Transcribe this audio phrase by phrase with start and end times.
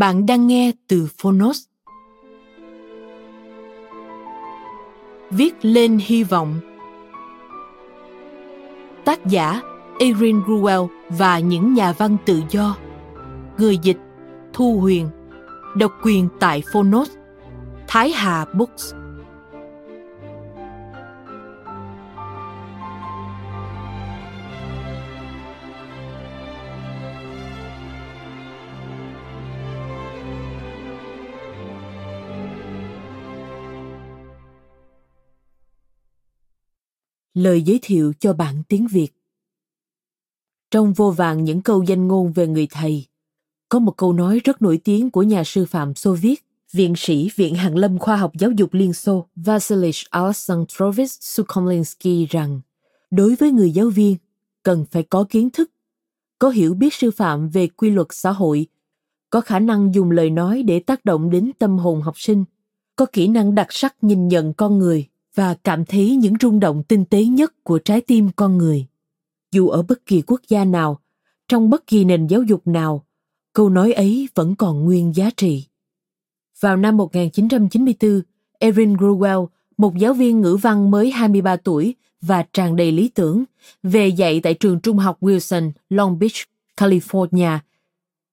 [0.00, 1.64] Bạn đang nghe từ Phonos.
[5.30, 6.60] Viết lên hy vọng.
[9.04, 9.60] Tác giả
[9.98, 12.76] Erin Gruwell và những nhà văn tự do.
[13.58, 13.98] Người dịch
[14.52, 15.08] Thu Huyền.
[15.76, 17.10] Độc quyền tại Phonos.
[17.88, 18.94] Thái Hà Books.
[37.34, 39.08] Lời giới thiệu cho bạn tiếng Việt.
[40.70, 43.06] Trong vô vàng những câu danh ngôn về người thầy,
[43.68, 47.30] có một câu nói rất nổi tiếng của nhà sư phạm Xô Viết, viện sĩ
[47.36, 52.60] Viện Hàn lâm Khoa học Giáo dục Liên Xô Vasily Alexandrovich Sukhomlinsky rằng
[53.10, 54.16] đối với người giáo viên,
[54.62, 55.70] cần phải có kiến thức,
[56.38, 58.66] có hiểu biết sư phạm về quy luật xã hội,
[59.30, 62.44] có khả năng dùng lời nói để tác động đến tâm hồn học sinh,
[62.96, 66.82] có kỹ năng đặc sắc nhìn nhận con người và cảm thấy những rung động
[66.82, 68.86] tinh tế nhất của trái tim con người.
[69.52, 71.00] Dù ở bất kỳ quốc gia nào,
[71.48, 73.04] trong bất kỳ nền giáo dục nào,
[73.52, 75.64] câu nói ấy vẫn còn nguyên giá trị.
[76.60, 78.20] Vào năm 1994,
[78.58, 79.46] Erin Gruwell,
[79.76, 83.44] một giáo viên ngữ văn mới 23 tuổi và tràn đầy lý tưởng,
[83.82, 87.58] về dạy tại trường trung học Wilson, Long Beach, California.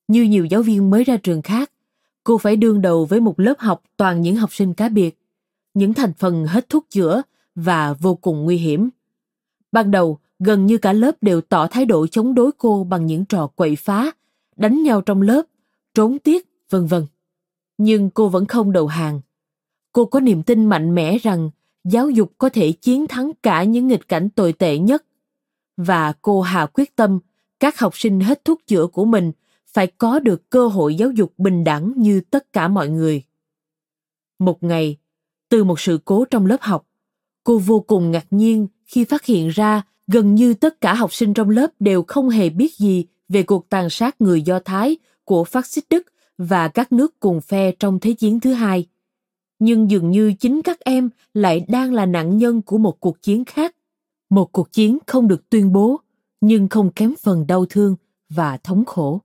[0.08, 1.72] Như nhiều giáo viên mới ra trường khác,
[2.24, 5.17] cô phải đương đầu với một lớp học toàn những học sinh cá biệt
[5.78, 7.22] những thành phần hết thuốc chữa
[7.56, 8.90] và vô cùng nguy hiểm.
[9.72, 13.26] Ban đầu, gần như cả lớp đều tỏ thái độ chống đối cô bằng những
[13.26, 14.12] trò quậy phá,
[14.56, 15.42] đánh nhau trong lớp,
[15.94, 17.06] trốn tiết, vân vân.
[17.78, 19.22] Nhưng cô vẫn không đầu hàng.
[19.92, 21.50] Cô có niềm tin mạnh mẽ rằng
[21.84, 25.06] giáo dục có thể chiến thắng cả những nghịch cảnh tồi tệ nhất.
[25.78, 27.20] Và cô hạ quyết tâm
[27.60, 29.32] các học sinh hết thuốc chữa của mình
[29.68, 33.24] phải có được cơ hội giáo dục bình đẳng như tất cả mọi người.
[34.40, 34.98] Một ngày,
[35.50, 36.88] từ một sự cố trong lớp học.
[37.44, 41.34] Cô vô cùng ngạc nhiên khi phát hiện ra gần như tất cả học sinh
[41.34, 45.44] trong lớp đều không hề biết gì về cuộc tàn sát người Do Thái của
[45.44, 48.88] phát xít Đức và các nước cùng phe trong Thế chiến thứ hai.
[49.60, 53.46] Nhưng dường như chính các em lại đang là nạn nhân của một cuộc chiến
[53.46, 53.76] khác.
[54.30, 56.00] Một cuộc chiến không được tuyên bố,
[56.42, 57.96] nhưng không kém phần đau thương
[58.30, 59.22] và thống khổ.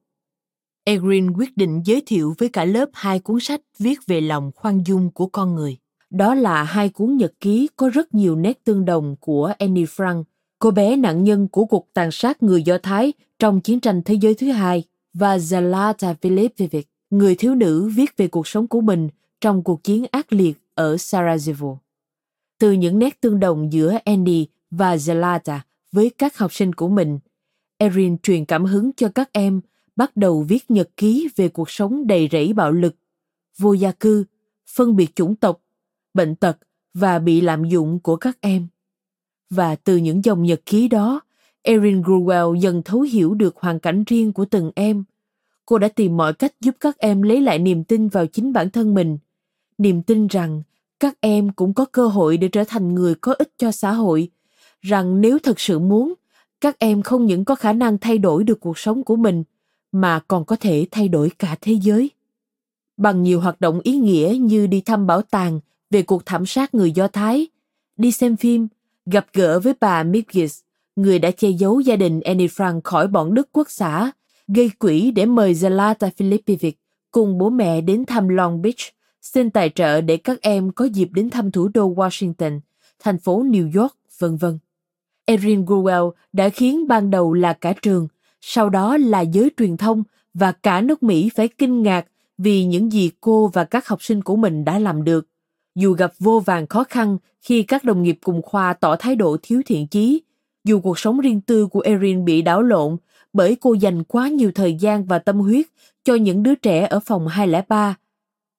[0.84, 4.82] Erin quyết định giới thiệu với cả lớp hai cuốn sách viết về lòng khoan
[4.86, 5.76] dung của con người.
[6.12, 10.22] Đó là hai cuốn nhật ký có rất nhiều nét tương đồng của Annie Frank,
[10.58, 14.14] cô bé nạn nhân của cuộc tàn sát người Do Thái trong chiến tranh thế
[14.14, 14.84] giới thứ hai,
[15.14, 19.08] và Zalata Filipovic, người thiếu nữ viết về cuộc sống của mình
[19.40, 21.76] trong cuộc chiến ác liệt ở Sarajevo.
[22.58, 25.58] Từ những nét tương đồng giữa Andy và Zalata
[25.92, 27.18] với các học sinh của mình,
[27.78, 29.60] Erin truyền cảm hứng cho các em
[29.96, 32.94] bắt đầu viết nhật ký về cuộc sống đầy rẫy bạo lực,
[33.58, 34.24] vô gia cư,
[34.66, 35.60] phân biệt chủng tộc
[36.14, 36.58] bệnh tật
[36.94, 38.66] và bị lạm dụng của các em.
[39.50, 41.20] Và từ những dòng nhật ký đó,
[41.62, 45.04] Erin Gruwell dần thấu hiểu được hoàn cảnh riêng của từng em.
[45.66, 48.70] Cô đã tìm mọi cách giúp các em lấy lại niềm tin vào chính bản
[48.70, 49.18] thân mình,
[49.78, 50.62] niềm tin rằng
[51.00, 54.30] các em cũng có cơ hội để trở thành người có ích cho xã hội,
[54.80, 56.14] rằng nếu thật sự muốn,
[56.60, 59.44] các em không những có khả năng thay đổi được cuộc sống của mình,
[59.92, 62.10] mà còn có thể thay đổi cả thế giới.
[62.96, 65.60] Bằng nhiều hoạt động ý nghĩa như đi thăm bảo tàng,
[65.92, 67.46] về cuộc thảm sát người Do Thái,
[67.96, 68.68] đi xem phim,
[69.06, 70.60] gặp gỡ với bà Mipgis,
[70.96, 74.12] người đã che giấu gia đình Annie Frank khỏi bọn Đức quốc xã,
[74.48, 76.72] gây quỹ để mời Zalata Filipovic
[77.10, 78.78] cùng bố mẹ đến thăm Long Beach
[79.22, 82.60] xin tài trợ để các em có dịp đến thăm thủ đô Washington,
[82.98, 84.58] thành phố New York, vân vân.
[85.24, 88.08] Erin Gruwell đã khiến ban đầu là cả trường,
[88.40, 90.02] sau đó là giới truyền thông
[90.34, 92.06] và cả nước Mỹ phải kinh ngạc
[92.38, 95.31] vì những gì cô và các học sinh của mình đã làm được.
[95.74, 99.36] Dù gặp vô vàng khó khăn khi các đồng nghiệp cùng khoa tỏ thái độ
[99.42, 100.22] thiếu thiện chí,
[100.64, 102.96] dù cuộc sống riêng tư của Erin bị đảo lộn
[103.32, 105.66] bởi cô dành quá nhiều thời gian và tâm huyết
[106.04, 107.96] cho những đứa trẻ ở phòng 203.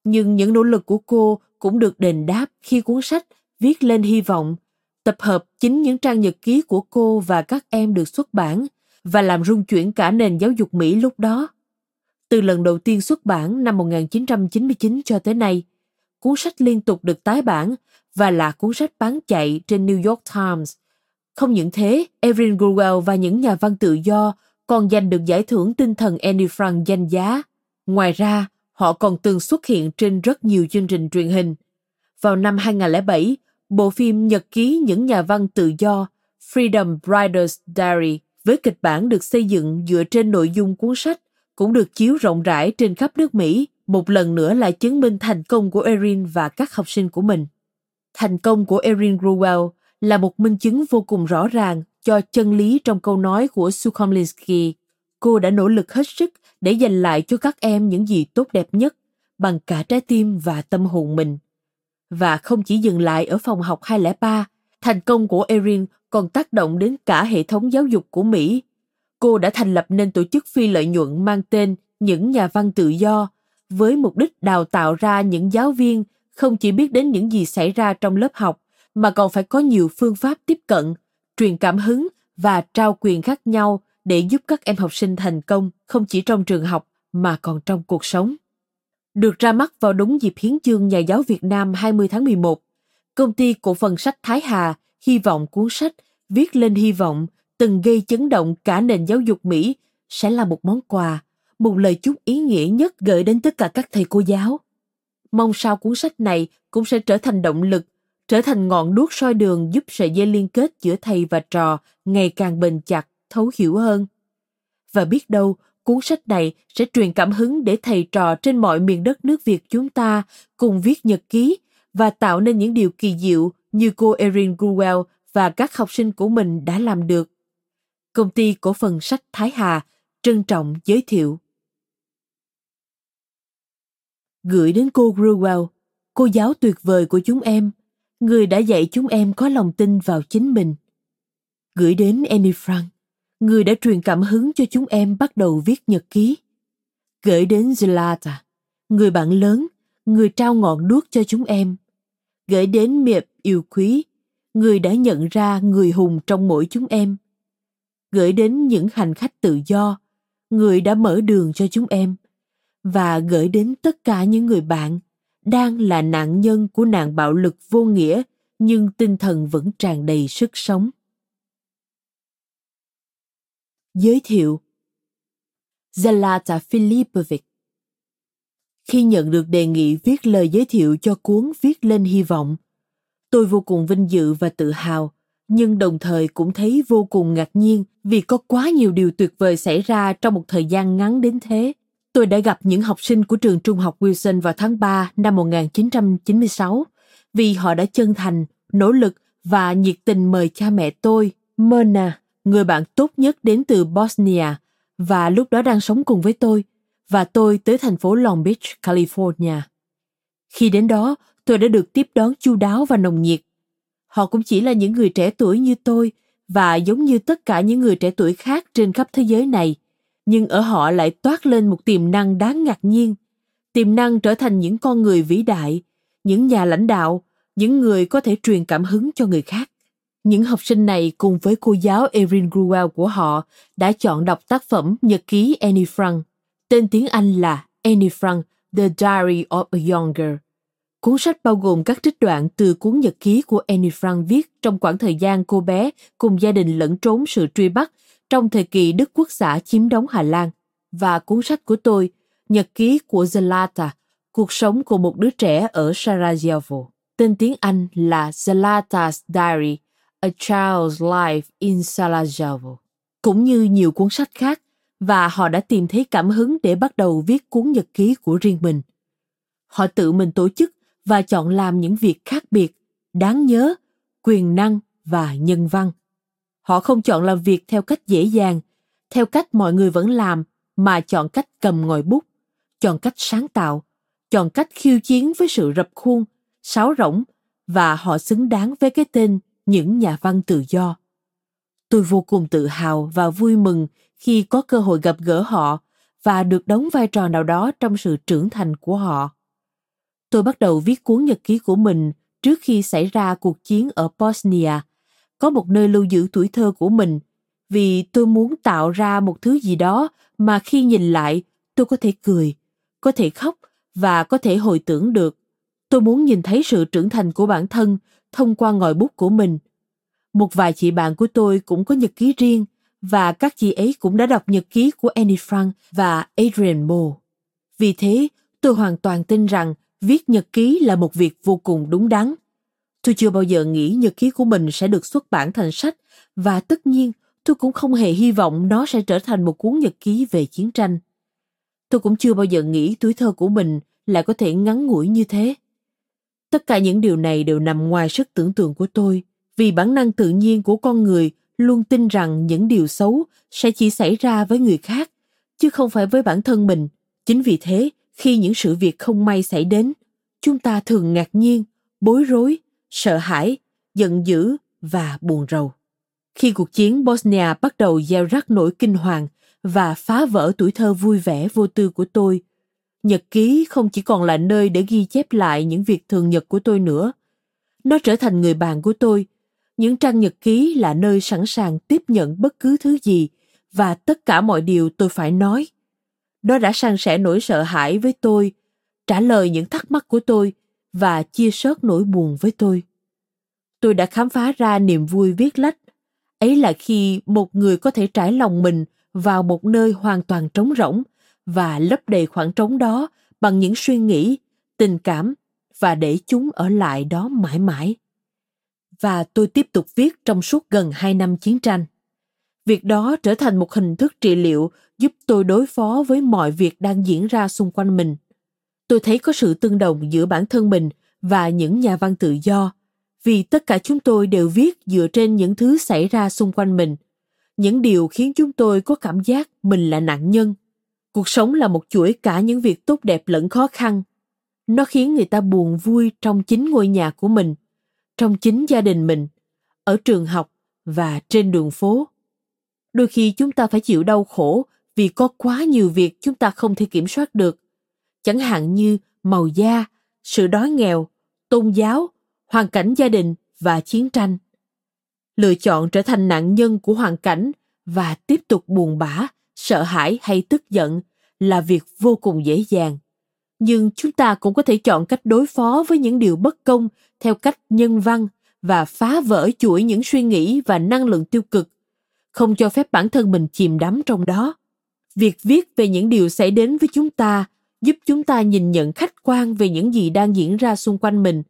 [0.04, 3.26] Nhưng những nỗ lực của cô cũng được đền đáp khi cuốn sách
[3.64, 4.56] Viết lên hy vọng,
[5.04, 8.66] tập hợp chính những trang nhật ký của cô và các em được xuất bản
[9.04, 11.48] và làm rung chuyển cả nền giáo dục Mỹ lúc đó.
[12.30, 15.64] Từ lần đầu tiên xuất bản năm 1999 cho tới nay,
[16.24, 17.76] cuốn sách liên tục được tái bản
[18.16, 20.76] và là cuốn sách bán chạy trên New York Times.
[21.36, 24.34] Không những thế, Erin Gruwell và những nhà văn tự do
[24.68, 27.42] còn giành được giải thưởng tinh thần Annie Frank danh giá.
[27.86, 31.56] Ngoài ra, họ còn từng xuất hiện trên rất nhiều chương trình truyền hình.
[32.22, 33.38] Vào năm 2007,
[33.70, 36.08] bộ phim Nhật ký những nhà văn tự do
[36.54, 41.22] Freedom Writers Diary với kịch bản được xây dựng dựa trên nội dung cuốn sách
[41.56, 45.18] cũng được chiếu rộng rãi trên khắp nước Mỹ, một lần nữa lại chứng minh
[45.20, 47.48] thành công của Erin và các học sinh của mình.
[48.14, 49.70] Thành công của Erin Gruwell
[50.02, 53.72] là một minh chứng vô cùng rõ ràng cho chân lý trong câu nói của
[53.72, 54.74] Sukhomlinsky.
[55.20, 58.48] Cô đã nỗ lực hết sức để dành lại cho các em những gì tốt
[58.54, 58.96] đẹp nhất
[59.38, 61.38] bằng cả trái tim và tâm hồn mình.
[62.10, 64.46] Và không chỉ dừng lại ở phòng học 203,
[64.82, 68.62] thành công của Erin còn tác động đến cả hệ thống giáo dục của Mỹ
[69.24, 72.72] cô đã thành lập nên tổ chức phi lợi nhuận mang tên Những Nhà văn
[72.72, 73.30] Tự do,
[73.78, 76.04] với mục đích đào tạo ra những giáo viên
[76.36, 78.62] không chỉ biết đến những gì xảy ra trong lớp học,
[78.96, 80.94] mà còn phải có nhiều phương pháp tiếp cận,
[81.38, 85.42] truyền cảm hứng và trao quyền khác nhau để giúp các em học sinh thành
[85.42, 88.36] công không chỉ trong trường học mà còn trong cuộc sống.
[89.14, 92.62] Được ra mắt vào đúng dịp hiến chương Nhà giáo Việt Nam 20 tháng 11,
[93.16, 94.74] công ty cổ phần sách Thái Hà
[95.06, 95.94] hy vọng cuốn sách
[96.30, 97.28] Viết lên hy vọng
[97.58, 99.76] từng gây chấn động cả nền giáo dục Mỹ
[100.10, 101.24] sẽ là một món quà,
[101.64, 104.60] một lời chúc ý nghĩa nhất gửi đến tất cả các thầy cô giáo.
[105.32, 107.86] Mong sao cuốn sách này cũng sẽ trở thành động lực,
[108.28, 111.78] trở thành ngọn đuốc soi đường giúp sợi dây liên kết giữa thầy và trò
[112.06, 114.08] ngày càng bền chặt, thấu hiểu hơn.
[114.94, 118.80] Và biết đâu, cuốn sách này sẽ truyền cảm hứng để thầy trò trên mọi
[118.80, 120.24] miền đất nước Việt chúng ta
[120.58, 121.58] cùng viết nhật ký
[121.94, 126.12] và tạo nên những điều kỳ diệu như cô Erin Gruwell và các học sinh
[126.12, 127.30] của mình đã làm được
[128.14, 129.82] công ty cổ phần sách Thái Hà
[130.22, 131.40] trân trọng giới thiệu.
[134.44, 135.68] Gửi đến cô Grewell,
[136.14, 137.72] cô giáo tuyệt vời của chúng em,
[138.20, 140.76] người đã dạy chúng em có lòng tin vào chính mình.
[141.76, 142.84] Gửi đến Annie Frank,
[143.40, 146.38] người đã truyền cảm hứng cho chúng em bắt đầu viết nhật ký.
[147.26, 148.34] Gửi đến Zlata,
[148.90, 149.68] người bạn lớn,
[150.06, 151.76] người trao ngọn đuốc cho chúng em.
[152.48, 154.04] Gửi đến Miệp yêu quý,
[154.54, 157.18] người đã nhận ra người hùng trong mỗi chúng em
[158.14, 160.00] gửi đến những hành khách tự do
[160.50, 162.16] người đã mở đường cho chúng em
[162.84, 165.00] và gửi đến tất cả những người bạn
[165.46, 168.22] đang là nạn nhân của nạn bạo lực vô nghĩa
[168.60, 170.90] nhưng tinh thần vẫn tràn đầy sức sống.
[173.94, 174.62] Giới thiệu.
[175.96, 177.40] Zalata Filipovic.
[178.90, 182.56] Khi nhận được đề nghị viết lời giới thiệu cho cuốn Viết lên hy vọng,
[183.30, 185.14] tôi vô cùng vinh dự và tự hào
[185.48, 189.34] nhưng đồng thời cũng thấy vô cùng ngạc nhiên vì có quá nhiều điều tuyệt
[189.38, 191.74] vời xảy ra trong một thời gian ngắn đến thế.
[192.14, 195.36] Tôi đã gặp những học sinh của trường trung học Wilson vào tháng 3 năm
[195.36, 196.86] 1996
[197.34, 202.20] vì họ đã chân thành, nỗ lực và nhiệt tình mời cha mẹ tôi, Myrna,
[202.44, 204.48] người bạn tốt nhất đến từ Bosnia
[204.98, 206.64] và lúc đó đang sống cùng với tôi,
[207.10, 209.62] và tôi tới thành phố Long Beach, California.
[210.54, 211.16] Khi đến đó,
[211.46, 213.42] tôi đã được tiếp đón chu đáo và nồng nhiệt
[214.14, 216.12] họ cũng chỉ là những người trẻ tuổi như tôi
[216.48, 219.76] và giống như tất cả những người trẻ tuổi khác trên khắp thế giới này
[220.26, 223.16] nhưng ở họ lại toát lên một tiềm năng đáng ngạc nhiên
[223.74, 225.82] tiềm năng trở thành những con người vĩ đại
[226.24, 227.24] những nhà lãnh đạo
[227.56, 229.70] những người có thể truyền cảm hứng cho người khác
[230.24, 233.44] những học sinh này cùng với cô giáo Erin Gruwell của họ
[233.78, 236.22] đã chọn đọc tác phẩm Nhật ký Annie Frank,
[236.70, 238.42] tên tiếng Anh là Annie Frank,
[238.78, 240.36] The Diary of a Young Girl.
[241.00, 244.52] Cuốn sách bao gồm các trích đoạn từ cuốn nhật ký của Annie Frank viết
[244.62, 247.92] trong khoảng thời gian cô bé cùng gia đình lẫn trốn sự truy bắt
[248.34, 250.50] trong thời kỳ Đức Quốc xã chiếm đóng Hà Lan
[250.92, 252.10] và cuốn sách của tôi,
[252.50, 253.90] Nhật ký của zelata
[254.32, 256.88] cuộc sống của một đứa trẻ ở Sarajevo.
[257.18, 259.78] Tên tiếng Anh là zelata's Diary,
[260.20, 262.76] A Child's Life in Sarajevo.
[263.22, 264.62] Cũng như nhiều cuốn sách khác,
[265.00, 268.38] và họ đã tìm thấy cảm hứng để bắt đầu viết cuốn nhật ký của
[268.42, 268.82] riêng mình–
[269.68, 270.72] họ tự mình tổ chức
[271.06, 272.76] và chọn làm những việc khác biệt
[273.14, 273.76] đáng nhớ
[274.22, 275.92] quyền năng và nhân văn
[276.64, 278.62] họ không chọn làm việc theo cách dễ dàng,
[279.10, 280.44] theo cách mọi người vẫn làm,
[280.76, 282.24] mà chọn cách cầm ngòi bút,
[282.82, 283.84] chọn cách sáng tạo,
[284.32, 286.26] chọn cách khiêu chiến với sự rập khuôn,
[286.64, 287.24] sáo rỗng
[287.68, 290.96] và họ xứng đáng với cái tên những nhà văn tự do.
[291.90, 295.78] Tôi vô cùng tự hào và vui mừng khi có cơ hội gặp gỡ họ
[296.24, 299.30] và được đóng vai trò nào đó trong sự trưởng thành của họ.
[300.30, 303.90] Tôi bắt đầu viết cuốn nhật ký của mình trước khi xảy ra cuộc chiến
[303.96, 304.72] ở bosnia
[305.44, 307.20] có một nơi lưu giữ tuổi thơ của mình
[307.70, 311.44] vì tôi muốn tạo ra một thứ gì đó mà khi nhìn lại
[311.76, 312.56] tôi có thể cười
[313.02, 313.56] có thể khóc
[313.96, 315.38] và có thể hồi tưởng được
[315.90, 317.98] tôi muốn nhìn thấy sự trưởng thành của bản thân
[318.32, 319.58] thông qua ngòi bút của mình
[320.34, 322.66] một vài chị bạn của tôi cũng có nhật ký riêng
[323.02, 327.20] và các chị ấy cũng đã đọc nhật ký của Annie Frank và Adrian Moore.
[327.78, 328.28] Vì thế,
[328.62, 332.34] tôi hoàn toàn tin rằng viết nhật ký là một việc vô cùng đúng đắn.
[333.04, 335.96] Tôi chưa bao giờ nghĩ nhật ký của mình sẽ được xuất bản thành sách
[336.36, 337.12] và tất nhiên
[337.44, 340.46] tôi cũng không hề hy vọng nó sẽ trở thành một cuốn nhật ký về
[340.46, 341.00] chiến tranh.
[341.90, 345.08] Tôi cũng chưa bao giờ nghĩ tuổi thơ của mình lại có thể ngắn ngủi
[345.08, 345.56] như thế.
[346.50, 349.24] Tất cả những điều này đều nằm ngoài sức tưởng tượng của tôi,
[349.58, 353.72] vì bản năng tự nhiên của con người luôn tin rằng những điều xấu sẽ
[353.72, 355.12] chỉ xảy ra với người khác,
[355.58, 356.88] chứ không phải với bản thân mình.
[357.26, 359.94] Chính vì thế, khi những sự việc không may xảy đến,
[360.42, 361.64] chúng ta thường ngạc nhiên,
[362.02, 362.58] bối rối,
[362.94, 363.58] sợ hãi,
[363.96, 365.72] giận dữ và buồn rầu.
[366.36, 369.28] Khi cuộc chiến Bosnia bắt đầu gieo rắc nỗi kinh hoàng
[369.64, 372.42] và phá vỡ tuổi thơ vui vẻ vô tư của tôi,
[373.04, 376.50] nhật ký không chỉ còn là nơi để ghi chép lại những việc thường nhật
[376.50, 377.14] của tôi nữa.
[377.84, 379.26] Nó trở thành người bạn của tôi.
[379.78, 383.30] Những trang nhật ký là nơi sẵn sàng tiếp nhận bất cứ thứ gì
[383.72, 385.68] và tất cả mọi điều tôi phải nói.
[386.42, 388.52] Nó đã san sẻ nỗi sợ hãi với tôi,
[389.08, 390.54] trả lời những thắc mắc của tôi
[390.94, 392.84] và chia sớt nỗi buồn với tôi.
[393.80, 395.78] Tôi đã khám phá ra niềm vui viết lách.
[396.40, 400.50] Ấy là khi một người có thể trải lòng mình vào một nơi hoàn toàn
[400.50, 401.04] trống rỗng
[401.46, 403.10] và lấp đầy khoảng trống đó
[403.42, 404.38] bằng những suy nghĩ,
[404.78, 405.34] tình cảm
[405.80, 407.96] và để chúng ở lại đó mãi mãi.
[409.00, 411.86] Và tôi tiếp tục viết trong suốt gần hai năm chiến tranh.
[412.66, 416.52] Việc đó trở thành một hình thức trị liệu giúp tôi đối phó với mọi
[416.52, 418.16] việc đang diễn ra xung quanh mình.
[418.88, 420.90] Tôi thấy có sự tương đồng giữa bản thân mình
[421.22, 422.74] và những nhà văn tự do,
[423.24, 426.78] vì tất cả chúng tôi đều viết dựa trên những thứ xảy ra xung quanh
[426.78, 426.96] mình,
[427.58, 430.54] những điều khiến chúng tôi có cảm giác mình là nạn nhân.
[431.12, 434.04] Cuộc sống là một chuỗi cả những việc tốt đẹp lẫn khó khăn.
[434.68, 437.56] Nó khiến người ta buồn vui trong chính ngôi nhà của mình,
[438.18, 439.28] trong chính gia đình mình,
[439.84, 440.52] ở trường học
[440.86, 442.08] và trên đường phố.
[442.94, 446.52] Đôi khi chúng ta phải chịu đau khổ vì có quá nhiều việc chúng ta
[446.52, 447.60] không thể kiểm soát được.
[448.24, 449.86] Chẳng hạn như màu da,
[450.24, 451.08] sự đói nghèo,
[451.50, 452.10] tôn giáo,
[452.48, 454.38] hoàn cảnh gia đình và chiến tranh.
[455.36, 457.52] Lựa chọn trở thành nạn nhân của hoàn cảnh
[457.86, 461.02] và tiếp tục buồn bã, sợ hãi hay tức giận
[461.40, 462.98] là việc vô cùng dễ dàng.
[463.60, 466.90] Nhưng chúng ta cũng có thể chọn cách đối phó với những điều bất công
[467.20, 468.28] theo cách nhân văn
[468.62, 471.70] và phá vỡ chuỗi những suy nghĩ và năng lượng tiêu cực,
[472.32, 474.54] không cho phép bản thân mình chìm đắm trong đó.
[475.16, 477.46] Việc viết về những điều xảy đến với chúng ta
[477.84, 481.24] giúp chúng ta nhìn nhận khách quan về những gì đang diễn ra xung quanh
[481.24, 481.44] mình,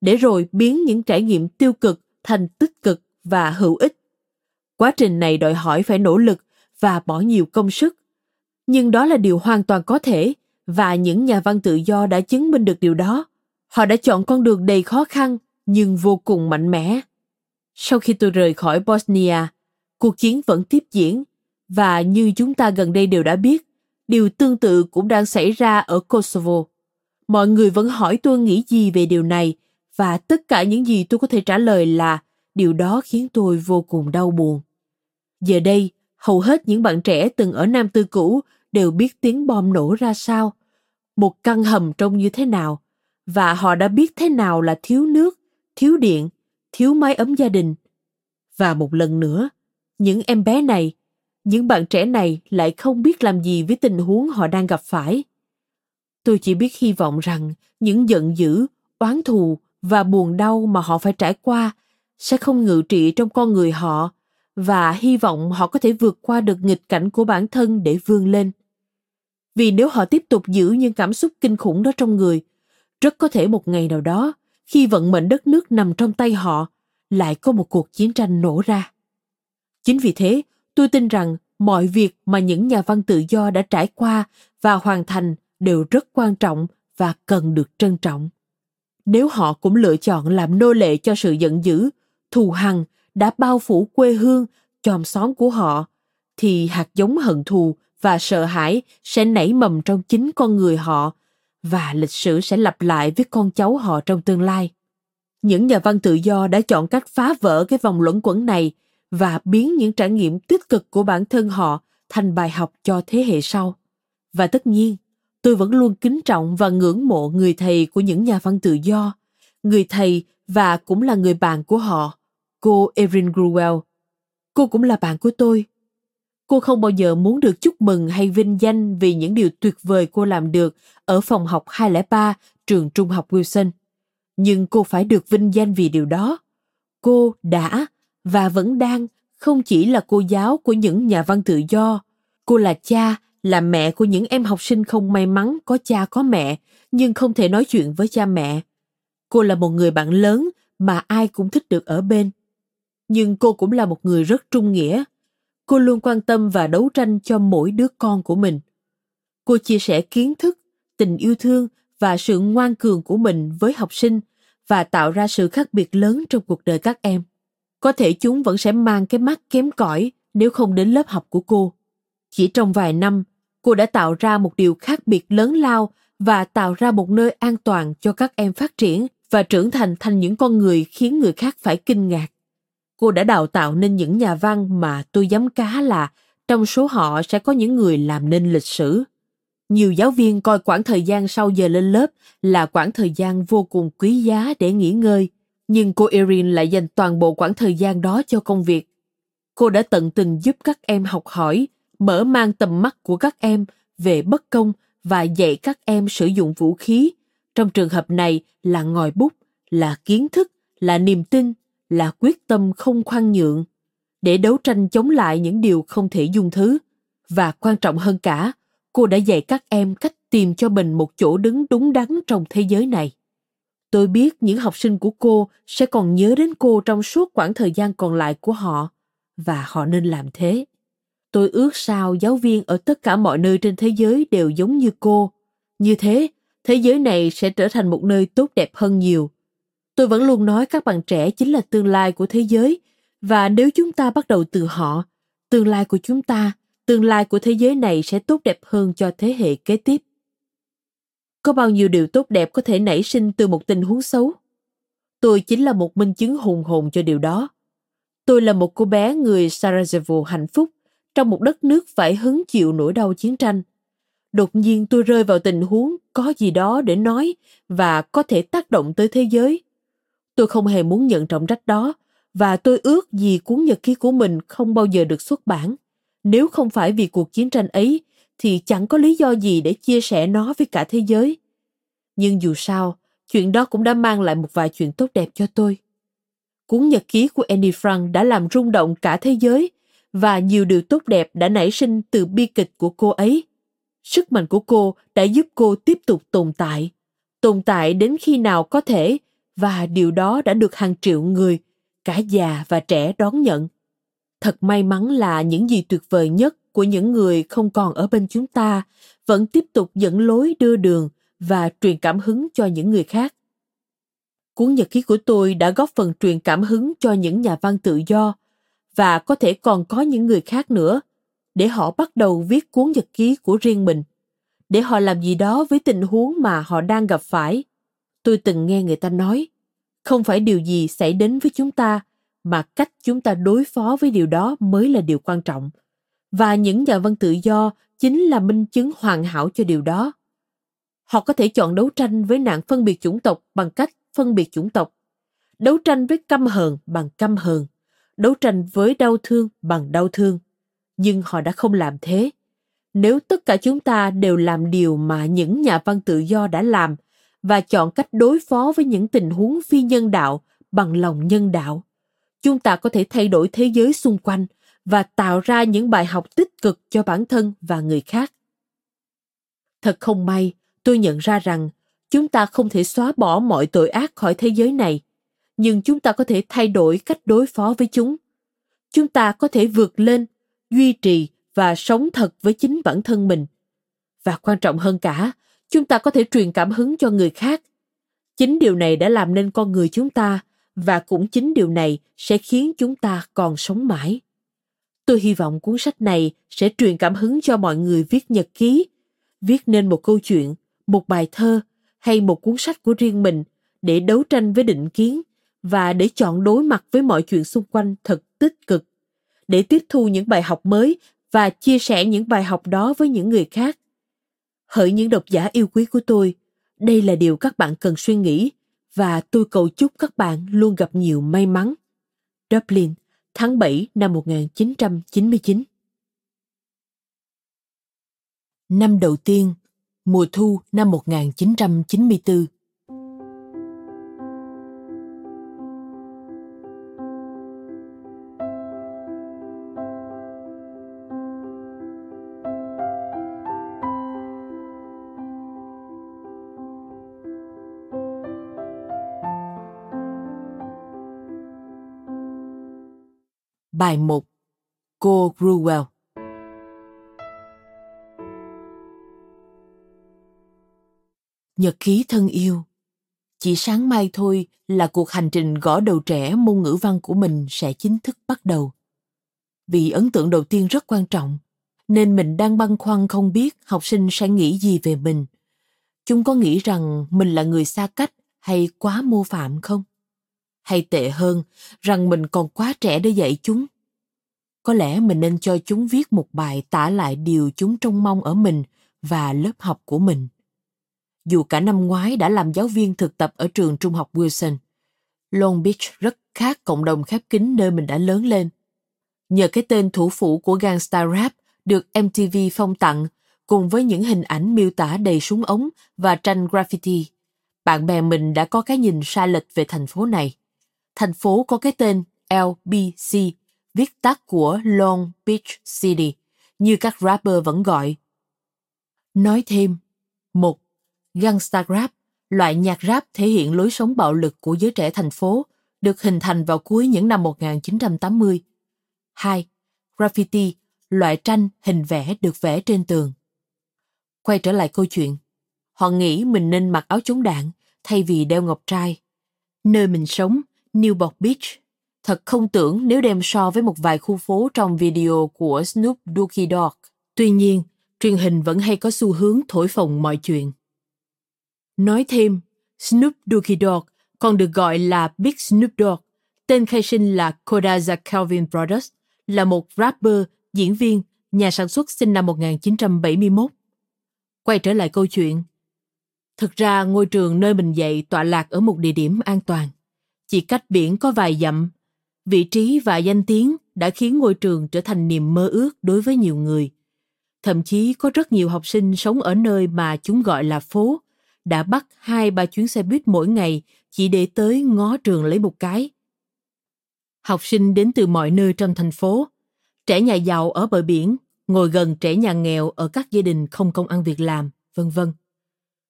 [0.00, 3.96] để rồi biến những trải nghiệm tiêu cực thành tích cực và hữu ích.
[4.76, 6.44] Quá trình này đòi hỏi phải nỗ lực
[6.80, 7.96] và bỏ nhiều công sức.
[8.66, 10.34] Nhưng đó là điều hoàn toàn có thể
[10.66, 13.24] và những nhà văn tự do đã chứng minh được điều đó.
[13.68, 17.00] Họ đã chọn con đường đầy khó khăn nhưng vô cùng mạnh mẽ.
[17.74, 19.36] Sau khi tôi rời khỏi Bosnia,
[19.98, 21.24] cuộc chiến vẫn tiếp diễn
[21.68, 23.69] và như chúng ta gần đây đều đã biết,
[24.10, 26.64] điều tương tự cũng đang xảy ra ở Kosovo.
[27.28, 29.54] Mọi người vẫn hỏi tôi nghĩ gì về điều này
[29.96, 32.18] và tất cả những gì tôi có thể trả lời là
[32.54, 34.60] điều đó khiến tôi vô cùng đau buồn.
[35.40, 38.40] Giờ đây, hầu hết những bạn trẻ từng ở Nam Tư cũ
[38.72, 40.52] đều biết tiếng bom nổ ra sao,
[41.16, 42.80] một căn hầm trông như thế nào,
[43.26, 45.38] và họ đã biết thế nào là thiếu nước,
[45.76, 46.28] thiếu điện,
[46.72, 47.74] thiếu mái ấm gia đình.
[48.56, 49.48] Và một lần nữa,
[49.98, 50.92] những em bé này,
[51.44, 54.80] những bạn trẻ này lại không biết làm gì với tình huống họ đang gặp
[54.84, 55.24] phải.
[56.24, 58.66] Tôi chỉ biết hy vọng rằng những giận dữ,
[58.98, 61.70] oán thù và buồn đau mà họ phải trải qua
[62.18, 64.10] sẽ không ngự trị trong con người họ
[64.56, 67.98] và hy vọng họ có thể vượt qua được nghịch cảnh của bản thân để
[68.06, 68.50] vươn lên.
[69.54, 72.40] Vì nếu họ tiếp tục giữ những cảm xúc kinh khủng đó trong người,
[73.00, 74.32] rất có thể một ngày nào đó,
[74.66, 76.66] khi vận mệnh đất nước nằm trong tay họ,
[77.10, 78.92] lại có một cuộc chiến tranh nổ ra.
[79.84, 80.42] Chính vì thế,
[80.80, 84.24] tôi tin rằng mọi việc mà những nhà văn tự do đã trải qua
[84.62, 88.28] và hoàn thành đều rất quan trọng và cần được trân trọng.
[89.04, 91.90] Nếu họ cũng lựa chọn làm nô lệ cho sự giận dữ,
[92.30, 92.84] thù hằn
[93.14, 94.46] đã bao phủ quê hương,
[94.82, 95.84] chòm xóm của họ,
[96.36, 100.76] thì hạt giống hận thù và sợ hãi sẽ nảy mầm trong chính con người
[100.76, 101.12] họ
[101.62, 104.70] và lịch sử sẽ lặp lại với con cháu họ trong tương lai.
[105.42, 108.72] Những nhà văn tự do đã chọn cách phá vỡ cái vòng luẩn quẩn này
[109.10, 113.02] và biến những trải nghiệm tích cực của bản thân họ thành bài học cho
[113.06, 113.74] thế hệ sau
[114.32, 114.96] và tất nhiên,
[115.42, 118.72] tôi vẫn luôn kính trọng và ngưỡng mộ người thầy của những nhà văn tự
[118.72, 119.14] do,
[119.62, 122.18] người thầy và cũng là người bạn của họ,
[122.60, 123.80] cô erin gruwell
[124.54, 125.66] cô cũng là bạn của tôi
[126.46, 129.74] cô không bao giờ muốn được chúc mừng hay vinh danh vì những điều tuyệt
[129.82, 132.34] vời cô làm được ở phòng học 203
[132.66, 133.70] trường trung học Wilson.
[134.36, 136.38] Nhưng cô phải được vinh danh vì điều đó.
[137.00, 137.86] Cô đã
[138.24, 139.06] và vẫn đang
[139.38, 142.02] không chỉ là cô giáo của những nhà văn tự do,
[142.46, 146.06] cô là cha, là mẹ của những em học sinh không may mắn có cha
[146.10, 146.58] có mẹ
[146.92, 148.60] nhưng không thể nói chuyện với cha mẹ.
[149.28, 150.48] Cô là một người bạn lớn
[150.78, 152.30] mà ai cũng thích được ở bên.
[153.08, 155.04] Nhưng cô cũng là một người rất trung nghĩa.
[155.66, 158.60] Cô luôn quan tâm và đấu tranh cho mỗi đứa con của mình.
[159.44, 160.58] Cô chia sẻ kiến thức,
[160.96, 164.20] tình yêu thương và sự ngoan cường của mình với học sinh
[164.66, 167.22] và tạo ra sự khác biệt lớn trong cuộc đời các em.
[167.80, 171.26] Có thể chúng vẫn sẽ mang cái mắt kém cỏi nếu không đến lớp học
[171.28, 171.72] của cô.
[172.30, 173.24] Chỉ trong vài năm,
[173.62, 177.30] cô đã tạo ra một điều khác biệt lớn lao và tạo ra một nơi
[177.30, 181.20] an toàn cho các em phát triển và trưởng thành thành những con người khiến
[181.20, 182.26] người khác phải kinh ngạc.
[182.96, 186.10] Cô đã đào tạo nên những nhà văn mà tôi dám cá là
[186.48, 189.04] trong số họ sẽ có những người làm nên lịch sử.
[189.68, 192.06] Nhiều giáo viên coi quãng thời gian sau giờ lên lớp
[192.42, 195.28] là quãng thời gian vô cùng quý giá để nghỉ ngơi,
[195.72, 198.88] nhưng cô Erin lại dành toàn bộ quãng thời gian đó cho công việc.
[199.54, 203.36] Cô đã tận tình giúp các em học hỏi, mở mang tầm mắt của các
[203.38, 203.64] em
[203.98, 204.72] về bất công
[205.04, 207.10] và dạy các em sử dụng vũ khí.
[207.54, 209.32] Trong trường hợp này là ngòi bút,
[209.70, 211.52] là kiến thức, là niềm tin,
[211.88, 213.64] là quyết tâm không khoan nhượng
[214.22, 216.78] để đấu tranh chống lại những điều không thể dung thứ.
[217.28, 218.52] Và quan trọng hơn cả,
[218.92, 222.44] cô đã dạy các em cách tìm cho mình một chỗ đứng đúng đắn trong
[222.50, 223.12] thế giới này.
[223.90, 227.54] Tôi biết những học sinh của cô sẽ còn nhớ đến cô trong suốt quãng
[227.54, 228.88] thời gian còn lại của họ,
[229.36, 230.64] và họ nên làm thế.
[231.32, 234.78] Tôi ước sao giáo viên ở tất cả mọi nơi trên thế giới đều giống
[234.78, 235.30] như cô.
[235.78, 236.28] Như thế,
[236.64, 239.30] thế giới này sẽ trở thành một nơi tốt đẹp hơn nhiều.
[239.94, 242.80] Tôi vẫn luôn nói các bạn trẻ chính là tương lai của thế giới,
[243.22, 245.04] và nếu chúng ta bắt đầu từ họ,
[245.50, 246.52] tương lai của chúng ta,
[246.86, 250.02] tương lai của thế giới này sẽ tốt đẹp hơn cho thế hệ kế tiếp.
[251.42, 254.32] Có bao nhiêu điều tốt đẹp có thể nảy sinh từ một tình huống xấu?
[255.20, 257.48] Tôi chính là một minh chứng hùng hồn cho điều đó.
[258.26, 260.70] Tôi là một cô bé người Sarajevo hạnh phúc,
[261.14, 263.62] trong một đất nước phải hứng chịu nỗi đau chiến tranh.
[264.32, 267.34] Đột nhiên tôi rơi vào tình huống có gì đó để nói
[267.68, 269.62] và có thể tác động tới thế giới.
[270.34, 271.94] Tôi không hề muốn nhận trọng trách đó
[272.34, 275.74] và tôi ước gì cuốn nhật ký của mình không bao giờ được xuất bản.
[276.24, 278.00] Nếu không phải vì cuộc chiến tranh ấy
[278.42, 281.36] thì chẳng có lý do gì để chia sẻ nó với cả thế giới.
[282.16, 282.98] Nhưng dù sao,
[283.32, 285.78] chuyện đó cũng đã mang lại một vài chuyện tốt đẹp cho tôi.
[286.66, 289.70] Cuốn nhật ký của Annie Frank đã làm rung động cả thế giới
[290.12, 293.44] và nhiều điều tốt đẹp đã nảy sinh từ bi kịch của cô ấy.
[294.02, 296.90] Sức mạnh của cô đã giúp cô tiếp tục tồn tại,
[297.40, 299.18] tồn tại đến khi nào có thể
[299.56, 301.58] và điều đó đã được hàng triệu người,
[302.04, 303.68] cả già và trẻ đón nhận.
[304.40, 308.06] Thật may mắn là những gì tuyệt vời nhất của những người không còn ở
[308.06, 308.82] bên chúng ta
[309.26, 311.08] vẫn tiếp tục dẫn lối đưa đường
[311.40, 313.34] và truyền cảm hứng cho những người khác.
[314.54, 317.78] Cuốn nhật ký của tôi đã góp phần truyền cảm hứng cho những nhà văn
[317.78, 318.34] tự do
[318.94, 321.00] và có thể còn có những người khác nữa
[321.54, 324.02] để họ bắt đầu viết cuốn nhật ký của riêng mình
[324.70, 327.64] để họ làm gì đó với tình huống mà họ đang gặp phải,
[328.22, 329.48] tôi từng nghe người ta nói,
[330.04, 332.00] không phải điều gì xảy đến với chúng ta,
[332.44, 335.70] mà cách chúng ta đối phó với điều đó mới là điều quan trọng
[336.32, 340.12] và những nhà văn tự do chính là minh chứng hoàn hảo cho điều đó.
[341.04, 344.34] Họ có thể chọn đấu tranh với nạn phân biệt chủng tộc bằng cách phân
[344.34, 344.92] biệt chủng tộc,
[345.58, 347.66] đấu tranh với căm hờn bằng căm hờn,
[348.16, 350.38] đấu tranh với đau thương bằng đau thương.
[350.96, 352.30] Nhưng họ đã không làm thế.
[352.94, 356.62] Nếu tất cả chúng ta đều làm điều mà những nhà văn tự do đã
[356.62, 356.96] làm
[357.42, 361.52] và chọn cách đối phó với những tình huống phi nhân đạo bằng lòng nhân
[361.52, 361.84] đạo,
[362.42, 364.46] chúng ta có thể thay đổi thế giới xung quanh
[364.84, 368.32] và tạo ra những bài học tích cực cho bản thân và người khác
[369.82, 370.52] thật không may,
[370.84, 371.70] tôi nhận ra rằng
[372.10, 375.00] chúng ta không thể xóa bỏ mọi tội ác khỏi thế giới này,
[375.56, 378.16] nhưng chúng ta có thể thay đổi cách đối phó với chúng
[378.92, 380.26] chúng ta có thể vượt lên,
[380.70, 383.46] duy trì và sống thật với chính bản thân mình
[384.24, 385.32] và quan trọng hơn cả,
[385.70, 387.62] chúng ta có thể truyền cảm hứng cho người khác.
[388.36, 390.40] Chính điều này đã làm nên con người chúng ta
[390.76, 394.20] và cũng chính điều này sẽ khiến chúng ta còn sống mãi.
[395.10, 398.48] Tôi hy vọng cuốn sách này sẽ truyền cảm hứng cho mọi người viết nhật
[398.54, 398.86] ký,
[399.40, 400.54] viết nên một câu chuyện,
[400.86, 401.60] một bài thơ
[401.98, 403.44] hay một cuốn sách của riêng mình
[403.82, 405.22] để đấu tranh với định kiến
[405.62, 408.84] và để chọn đối mặt với mọi chuyện xung quanh thật tích cực,
[409.48, 410.98] để tiếp thu những bài học mới
[411.32, 413.78] và chia sẻ những bài học đó với những người khác.
[414.66, 416.34] Hỡi những độc giả yêu quý của tôi,
[416.78, 418.50] đây là điều các bạn cần suy nghĩ
[418.94, 421.74] và tôi cầu chúc các bạn luôn gặp nhiều may mắn.
[422.50, 422.94] Dublin,
[423.34, 425.62] tháng 7 năm 1999
[428.68, 429.54] Năm đầu tiên,
[430.04, 432.46] mùa thu năm 1994
[453.80, 454.24] Bài 1
[454.98, 455.84] Cô Gruwell
[461.56, 462.62] Nhật ký thân yêu
[463.38, 467.14] Chỉ sáng mai thôi là cuộc hành trình gõ đầu trẻ môn ngữ văn của
[467.14, 468.72] mình sẽ chính thức bắt đầu.
[469.66, 471.38] Vì ấn tượng đầu tiên rất quan trọng,
[471.88, 475.26] nên mình đang băn khoăn không biết học sinh sẽ nghĩ gì về mình.
[476.04, 479.82] Chúng có nghĩ rằng mình là người xa cách hay quá mô phạm không?
[480.70, 481.42] Hay tệ hơn
[481.82, 483.66] rằng mình còn quá trẻ để dạy chúng.
[484.62, 488.22] Có lẽ mình nên cho chúng viết một bài tả lại điều chúng trông mong
[488.22, 488.62] ở mình
[489.02, 490.28] và lớp học của mình.
[491.24, 494.56] Dù cả năm ngoái đã làm giáo viên thực tập ở trường trung học wilson,
[495.30, 498.48] long beach rất khác cộng đồng khép kín nơi mình đã lớn lên.
[499.28, 503.06] Nhờ cái tên thủ phủ của gangsta rap được mtv phong tặng,
[503.46, 507.04] cùng với những hình ảnh miêu tả đầy súng ống và tranh graffiti,
[507.64, 510.34] bạn bè mình đã có cái nhìn sai lệch về thành phố này
[511.00, 513.18] thành phố có cái tên LBC,
[513.74, 516.14] viết tắt của Long Beach City,
[516.58, 517.96] như các rapper vẫn gọi.
[519.14, 519.76] Nói thêm,
[520.32, 520.60] một
[521.14, 521.92] Gangsta rap,
[522.30, 525.46] loại nhạc rap thể hiện lối sống bạo lực của giới trẻ thành phố,
[525.80, 528.40] được hình thành vào cuối những năm 1980.
[529.12, 529.46] 2.
[529.96, 530.52] Graffiti,
[530.90, 533.12] loại tranh hình vẽ được vẽ trên tường.
[534.22, 535.16] Quay trở lại câu chuyện,
[535.72, 537.50] họ nghĩ mình nên mặc áo chống đạn
[537.84, 539.00] thay vì đeo ngọc trai.
[539.64, 540.40] Nơi mình sống,
[540.72, 541.60] Newport Beach.
[542.02, 545.98] Thật không tưởng nếu đem so với một vài khu phố trong video của Snoop
[546.16, 546.74] Doggy Dogg.
[547.14, 547.62] Tuy nhiên,
[548.00, 550.52] truyền hình vẫn hay có xu hướng thổi phồng mọi chuyện.
[551.76, 552.40] Nói thêm,
[552.78, 553.86] Snoop Doggy Dogg
[554.18, 556.00] còn được gọi là Big Snoop Dogg,
[556.46, 558.88] tên khai sinh là Kodaza Calvin Brothers,
[559.26, 561.02] là một rapper, diễn viên,
[561.32, 563.50] nhà sản xuất sinh năm 1971.
[564.42, 565.42] Quay trở lại câu chuyện.
[566.36, 569.68] Thực ra ngôi trường nơi mình dạy tọa lạc ở một địa điểm an toàn
[570.30, 571.70] chỉ cách biển có vài dặm.
[572.24, 576.00] Vị trí và danh tiếng đã khiến ngôi trường trở thành niềm mơ ước đối
[576.00, 576.70] với nhiều người.
[577.42, 581.00] Thậm chí có rất nhiều học sinh sống ở nơi mà chúng gọi là phố,
[581.44, 585.38] đã bắt hai ba chuyến xe buýt mỗi ngày chỉ để tới ngó trường lấy
[585.38, 585.90] một cái.
[587.22, 589.28] Học sinh đến từ mọi nơi trong thành phố,
[589.86, 591.16] trẻ nhà giàu ở bờ biển,
[591.46, 594.90] ngồi gần trẻ nhà nghèo ở các gia đình không công ăn việc làm, vân
[594.90, 595.12] vân.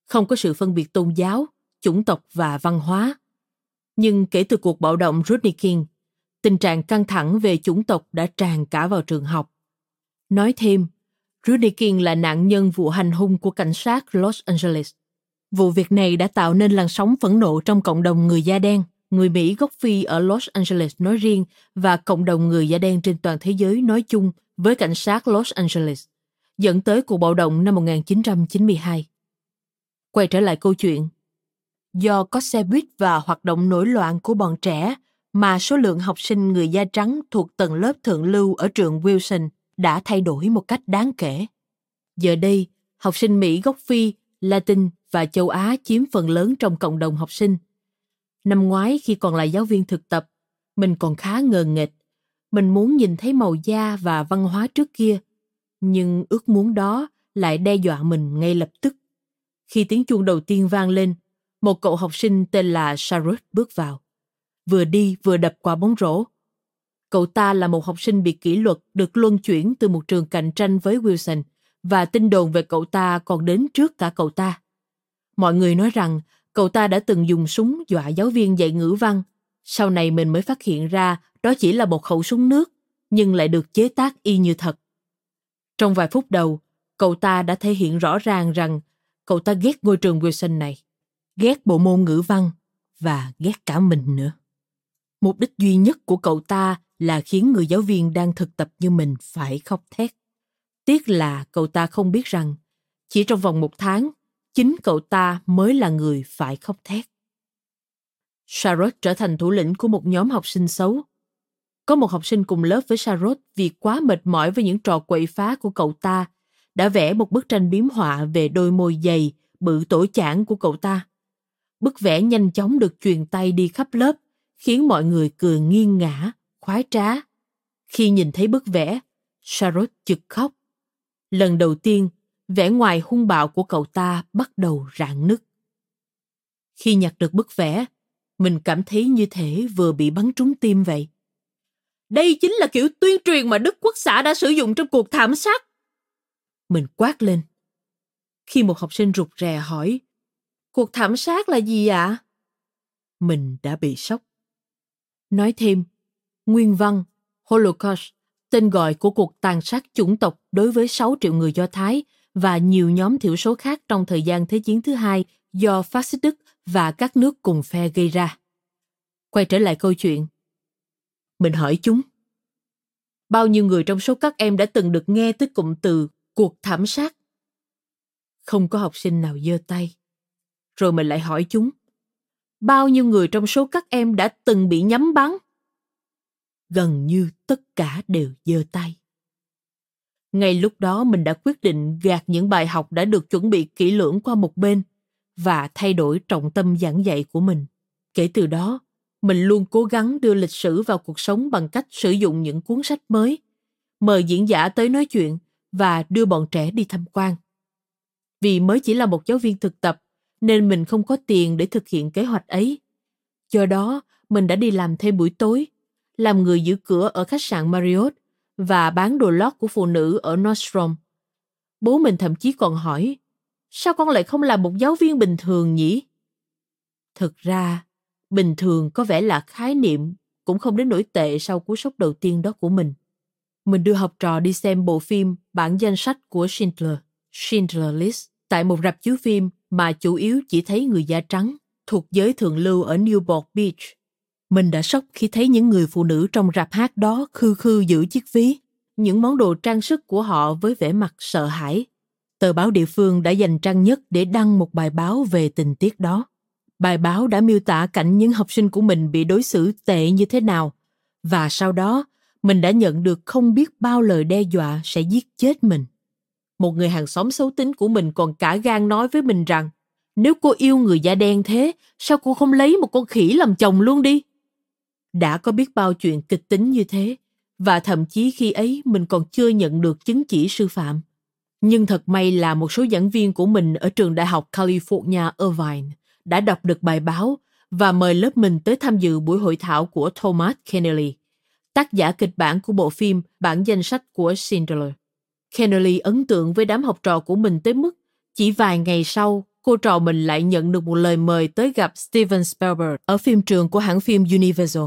[0.06, 1.46] Không có sự phân biệt tôn giáo,
[1.80, 3.14] chủng tộc và văn hóa.
[4.00, 5.84] Nhưng kể từ cuộc bạo động Rodney King,
[6.42, 9.50] tình trạng căng thẳng về chủng tộc đã tràn cả vào trường học.
[10.28, 10.86] Nói thêm,
[11.46, 14.90] Rodney King là nạn nhân vụ hành hung của cảnh sát Los Angeles.
[15.50, 18.58] Vụ việc này đã tạo nên làn sóng phẫn nộ trong cộng đồng người da
[18.58, 22.78] đen, người Mỹ gốc Phi ở Los Angeles nói riêng và cộng đồng người da
[22.78, 26.06] đen trên toàn thế giới nói chung với cảnh sát Los Angeles,
[26.58, 29.06] dẫn tới cuộc bạo động năm 1992.
[30.10, 31.08] Quay trở lại câu chuyện,
[31.94, 34.94] Do có xe buýt và hoạt động nổi loạn của bọn trẻ
[35.32, 39.00] mà số lượng học sinh người da trắng thuộc tầng lớp thượng lưu ở trường
[39.00, 41.46] Wilson đã thay đổi một cách đáng kể.
[42.16, 46.76] Giờ đây, học sinh Mỹ gốc Phi, Latin và châu Á chiếm phần lớn trong
[46.76, 47.56] cộng đồng học sinh.
[48.44, 50.26] Năm ngoái khi còn là giáo viên thực tập,
[50.76, 51.92] mình còn khá ngờ nghệch.
[52.50, 55.18] Mình muốn nhìn thấy màu da và văn hóa trước kia,
[55.80, 58.96] nhưng ước muốn đó lại đe dọa mình ngay lập tức.
[59.68, 61.14] Khi tiếng chuông đầu tiên vang lên,
[61.60, 64.00] một cậu học sinh tên là Sharut bước vào.
[64.66, 66.24] Vừa đi vừa đập quả bóng rổ.
[67.10, 70.26] Cậu ta là một học sinh bị kỷ luật được luân chuyển từ một trường
[70.26, 71.42] cạnh tranh với Wilson
[71.82, 74.60] và tin đồn về cậu ta còn đến trước cả cậu ta.
[75.36, 76.20] Mọi người nói rằng
[76.52, 79.22] cậu ta đã từng dùng súng dọa giáo viên dạy ngữ văn.
[79.64, 82.72] Sau này mình mới phát hiện ra đó chỉ là một khẩu súng nước,
[83.10, 84.78] nhưng lại được chế tác y như thật.
[85.78, 86.60] Trong vài phút đầu,
[86.96, 88.80] cậu ta đã thể hiện rõ ràng rằng
[89.26, 90.76] cậu ta ghét ngôi trường Wilson này,
[91.36, 92.50] ghét bộ môn ngữ văn
[93.00, 94.32] và ghét cả mình nữa.
[95.20, 98.70] Mục đích duy nhất của cậu ta là khiến người giáo viên đang thực tập
[98.78, 100.14] như mình phải khóc thét.
[100.84, 102.54] Tiếc là cậu ta không biết rằng
[103.08, 104.10] chỉ trong vòng một tháng,
[104.54, 107.06] chính cậu ta mới là người phải khóc thét.
[108.46, 111.02] Charlotte trở thành thủ lĩnh của một nhóm học sinh xấu.
[111.86, 114.98] Có một học sinh cùng lớp với Charlotte vì quá mệt mỏi với những trò
[114.98, 116.26] quậy phá của cậu ta,
[116.74, 120.56] đã vẽ một bức tranh biếm họa về đôi môi dày, bự tổ chảng của
[120.56, 121.06] cậu ta.
[121.80, 124.16] Bức vẽ nhanh chóng được truyền tay đi khắp lớp,
[124.56, 127.14] khiến mọi người cười nghiêng ngã, khoái trá.
[127.86, 129.00] Khi nhìn thấy bức vẽ,
[129.40, 130.52] Charlotte chực khóc.
[131.30, 132.08] Lần đầu tiên,
[132.48, 135.42] vẻ ngoài hung bạo của cậu ta bắt đầu rạn nứt.
[136.76, 137.84] Khi nhặt được bức vẽ,
[138.38, 141.08] mình cảm thấy như thể vừa bị bắn trúng tim vậy.
[142.08, 145.10] Đây chính là kiểu tuyên truyền mà Đức Quốc xã đã sử dụng trong cuộc
[145.10, 145.66] thảm sát.
[146.68, 147.42] Mình quát lên.
[148.46, 150.00] Khi một học sinh rụt rè hỏi,
[150.72, 152.18] cuộc thảm sát là gì ạ?
[153.20, 154.22] Mình đã bị sốc.
[155.30, 155.84] Nói thêm,
[156.46, 157.04] nguyên văn,
[157.44, 158.02] Holocaust,
[158.50, 162.04] tên gọi của cuộc tàn sát chủng tộc đối với 6 triệu người Do Thái
[162.34, 166.06] và nhiều nhóm thiểu số khác trong thời gian Thế chiến thứ hai do phát
[166.06, 166.34] xít Đức
[166.66, 168.38] và các nước cùng phe gây ra.
[169.30, 170.26] Quay trở lại câu chuyện.
[171.38, 172.00] Mình hỏi chúng.
[173.28, 176.56] Bao nhiêu người trong số các em đã từng được nghe tới cụm từ cuộc
[176.62, 177.16] thảm sát?
[178.46, 179.94] Không có học sinh nào giơ tay.
[180.80, 181.70] Rồi mình lại hỏi chúng.
[182.60, 185.30] Bao nhiêu người trong số các em đã từng bị nhắm bắn?
[186.68, 188.96] Gần như tất cả đều giơ tay.
[190.32, 193.64] Ngay lúc đó mình đã quyết định gạt những bài học đã được chuẩn bị
[193.64, 194.82] kỹ lưỡng qua một bên
[195.36, 197.66] và thay đổi trọng tâm giảng dạy của mình.
[198.14, 198.80] Kể từ đó,
[199.22, 202.60] mình luôn cố gắng đưa lịch sử vào cuộc sống bằng cách sử dụng những
[202.60, 203.38] cuốn sách mới,
[204.00, 205.38] mời diễn giả tới nói chuyện
[205.72, 207.36] và đưa bọn trẻ đi tham quan.
[208.40, 210.02] Vì mới chỉ là một giáo viên thực tập,
[210.40, 212.80] nên mình không có tiền để thực hiện kế hoạch ấy.
[213.52, 215.66] Do đó, mình đã đi làm thêm buổi tối,
[216.16, 218.14] làm người giữ cửa ở khách sạn Marriott
[218.56, 220.96] và bán đồ lót của phụ nữ ở Nordstrom.
[221.80, 223.16] Bố mình thậm chí còn hỏi,
[223.70, 226.02] sao con lại không làm một giáo viên bình thường nhỉ?
[227.14, 227.86] Thực ra,
[228.30, 231.94] bình thường có vẻ là khái niệm cũng không đến nổi tệ sau cú sốc
[231.98, 232.94] đầu tiên đó của mình.
[233.64, 236.98] Mình đưa học trò đi xem bộ phim bản danh sách của Schindler,
[237.32, 241.56] Schindler List, tại một rạp chiếu phim mà chủ yếu chỉ thấy người da trắng,
[241.86, 243.80] thuộc giới thượng lưu ở Newport Beach.
[244.50, 247.80] Mình đã sốc khi thấy những người phụ nữ trong rạp hát đó khư khư
[247.80, 248.56] giữ chiếc ví,
[248.96, 251.86] những món đồ trang sức của họ với vẻ mặt sợ hãi.
[252.38, 255.74] Tờ báo địa phương đã dành trang nhất để đăng một bài báo về tình
[255.74, 256.26] tiết đó.
[256.78, 260.10] Bài báo đã miêu tả cảnh những học sinh của mình bị đối xử tệ
[260.10, 260.72] như thế nào.
[261.22, 262.04] Và sau đó,
[262.42, 265.86] mình đã nhận được không biết bao lời đe dọa sẽ giết chết mình.
[266.60, 269.70] Một người hàng xóm xấu tính của mình còn cả gan nói với mình rằng
[270.16, 273.54] nếu cô yêu người da đen thế, sao cô không lấy một con khỉ làm
[273.54, 274.22] chồng luôn đi?
[275.12, 277.16] Đã có biết bao chuyện kịch tính như thế,
[277.58, 281.00] và thậm chí khi ấy mình còn chưa nhận được chứng chỉ sư phạm.
[281.60, 285.30] Nhưng thật may là một số giảng viên của mình ở trường đại học California
[285.38, 285.88] Irvine
[286.24, 287.38] đã đọc được bài báo
[287.70, 291.14] và mời lớp mình tới tham dự buổi hội thảo của Thomas kennedy
[291.74, 294.92] tác giả kịch bản của bộ phim Bản danh sách của Schindler.
[295.56, 297.96] Kennedy ấn tượng với đám học trò của mình tới mức
[298.34, 301.92] chỉ vài ngày sau, cô trò mình lại nhận được một lời mời tới gặp
[301.96, 304.84] Steven Spielberg ở phim trường của hãng phim Universal.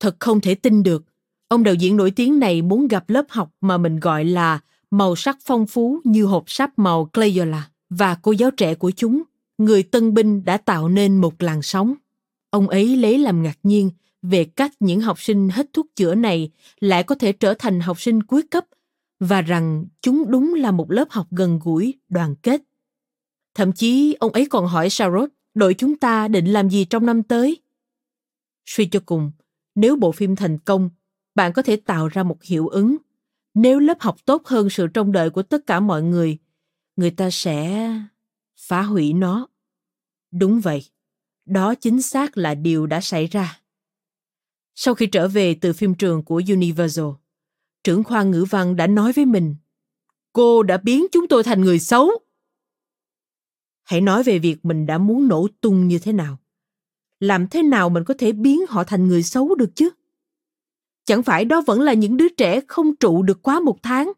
[0.00, 1.04] Thật không thể tin được,
[1.48, 5.16] ông đạo diễn nổi tiếng này muốn gặp lớp học mà mình gọi là màu
[5.16, 9.22] sắc phong phú như hộp sáp màu Crayola và cô giáo trẻ của chúng,
[9.58, 11.94] người tân binh đã tạo nên một làn sóng.
[12.50, 13.90] Ông ấy lấy làm ngạc nhiên
[14.22, 18.00] về cách những học sinh hết thuốc chữa này lại có thể trở thành học
[18.00, 18.64] sinh cuối cấp
[19.24, 22.62] và rằng chúng đúng là một lớp học gần gũi, đoàn kết.
[23.54, 27.22] Thậm chí ông ấy còn hỏi Sarot đội chúng ta định làm gì trong năm
[27.22, 27.62] tới.
[28.66, 29.32] Suy cho cùng,
[29.74, 30.90] nếu bộ phim thành công,
[31.34, 32.96] bạn có thể tạo ra một hiệu ứng.
[33.54, 36.38] Nếu lớp học tốt hơn sự trông đợi của tất cả mọi người,
[36.96, 37.88] người ta sẽ
[38.56, 39.48] phá hủy nó.
[40.30, 40.84] Đúng vậy,
[41.44, 43.60] đó chính xác là điều đã xảy ra.
[44.74, 47.06] Sau khi trở về từ phim trường của Universal,
[47.84, 49.56] trưởng khoa ngữ văn đã nói với mình,
[50.32, 52.10] cô đã biến chúng tôi thành người xấu.
[53.82, 56.38] Hãy nói về việc mình đã muốn nổ tung như thế nào.
[57.20, 59.90] Làm thế nào mình có thể biến họ thành người xấu được chứ?
[61.04, 64.12] Chẳng phải đó vẫn là những đứa trẻ không trụ được quá một tháng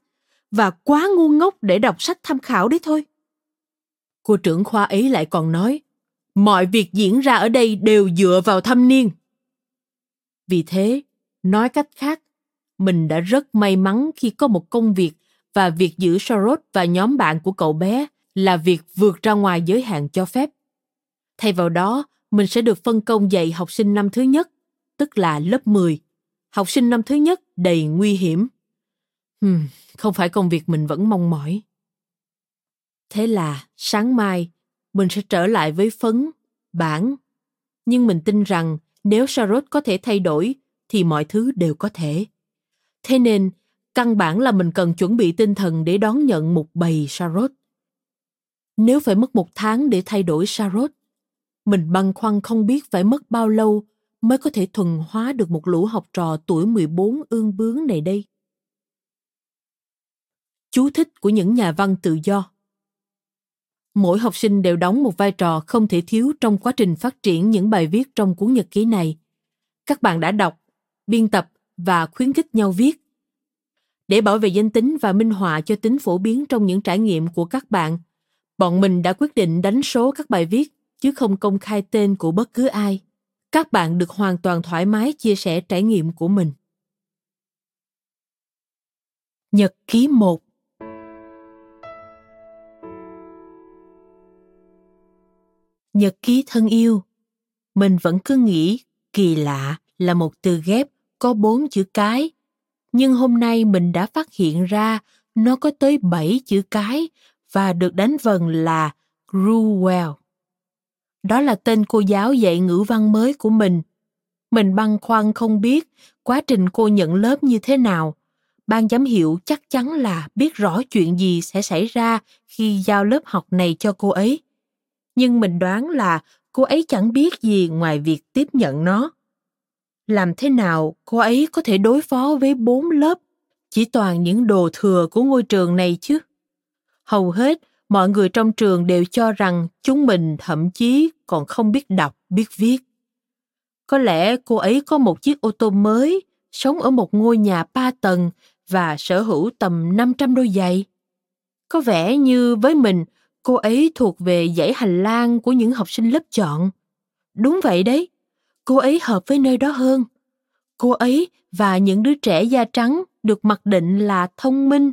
[0.51, 3.05] và quá ngu ngốc để đọc sách tham khảo đấy thôi.
[4.23, 5.81] Cô trưởng khoa ấy lại còn nói,
[6.35, 9.11] mọi việc diễn ra ở đây đều dựa vào thâm niên.
[10.47, 11.03] Vì thế,
[11.43, 12.21] nói cách khác,
[12.79, 15.13] mình đã rất may mắn khi có một công việc
[15.55, 19.63] và việc giữ Soros và nhóm bạn của cậu bé là việc vượt ra ngoài
[19.63, 20.51] giới hạn cho phép.
[21.39, 24.51] Thay vào đó, mình sẽ được phân công dạy học sinh năm thứ nhất,
[24.97, 26.01] tức là lớp 10.
[26.51, 28.49] Học sinh năm thứ nhất đầy nguy hiểm.
[29.41, 29.61] Hmm,
[29.99, 31.63] không phải công việc mình vẫn mong mỏi.
[33.11, 34.51] Thế là sáng mai
[34.93, 36.31] mình sẽ trở lại với phấn,
[36.73, 37.15] bản.
[37.87, 40.55] Nhưng mình tin rằng nếu Sarot có thể thay đổi
[40.89, 42.25] thì mọi thứ đều có thể.
[43.05, 43.51] Thế nên,
[43.95, 47.55] căn bản là mình cần chuẩn bị tinh thần để đón nhận một bầy Charlotte.
[48.77, 50.95] Nếu phải mất một tháng để thay đổi Charlotte,
[51.65, 53.85] mình băn khoăn không biết phải mất bao lâu
[54.21, 58.01] mới có thể thuần hóa được một lũ học trò tuổi 14 ương bướng này
[58.01, 58.25] đây.
[60.71, 62.51] Chú thích của những nhà văn tự do
[63.95, 67.23] Mỗi học sinh đều đóng một vai trò không thể thiếu trong quá trình phát
[67.23, 69.19] triển những bài viết trong cuốn nhật ký này.
[69.87, 70.61] Các bạn đã đọc,
[71.07, 73.01] biên tập và khuyến khích nhau viết.
[74.09, 76.99] Để bảo vệ danh tính và minh họa cho tính phổ biến trong những trải
[76.99, 77.99] nghiệm của các bạn,
[78.59, 82.17] bọn mình đã quyết định đánh số các bài viết chứ không công khai tên
[82.17, 83.01] của bất cứ ai.
[83.53, 86.53] Các bạn được hoàn toàn thoải mái chia sẻ trải nghiệm của mình.
[89.53, 90.43] Nhật ký 1
[95.93, 97.03] Nhật ký thân yêu
[97.75, 98.81] Mình vẫn cứ nghĩ
[99.13, 100.94] kỳ lạ là một từ ghép
[101.25, 102.31] có bốn chữ cái.
[102.93, 104.99] Nhưng hôm nay mình đã phát hiện ra
[105.35, 107.09] nó có tới bảy chữ cái
[107.53, 108.91] và được đánh vần là
[109.31, 110.15] Gruwell.
[111.23, 113.83] Đó là tên cô giáo dạy ngữ văn mới của mình.
[114.51, 115.89] Mình băn khoăn không biết
[116.23, 118.15] quá trình cô nhận lớp như thế nào.
[118.67, 123.05] Ban giám hiệu chắc chắn là biết rõ chuyện gì sẽ xảy ra khi giao
[123.05, 124.43] lớp học này cho cô ấy.
[125.17, 126.21] Nhưng mình đoán là
[126.53, 129.11] cô ấy chẳng biết gì ngoài việc tiếp nhận nó.
[130.07, 133.19] Làm thế nào cô ấy có thể đối phó với bốn lớp
[133.71, 136.19] chỉ toàn những đồ thừa của ngôi trường này chứ?
[137.05, 141.73] Hầu hết mọi người trong trường đều cho rằng chúng mình thậm chí còn không
[141.73, 142.79] biết đọc, biết viết.
[143.87, 147.65] Có lẽ cô ấy có một chiếc ô tô mới, sống ở một ngôi nhà
[147.75, 148.31] ba tầng
[148.69, 150.85] và sở hữu tầm 500 đôi giày.
[151.69, 153.05] Có vẻ như với mình,
[153.43, 156.71] cô ấy thuộc về dãy hành lang của những học sinh lớp chọn.
[157.35, 158.09] Đúng vậy đấy,
[158.65, 160.05] cô ấy hợp với nơi đó hơn.
[160.79, 164.93] Cô ấy và những đứa trẻ da trắng được mặc định là thông minh,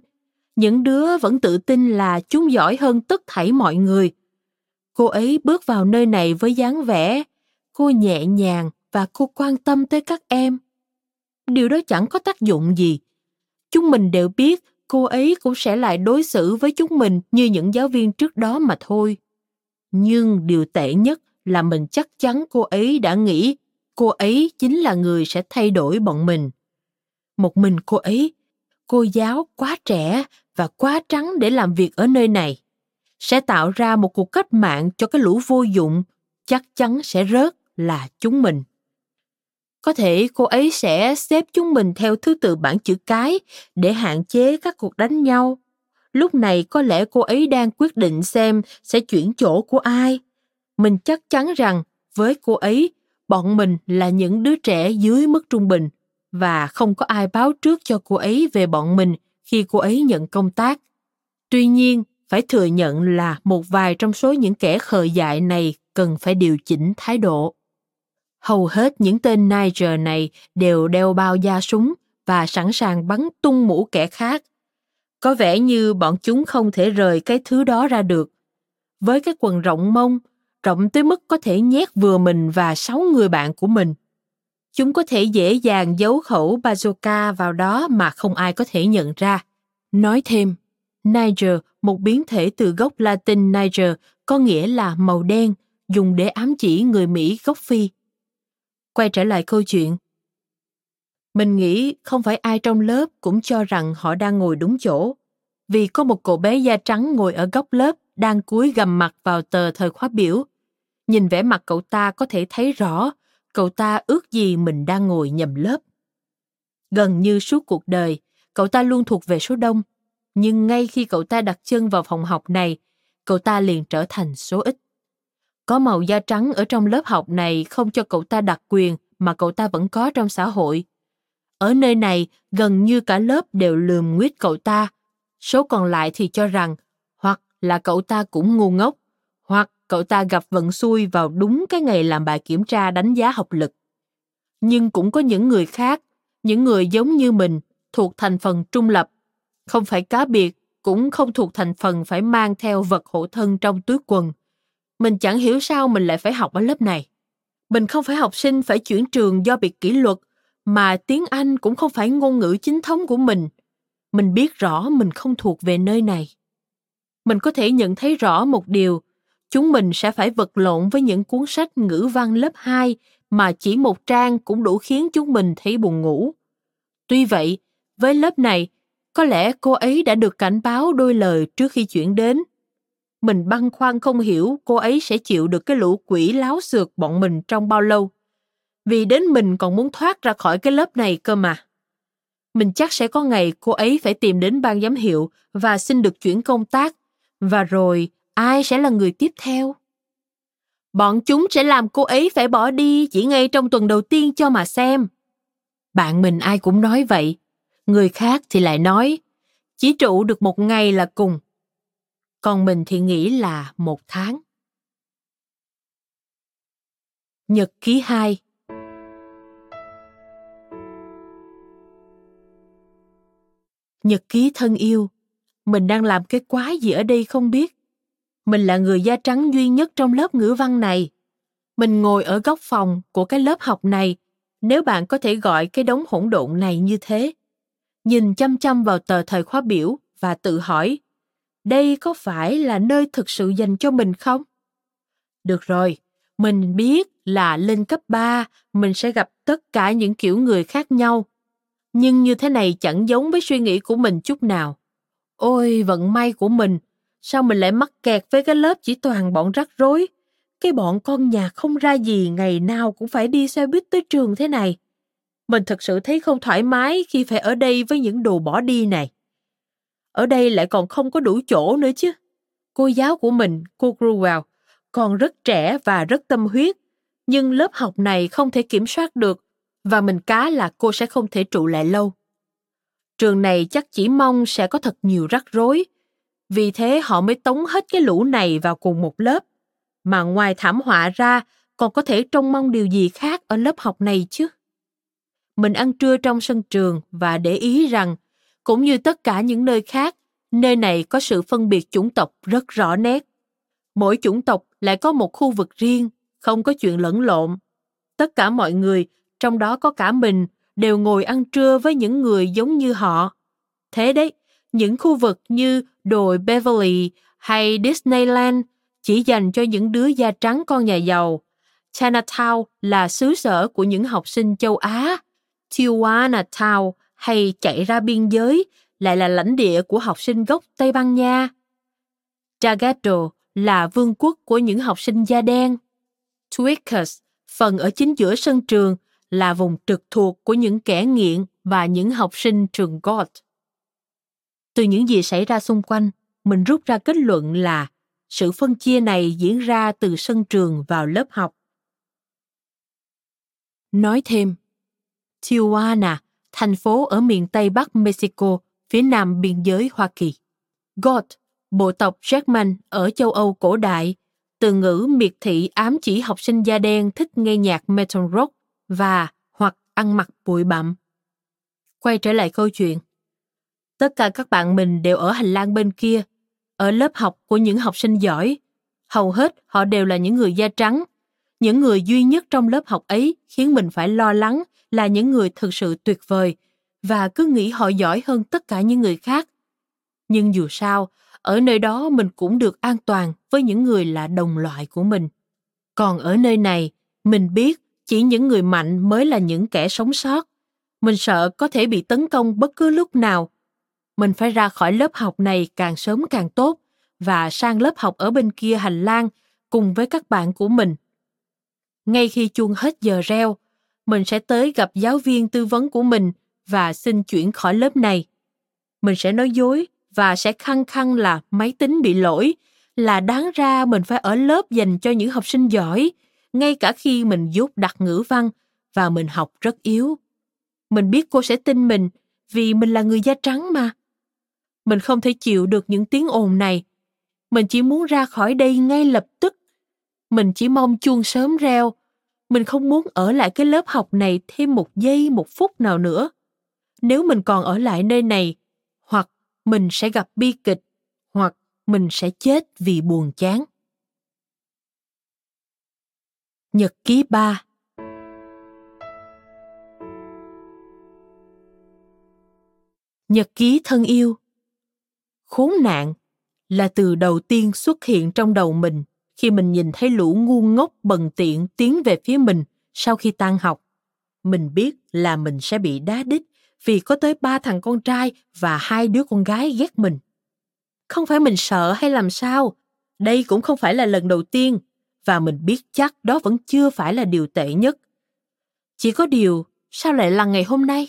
[0.55, 4.11] những đứa vẫn tự tin là chúng giỏi hơn tất thảy mọi người.
[4.93, 7.23] Cô ấy bước vào nơi này với dáng vẻ,
[7.73, 10.57] cô nhẹ nhàng và cô quan tâm tới các em.
[11.47, 12.99] Điều đó chẳng có tác dụng gì.
[13.71, 17.45] Chúng mình đều biết cô ấy cũng sẽ lại đối xử với chúng mình như
[17.45, 19.17] những giáo viên trước đó mà thôi.
[19.91, 23.55] Nhưng điều tệ nhất là mình chắc chắn cô ấy đã nghĩ
[23.95, 26.51] cô ấy chính là người sẽ thay đổi bọn mình.
[27.37, 28.33] Một mình cô ấy,
[28.87, 30.23] cô giáo quá trẻ
[30.55, 32.57] và quá trắng để làm việc ở nơi này.
[33.19, 36.03] Sẽ tạo ra một cuộc cách mạng cho cái lũ vô dụng
[36.45, 38.63] chắc chắn sẽ rớt là chúng mình.
[39.81, 43.39] Có thể cô ấy sẽ xếp chúng mình theo thứ tự bảng chữ cái
[43.75, 45.57] để hạn chế các cuộc đánh nhau.
[46.13, 50.19] Lúc này có lẽ cô ấy đang quyết định xem sẽ chuyển chỗ của ai.
[50.77, 51.83] Mình chắc chắn rằng
[52.15, 52.93] với cô ấy
[53.31, 55.89] bọn mình là những đứa trẻ dưới mức trung bình
[56.31, 60.01] và không có ai báo trước cho cô ấy về bọn mình khi cô ấy
[60.01, 60.79] nhận công tác.
[61.49, 65.73] Tuy nhiên, phải thừa nhận là một vài trong số những kẻ khờ dại này
[65.93, 67.55] cần phải điều chỉnh thái độ.
[68.39, 71.93] Hầu hết những tên Niger này đều đeo bao da súng
[72.25, 74.43] và sẵn sàng bắn tung mũ kẻ khác.
[75.19, 78.31] Có vẻ như bọn chúng không thể rời cái thứ đó ra được.
[78.99, 80.19] Với cái quần rộng mông,
[80.63, 83.93] rộng tới mức có thể nhét vừa mình và sáu người bạn của mình.
[84.73, 88.85] Chúng có thể dễ dàng giấu khẩu bazooka vào đó mà không ai có thể
[88.85, 89.45] nhận ra.
[89.91, 90.55] Nói thêm,
[91.03, 93.93] Niger, một biến thể từ gốc Latin Niger,
[94.25, 95.53] có nghĩa là màu đen,
[95.87, 97.89] dùng để ám chỉ người Mỹ gốc Phi.
[98.93, 99.97] Quay trở lại câu chuyện.
[101.33, 105.15] Mình nghĩ không phải ai trong lớp cũng cho rằng họ đang ngồi đúng chỗ.
[105.67, 109.15] Vì có một cậu bé da trắng ngồi ở góc lớp đang cúi gầm mặt
[109.23, 110.43] vào tờ thời khóa biểu.
[111.07, 113.11] Nhìn vẻ mặt cậu ta có thể thấy rõ
[113.53, 115.77] cậu ta ước gì mình đang ngồi nhầm lớp.
[116.91, 118.19] Gần như suốt cuộc đời,
[118.53, 119.81] cậu ta luôn thuộc về số đông,
[120.35, 122.77] nhưng ngay khi cậu ta đặt chân vào phòng học này,
[123.25, 124.77] cậu ta liền trở thành số ít.
[125.65, 128.97] Có màu da trắng ở trong lớp học này không cho cậu ta đặc quyền
[129.19, 130.83] mà cậu ta vẫn có trong xã hội.
[131.57, 134.87] Ở nơi này, gần như cả lớp đều lườm nguyết cậu ta.
[135.39, 136.75] Số còn lại thì cho rằng
[137.17, 138.95] hoặc là cậu ta cũng ngu ngốc,
[139.41, 143.13] hoặc cậu ta gặp vận xui vào đúng cái ngày làm bài kiểm tra đánh
[143.13, 143.71] giá học lực.
[144.61, 146.01] Nhưng cũng có những người khác,
[146.43, 147.59] những người giống như mình,
[147.93, 149.09] thuộc thành phần trung lập,
[149.67, 153.57] không phải cá biệt, cũng không thuộc thành phần phải mang theo vật hộ thân
[153.57, 154.31] trong túi quần.
[154.99, 157.07] Mình chẳng hiểu sao mình lại phải học ở lớp này.
[157.69, 160.17] Mình không phải học sinh phải chuyển trường do bị kỷ luật,
[160.65, 163.49] mà tiếng Anh cũng không phải ngôn ngữ chính thống của mình.
[164.11, 166.29] Mình biết rõ mình không thuộc về nơi này.
[167.25, 169.01] Mình có thể nhận thấy rõ một điều,
[169.51, 172.95] chúng mình sẽ phải vật lộn với những cuốn sách ngữ văn lớp 2
[173.29, 176.33] mà chỉ một trang cũng đủ khiến chúng mình thấy buồn ngủ.
[177.07, 177.57] Tuy vậy,
[177.97, 178.67] với lớp này,
[179.13, 182.37] có lẽ cô ấy đã được cảnh báo đôi lời trước khi chuyển đến.
[183.21, 186.91] Mình băn khoăn không hiểu cô ấy sẽ chịu được cái lũ quỷ láo xược
[186.97, 188.09] bọn mình trong bao lâu.
[188.85, 191.65] Vì đến mình còn muốn thoát ra khỏi cái lớp này cơ mà.
[192.53, 196.01] Mình chắc sẽ có ngày cô ấy phải tìm đến ban giám hiệu và xin
[196.01, 196.95] được chuyển công tác.
[197.39, 199.75] Và rồi, ai sẽ là người tiếp theo?
[200.93, 204.33] Bọn chúng sẽ làm cô ấy phải bỏ đi chỉ ngay trong tuần đầu tiên
[204.33, 205.07] cho mà xem.
[205.93, 207.37] Bạn mình ai cũng nói vậy.
[207.85, 209.17] Người khác thì lại nói,
[209.77, 211.39] chỉ trụ được một ngày là cùng.
[212.41, 214.39] Còn mình thì nghĩ là một tháng.
[217.47, 218.37] Nhật ký 2
[224.03, 225.09] Nhật ký thân yêu,
[225.65, 227.80] mình đang làm cái quái gì ở đây không biết.
[228.51, 231.09] Mình là người da trắng duy nhất trong lớp ngữ văn này.
[231.77, 234.15] Mình ngồi ở góc phòng của cái lớp học này,
[234.61, 237.33] nếu bạn có thể gọi cái đống hỗn độn này như thế.
[238.03, 240.99] Nhìn chăm chăm vào tờ thời khóa biểu và tự hỏi,
[241.63, 244.43] đây có phải là nơi thực sự dành cho mình không?
[245.43, 245.97] Được rồi,
[246.37, 250.91] mình biết là lên cấp 3 mình sẽ gặp tất cả những kiểu người khác
[250.91, 251.25] nhau.
[251.93, 254.77] Nhưng như thế này chẳng giống với suy nghĩ của mình chút nào.
[255.35, 256.79] Ôi, vận may của mình
[257.21, 260.07] Sao mình lại mắc kẹt với cái lớp chỉ toàn bọn rắc rối?
[260.61, 264.01] Cái bọn con nhà không ra gì ngày nào cũng phải đi xe buýt tới
[264.09, 264.77] trường thế này.
[265.47, 268.61] Mình thật sự thấy không thoải mái khi phải ở đây với những đồ bỏ
[268.61, 269.09] đi này.
[270.11, 272.11] Ở đây lại còn không có đủ chỗ nữa chứ.
[272.73, 274.41] Cô giáo của mình, cô Gruwell,
[274.91, 276.77] còn rất trẻ và rất tâm huyết.
[277.27, 279.45] Nhưng lớp học này không thể kiểm soát được
[279.83, 282.13] và mình cá là cô sẽ không thể trụ lại lâu.
[283.17, 285.85] Trường này chắc chỉ mong sẽ có thật nhiều rắc rối
[286.53, 289.43] vì thế họ mới tống hết cái lũ này vào cùng một lớp.
[290.03, 291.41] Mà ngoài thảm họa ra,
[291.77, 294.47] còn có thể trông mong điều gì khác ở lớp học này chứ?
[295.55, 298.15] Mình ăn trưa trong sân trường và để ý rằng,
[298.63, 300.15] cũng như tất cả những nơi khác,
[300.51, 303.25] nơi này có sự phân biệt chủng tộc rất rõ nét.
[303.95, 307.57] Mỗi chủng tộc lại có một khu vực riêng, không có chuyện lẫn lộn.
[308.17, 309.05] Tất cả mọi người,
[309.39, 313.35] trong đó có cả mình, đều ngồi ăn trưa với những người giống như họ.
[313.91, 314.31] Thế đấy,
[314.71, 318.65] những khu vực như đồi Beverly hay Disneyland
[319.01, 321.41] chỉ dành cho những đứa da trắng con nhà giàu.
[321.93, 325.17] Chinatown là xứ sở của những học sinh châu Á.
[325.73, 328.65] Tijuana Town hay chạy ra biên giới
[328.99, 331.49] lại là lãnh địa của học sinh gốc Tây Ban Nha.
[332.61, 335.77] Jagato là vương quốc của những học sinh da đen.
[336.55, 337.19] Tweakers,
[337.51, 338.95] phần ở chính giữa sân trường,
[339.29, 343.31] là vùng trực thuộc của những kẻ nghiện và những học sinh trường Goth.
[344.73, 346.11] Từ những gì xảy ra xung quanh,
[346.43, 347.87] mình rút ra kết luận là
[348.29, 351.55] sự phân chia này diễn ra từ sân trường vào lớp học.
[353.91, 354.55] Nói thêm,
[355.41, 356.17] Tijuana,
[356.51, 358.57] thành phố ở miền Tây Bắc Mexico,
[358.89, 360.33] phía nam biên giới Hoa Kỳ.
[360.95, 361.27] Goth,
[361.71, 364.15] bộ tộc German ở châu Âu cổ đại,
[364.59, 368.53] từ ngữ miệt thị ám chỉ học sinh da đen thích nghe nhạc metal rock
[368.87, 370.95] và hoặc ăn mặc bụi bặm.
[371.99, 372.99] Quay trở lại câu chuyện.
[374.01, 376.21] Tất cả các bạn mình đều ở hành lang bên kia,
[376.77, 378.57] ở lớp học của những học sinh giỏi.
[379.09, 381.03] Hầu hết họ đều là những người da trắng.
[381.59, 385.31] Những người duy nhất trong lớp học ấy khiến mình phải lo lắng là những
[385.31, 386.55] người thực sự tuyệt vời
[387.03, 389.49] và cứ nghĩ họ giỏi hơn tất cả những người khác.
[390.27, 391.09] Nhưng dù sao,
[391.41, 395.03] ở nơi đó mình cũng được an toàn với những người là đồng loại của
[395.03, 395.29] mình.
[395.95, 396.91] Còn ở nơi này,
[397.23, 400.47] mình biết chỉ những người mạnh mới là những kẻ sống sót.
[401.01, 403.49] Mình sợ có thể bị tấn công bất cứ lúc nào
[404.21, 406.79] mình phải ra khỏi lớp học này càng sớm càng tốt
[407.19, 409.29] và sang lớp học ở bên kia hành lang
[409.69, 410.95] cùng với các bạn của mình.
[412.05, 413.57] Ngay khi chuông hết giờ reo,
[414.05, 416.31] mình sẽ tới gặp giáo viên tư vấn của mình
[416.67, 418.25] và xin chuyển khỏi lớp này.
[419.01, 422.53] Mình sẽ nói dối và sẽ khăng khăng là máy tính bị lỗi,
[422.95, 426.11] là đáng ra mình phải ở lớp dành cho những học sinh giỏi,
[426.53, 428.49] ngay cả khi mình dốt đặt ngữ văn
[428.93, 430.17] và mình học rất yếu.
[430.89, 432.09] Mình biết cô sẽ tin mình
[432.51, 433.91] vì mình là người da trắng mà.
[434.91, 436.83] Mình không thể chịu được những tiếng ồn này.
[437.51, 439.57] Mình chỉ muốn ra khỏi đây ngay lập tức.
[440.29, 441.93] Mình chỉ mong chuông sớm reo.
[442.49, 445.97] Mình không muốn ở lại cái lớp học này thêm một giây một phút nào
[445.97, 446.29] nữa.
[447.01, 448.55] Nếu mình còn ở lại nơi này,
[449.01, 449.29] hoặc
[449.65, 450.81] mình sẽ gặp bi kịch
[451.33, 451.55] hoặc
[451.87, 453.63] mình sẽ chết vì buồn chán.
[456.73, 457.63] Nhật ký 3
[463.29, 464.37] Nhật ký thân yêu
[465.51, 466.13] Khốn nạn
[466.69, 469.03] là từ đầu tiên xuất hiện trong đầu mình
[469.37, 473.31] khi mình nhìn thấy lũ ngu ngốc bần tiện tiến về phía mình sau khi
[473.31, 473.81] tan học.
[474.43, 476.41] Mình biết là mình sẽ bị đá đít
[476.85, 480.19] vì có tới ba thằng con trai và hai đứa con gái ghét mình.
[481.09, 482.75] Không phải mình sợ hay làm sao,
[483.19, 484.79] đây cũng không phải là lần đầu tiên
[485.25, 487.97] và mình biết chắc đó vẫn chưa phải là điều tệ nhất.
[488.97, 491.07] Chỉ có điều, sao lại là ngày hôm nay?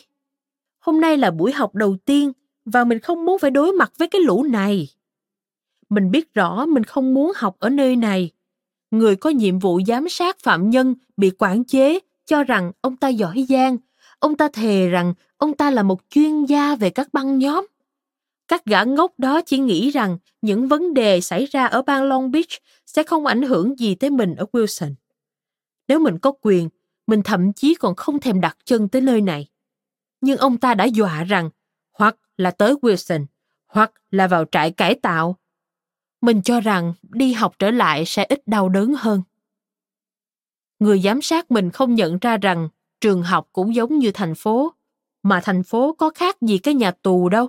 [0.78, 2.32] Hôm nay là buổi học đầu tiên
[2.64, 4.88] và mình không muốn phải đối mặt với cái lũ này.
[5.88, 8.30] Mình biết rõ mình không muốn học ở nơi này.
[8.90, 13.08] Người có nhiệm vụ giám sát phạm nhân bị quản chế cho rằng ông ta
[13.08, 13.76] giỏi giang.
[14.18, 17.66] Ông ta thề rằng ông ta là một chuyên gia về các băng nhóm.
[18.48, 22.30] Các gã ngốc đó chỉ nghĩ rằng những vấn đề xảy ra ở bang Long
[22.30, 22.50] Beach
[22.86, 24.94] sẽ không ảnh hưởng gì tới mình ở Wilson.
[25.88, 26.68] Nếu mình có quyền,
[27.06, 29.48] mình thậm chí còn không thèm đặt chân tới nơi này.
[30.20, 31.50] Nhưng ông ta đã dọa rằng
[31.92, 33.26] hoặc là tới Wilson,
[33.66, 35.36] hoặc là vào trại cải tạo.
[36.20, 39.22] Mình cho rằng đi học trở lại sẽ ít đau đớn hơn.
[40.78, 42.68] Người giám sát mình không nhận ra rằng
[43.00, 44.72] trường học cũng giống như thành phố,
[45.22, 47.48] mà thành phố có khác gì cái nhà tù đâu.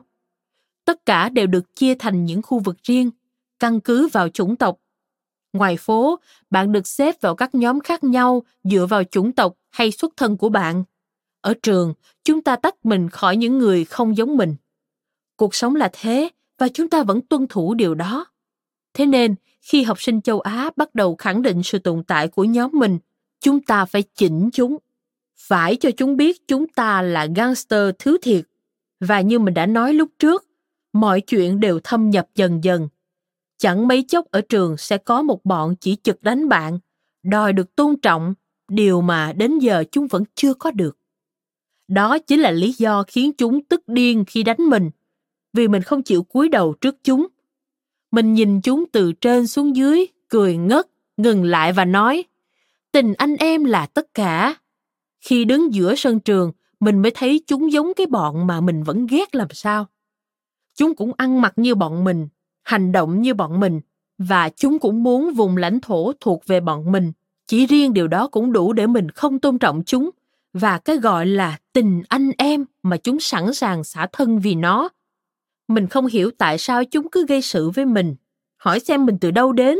[0.85, 3.11] Tất cả đều được chia thành những khu vực riêng,
[3.59, 4.77] căn cứ vào chủng tộc.
[5.53, 6.19] Ngoài phố,
[6.49, 10.37] bạn được xếp vào các nhóm khác nhau dựa vào chủng tộc hay xuất thân
[10.37, 10.83] của bạn.
[11.43, 14.55] Ở trường, chúng ta tách mình khỏi những người không giống mình.
[15.35, 18.25] Cuộc sống là thế và chúng ta vẫn tuân thủ điều đó.
[18.93, 22.43] Thế nên, khi học sinh châu Á bắt đầu khẳng định sự tồn tại của
[22.43, 22.99] nhóm mình,
[23.39, 24.77] chúng ta phải chỉnh chúng.
[25.37, 28.45] Phải cho chúng biết chúng ta là gangster thứ thiệt.
[28.99, 30.45] Và như mình đã nói lúc trước,
[30.93, 32.87] mọi chuyện đều thâm nhập dần dần.
[33.57, 36.79] Chẳng mấy chốc ở trường sẽ có một bọn chỉ chực đánh bạn,
[37.23, 38.33] đòi được tôn trọng,
[38.67, 40.97] điều mà đến giờ chúng vẫn chưa có được.
[41.93, 44.89] Đó chính là lý do khiến chúng tức điên khi đánh mình,
[45.53, 47.27] vì mình không chịu cúi đầu trước chúng.
[48.11, 50.87] Mình nhìn chúng từ trên xuống dưới, cười ngất,
[51.17, 52.23] ngừng lại và nói,
[52.91, 54.55] tình anh em là tất cả.
[55.19, 59.07] Khi đứng giữa sân trường, mình mới thấy chúng giống cái bọn mà mình vẫn
[59.07, 59.87] ghét làm sao.
[60.75, 62.27] Chúng cũng ăn mặc như bọn mình,
[62.63, 63.81] hành động như bọn mình,
[64.17, 67.11] và chúng cũng muốn vùng lãnh thổ thuộc về bọn mình.
[67.47, 70.09] Chỉ riêng điều đó cũng đủ để mình không tôn trọng chúng,
[70.53, 74.89] và cái gọi là tình anh em mà chúng sẵn sàng xả thân vì nó.
[75.67, 78.15] Mình không hiểu tại sao chúng cứ gây sự với mình.
[78.57, 79.77] Hỏi xem mình từ đâu đến.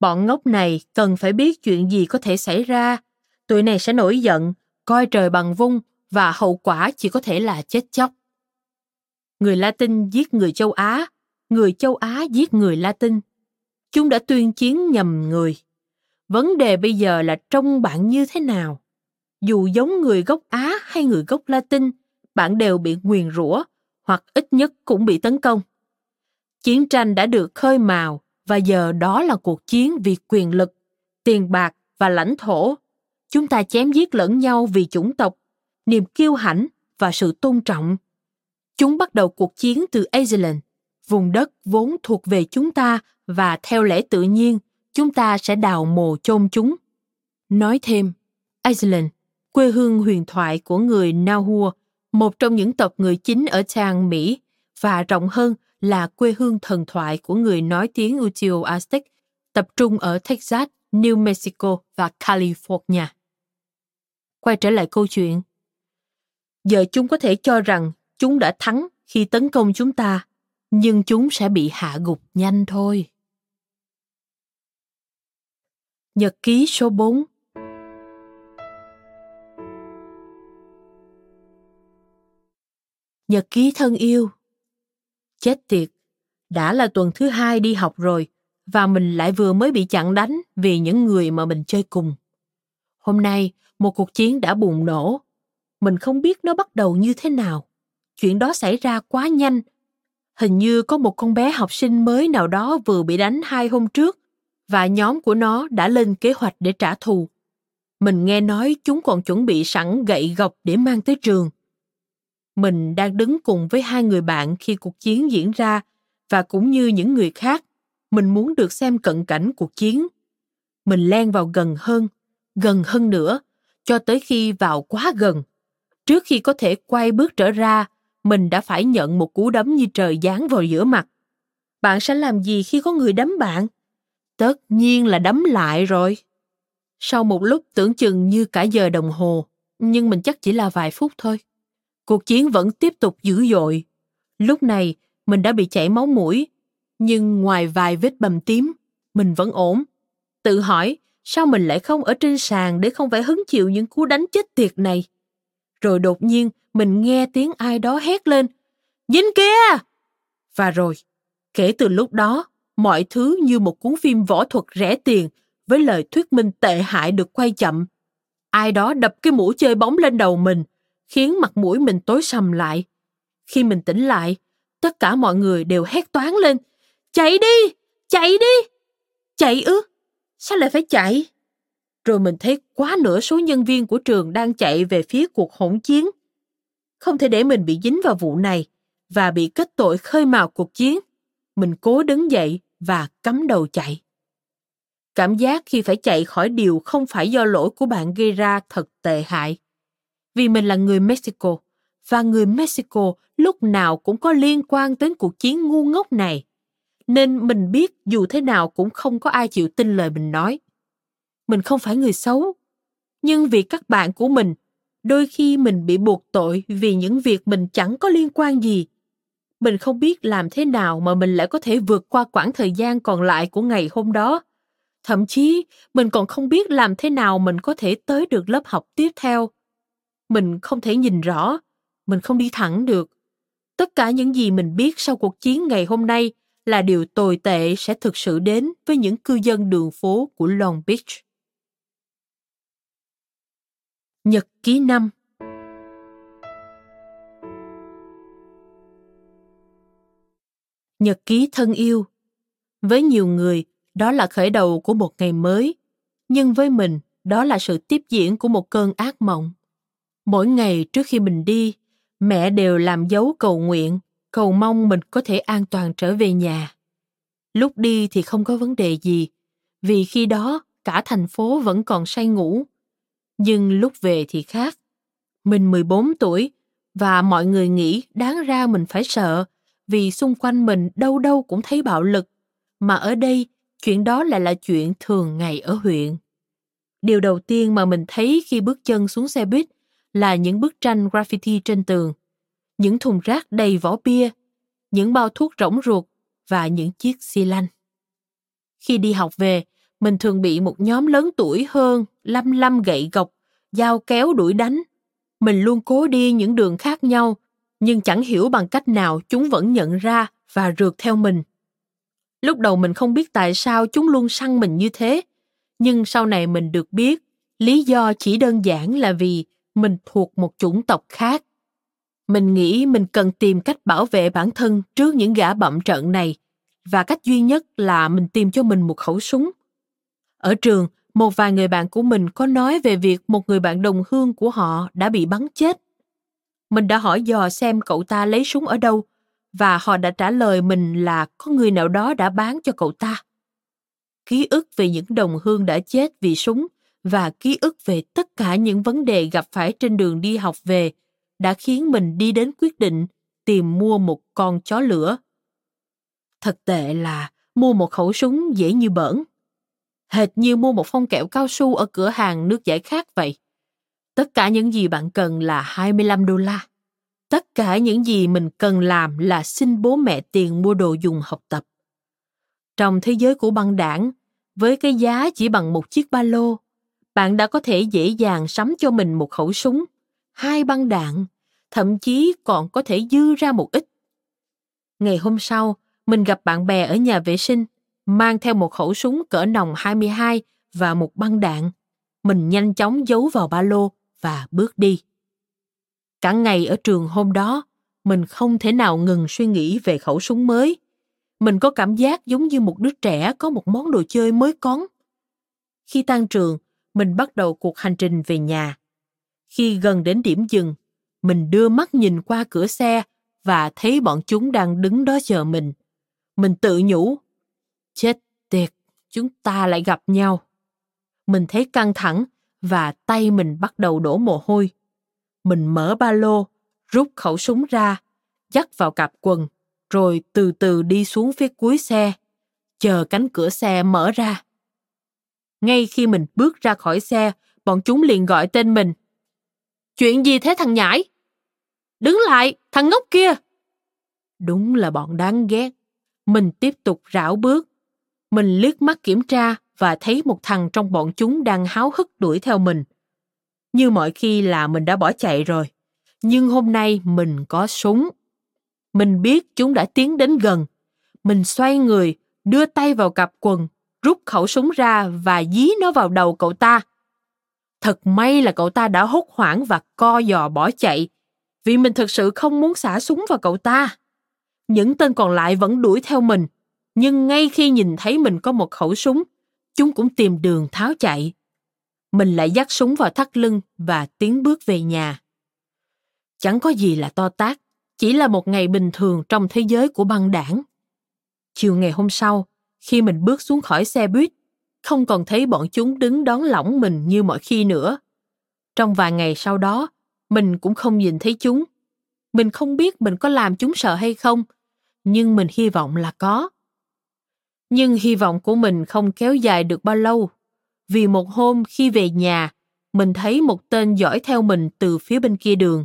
[0.00, 2.96] Bọn ngốc này cần phải biết chuyện gì có thể xảy ra.
[3.46, 4.52] Tụi này sẽ nổi giận,
[4.84, 5.80] coi trời bằng vung
[6.10, 8.12] và hậu quả chỉ có thể là chết chóc.
[9.40, 11.06] Người Latin giết người châu Á,
[11.48, 13.20] người châu Á giết người Latin.
[13.92, 15.56] Chúng đã tuyên chiến nhầm người.
[16.28, 18.81] Vấn đề bây giờ là trông bạn như thế nào?
[19.42, 21.90] Dù giống người gốc Á hay người gốc Latin,
[22.34, 23.62] bạn đều bị nguyền rủa
[24.02, 25.60] hoặc ít nhất cũng bị tấn công.
[26.62, 30.74] Chiến tranh đã được khơi mào và giờ đó là cuộc chiến vì quyền lực,
[31.24, 32.74] tiền bạc và lãnh thổ.
[33.28, 35.36] Chúng ta chém giết lẫn nhau vì chủng tộc,
[35.86, 36.66] niềm kiêu hãnh
[36.98, 37.96] và sự tôn trọng.
[38.76, 40.58] Chúng bắt đầu cuộc chiến từ Iceland,
[41.08, 44.58] vùng đất vốn thuộc về chúng ta và theo lẽ tự nhiên,
[44.92, 46.74] chúng ta sẽ đào mồ chôn chúng.
[47.48, 48.12] Nói thêm,
[48.68, 49.06] Iceland
[49.52, 51.72] quê hương huyền thoại của người Nahua,
[52.12, 54.40] một trong những tộc người chính ở trang Mỹ,
[54.80, 59.00] và rộng hơn là quê hương thần thoại của người nói tiếng Utio Aztec,
[59.52, 63.06] tập trung ở Texas, New Mexico và California.
[64.40, 65.42] Quay trở lại câu chuyện.
[66.64, 70.26] Giờ chúng có thể cho rằng chúng đã thắng khi tấn công chúng ta,
[70.70, 73.10] nhưng chúng sẽ bị hạ gục nhanh thôi.
[76.14, 77.24] Nhật ký số 4
[83.32, 84.30] Nhật ký thân yêu.
[85.38, 85.88] Chết tiệt,
[86.50, 88.26] đã là tuần thứ hai đi học rồi
[88.66, 92.14] và mình lại vừa mới bị chặn đánh vì những người mà mình chơi cùng.
[92.98, 95.20] Hôm nay, một cuộc chiến đã bùng nổ.
[95.80, 97.66] Mình không biết nó bắt đầu như thế nào.
[98.16, 99.60] Chuyện đó xảy ra quá nhanh.
[100.34, 103.68] Hình như có một con bé học sinh mới nào đó vừa bị đánh hai
[103.68, 104.18] hôm trước
[104.68, 107.28] và nhóm của nó đã lên kế hoạch để trả thù.
[108.00, 111.50] Mình nghe nói chúng còn chuẩn bị sẵn gậy gộc để mang tới trường
[112.56, 115.80] mình đang đứng cùng với hai người bạn khi cuộc chiến diễn ra
[116.30, 117.64] và cũng như những người khác
[118.10, 120.06] mình muốn được xem cận cảnh cuộc chiến
[120.84, 122.08] mình len vào gần hơn
[122.54, 123.40] gần hơn nữa
[123.84, 125.42] cho tới khi vào quá gần
[126.06, 127.86] trước khi có thể quay bước trở ra
[128.24, 131.06] mình đã phải nhận một cú đấm như trời giáng vào giữa mặt.
[131.82, 133.66] Bạn sẽ làm gì khi có người đấm bạn?
[134.36, 136.16] Tất nhiên là đấm lại rồi.
[137.00, 139.46] Sau một lúc tưởng chừng như cả giờ đồng hồ,
[139.78, 141.38] nhưng mình chắc chỉ là vài phút thôi.
[142.04, 143.84] Cuộc chiến vẫn tiếp tục dữ dội.
[144.38, 144.94] Lúc này,
[145.26, 146.46] mình đã bị chảy máu mũi,
[146.98, 148.72] nhưng ngoài vài vết bầm tím,
[149.14, 149.82] mình vẫn ổn.
[150.42, 153.86] Tự hỏi, sao mình lại không ở trên sàn để không phải hứng chịu những
[153.86, 155.04] cú đánh chết tiệt này?
[155.80, 158.46] Rồi đột nhiên, mình nghe tiếng ai đó hét lên,
[159.08, 159.78] Dính kia!
[160.56, 160.94] Và rồi,
[161.54, 162.44] kể từ lúc đó,
[162.76, 165.28] mọi thứ như một cuốn phim võ thuật rẻ tiền
[165.66, 167.86] với lời thuyết minh tệ hại được quay chậm.
[168.50, 170.64] Ai đó đập cái mũ chơi bóng lên đầu mình,
[171.12, 172.84] khiến mặt mũi mình tối sầm lại.
[173.46, 174.36] Khi mình tỉnh lại,
[174.80, 176.56] tất cả mọi người đều hét toáng lên.
[177.12, 177.74] Chạy đi!
[178.08, 178.68] Chạy đi!
[179.36, 179.82] Chạy ư?
[180.38, 181.26] Sao lại phải chạy?
[182.04, 185.52] Rồi mình thấy quá nửa số nhân viên của trường đang chạy về phía cuộc
[185.52, 186.10] hỗn chiến.
[186.98, 188.66] Không thể để mình bị dính vào vụ này
[189.08, 190.98] và bị kết tội khơi mào cuộc chiến.
[191.56, 194.02] Mình cố đứng dậy và cắm đầu chạy.
[195.14, 198.60] Cảm giác khi phải chạy khỏi điều không phải do lỗi của bạn gây ra
[198.68, 199.58] thật tệ hại.
[200.34, 201.56] Vì mình là người Mexico,
[202.08, 206.44] và người Mexico lúc nào cũng có liên quan đến cuộc chiến ngu ngốc này.
[207.06, 210.60] Nên mình biết dù thế nào cũng không có ai chịu tin lời mình nói.
[211.48, 212.54] Mình không phải người xấu.
[213.22, 214.54] Nhưng vì các bạn của mình,
[215.02, 218.86] đôi khi mình bị buộc tội vì những việc mình chẳng có liên quan gì.
[219.60, 222.70] Mình không biết làm thế nào mà mình lại có thể vượt qua quãng thời
[222.72, 224.42] gian còn lại của ngày hôm đó
[225.04, 228.62] Thậm chí, mình còn không biết làm thế nào mình có thể tới được lớp
[228.64, 229.50] học tiếp theo.
[230.32, 231.60] Mình không thể nhìn rõ,
[232.06, 233.10] mình không đi thẳng được.
[233.76, 236.32] Tất cả những gì mình biết sau cuộc chiến ngày hôm nay
[236.66, 240.46] là điều tồi tệ sẽ thực sự đến với những cư dân đường phố của
[240.46, 241.06] Long Beach.
[244.24, 245.10] Nhật ký năm
[250.98, 252.06] Nhật ký thân yêu
[252.82, 253.64] Với nhiều người,
[253.94, 255.74] đó là khởi đầu của một ngày mới
[256.28, 259.52] nhưng với mình đó là sự tiếp diễn của một cơn ác mộng
[260.24, 261.74] mỗi ngày trước khi mình đi,
[262.20, 263.98] mẹ đều làm dấu cầu nguyện,
[264.30, 266.74] cầu mong mình có thể an toàn trở về nhà.
[267.54, 269.28] Lúc đi thì không có vấn đề gì,
[269.82, 272.64] vì khi đó cả thành phố vẫn còn say ngủ.
[273.38, 274.78] Nhưng lúc về thì khác.
[275.44, 276.50] Mình 14 tuổi
[276.94, 279.44] và mọi người nghĩ đáng ra mình phải sợ,
[279.86, 282.28] vì xung quanh mình đâu đâu cũng thấy bạo lực.
[282.80, 283.46] Mà ở đây,
[283.82, 286.16] chuyện đó lại là chuyện thường ngày ở huyện.
[287.02, 289.66] Điều đầu tiên mà mình thấy khi bước chân xuống xe buýt
[290.12, 292.12] là những bức tranh graffiti trên tường,
[292.78, 294.30] những thùng rác đầy vỏ bia,
[294.90, 296.04] những bao thuốc rỗng ruột
[296.48, 297.66] và những chiếc xi lanh.
[298.80, 299.64] Khi đi học về,
[300.00, 303.30] mình thường bị một nhóm lớn tuổi hơn lăm lăm gậy gộc,
[303.72, 304.82] dao kéo đuổi đánh.
[305.40, 307.36] Mình luôn cố đi những đường khác nhau,
[307.80, 311.42] nhưng chẳng hiểu bằng cách nào chúng vẫn nhận ra và rượt theo mình.
[312.42, 315.20] Lúc đầu mình không biết tại sao chúng luôn săn mình như thế,
[315.78, 317.22] nhưng sau này mình được biết
[317.58, 319.44] lý do chỉ đơn giản là vì
[319.74, 321.42] mình thuộc một chủng tộc khác.
[322.28, 326.12] Mình nghĩ mình cần tìm cách bảo vệ bản thân trước những gã bậm trận
[326.12, 326.34] này,
[326.90, 329.50] và cách duy nhất là mình tìm cho mình một khẩu súng.
[330.38, 333.82] Ở trường, một vài người bạn của mình có nói về việc một người bạn
[333.82, 335.80] đồng hương của họ đã bị bắn chết.
[336.70, 339.04] Mình đã hỏi dò xem cậu ta lấy súng ở đâu
[339.52, 342.92] và họ đã trả lời mình là có người nào đó đã bán cho cậu
[342.92, 343.22] ta.
[344.26, 346.66] Ký ức về những đồng hương đã chết vì súng
[347.04, 350.56] và ký ức về tất cả những vấn đề gặp phải trên đường đi học
[350.64, 350.92] về
[351.38, 353.06] đã khiến mình đi đến quyết định
[353.44, 355.16] tìm mua một con chó lửa.
[356.40, 359.22] Thật tệ là mua một khẩu súng dễ như bỡn.
[360.08, 363.36] Hệt như mua một phong kẹo cao su ở cửa hàng nước giải khát vậy.
[364.14, 366.66] Tất cả những gì bạn cần là 25 đô la
[367.28, 371.20] tất cả những gì mình cần làm là xin bố mẹ tiền mua đồ dùng
[371.24, 371.64] học tập
[372.76, 374.10] trong thế giới của băng đảng,
[374.54, 376.56] với cái giá chỉ bằng một chiếc ba lô
[377.14, 379.84] bạn đã có thể dễ dàng sắm cho mình một khẩu súng
[380.32, 381.26] hai băng đạn
[381.70, 383.84] thậm chí còn có thể dư ra một ít
[384.98, 387.64] ngày hôm sau mình gặp bạn bè ở nhà vệ sinh
[388.06, 390.42] mang theo một khẩu súng cỡ nòng 22
[390.74, 391.70] và một băng đạn.
[392.22, 395.02] Mình nhanh chóng giấu vào ba lô và bước đi.
[396.20, 397.62] Cả ngày ở trường hôm đó,
[398.04, 400.76] mình không thể nào ngừng suy nghĩ về khẩu súng mới.
[401.40, 404.52] Mình có cảm giác giống như một đứa trẻ có một món đồ chơi mới
[404.60, 404.86] con.
[405.86, 406.58] Khi tan trường,
[406.94, 408.76] mình bắt đầu cuộc hành trình về nhà.
[409.48, 410.74] Khi gần đến điểm dừng,
[411.22, 413.02] mình đưa mắt nhìn qua cửa xe
[413.44, 415.72] và thấy bọn chúng đang đứng đó chờ mình.
[416.36, 417.16] Mình tự nhủ,
[417.94, 418.18] chết
[418.48, 418.74] tiệt,
[419.10, 420.42] chúng ta lại gặp nhau.
[421.26, 422.24] Mình thấy căng thẳng
[422.60, 424.70] và tay mình bắt đầu đổ mồ hôi.
[425.44, 426.46] Mình mở ba lô,
[426.88, 428.02] rút khẩu súng ra
[428.52, 429.46] dắt vào cặp quần,
[429.90, 432.12] rồi từ từ đi xuống phía cuối xe,
[432.78, 434.42] chờ cánh cửa xe mở ra.
[435.62, 437.32] Ngay khi mình bước ra khỏi xe,
[437.64, 438.92] bọn chúng liền gọi tên mình.
[439.96, 441.04] Chuyện gì thế thằng nhãi?
[442.00, 443.34] Đứng lại, thằng ngốc kia!
[444.38, 445.70] Đúng là bọn đáng ghét.
[446.26, 447.68] Mình tiếp tục rảo bước.
[448.30, 452.20] Mình liếc mắt kiểm tra và thấy một thằng trong bọn chúng đang háo hức
[452.20, 452.84] đuổi theo mình.
[453.72, 455.64] Như mọi khi là mình đã bỏ chạy rồi.
[456.22, 458.08] Nhưng hôm nay mình có súng.
[458.92, 460.66] Mình biết chúng đã tiến đến gần.
[461.24, 463.68] Mình xoay người, đưa tay vào cặp quần,
[464.02, 466.80] rút khẩu súng ra và dí nó vào đầu cậu ta.
[467.80, 471.08] Thật may là cậu ta đã hốt hoảng và co giò bỏ chạy,
[471.64, 473.96] vì mình thực sự không muốn xả súng vào cậu ta.
[474.68, 476.46] Những tên còn lại vẫn đuổi theo mình,
[476.94, 479.22] nhưng ngay khi nhìn thấy mình có một khẩu súng,
[479.74, 481.32] chúng cũng tìm đường tháo chạy.
[482.12, 485.20] Mình lại dắt súng vào thắt lưng và tiến bước về nhà.
[486.38, 487.60] Chẳng có gì là to tác,
[487.98, 490.62] chỉ là một ngày bình thường trong thế giới của băng đảng.
[491.54, 492.46] Chiều ngày hôm sau,
[492.82, 494.32] khi mình bước xuống khỏi xe buýt,
[494.82, 497.98] không còn thấy bọn chúng đứng đón lỏng mình như mọi khi nữa.
[498.76, 499.88] Trong vài ngày sau đó,
[500.30, 501.64] mình cũng không nhìn thấy chúng.
[502.32, 504.44] Mình không biết mình có làm chúng sợ hay không,
[505.04, 506.48] nhưng mình hy vọng là có.
[507.70, 510.30] Nhưng hy vọng của mình không kéo dài được bao lâu,
[510.88, 512.50] vì một hôm khi về nhà,
[512.92, 515.84] mình thấy một tên dõi theo mình từ phía bên kia đường.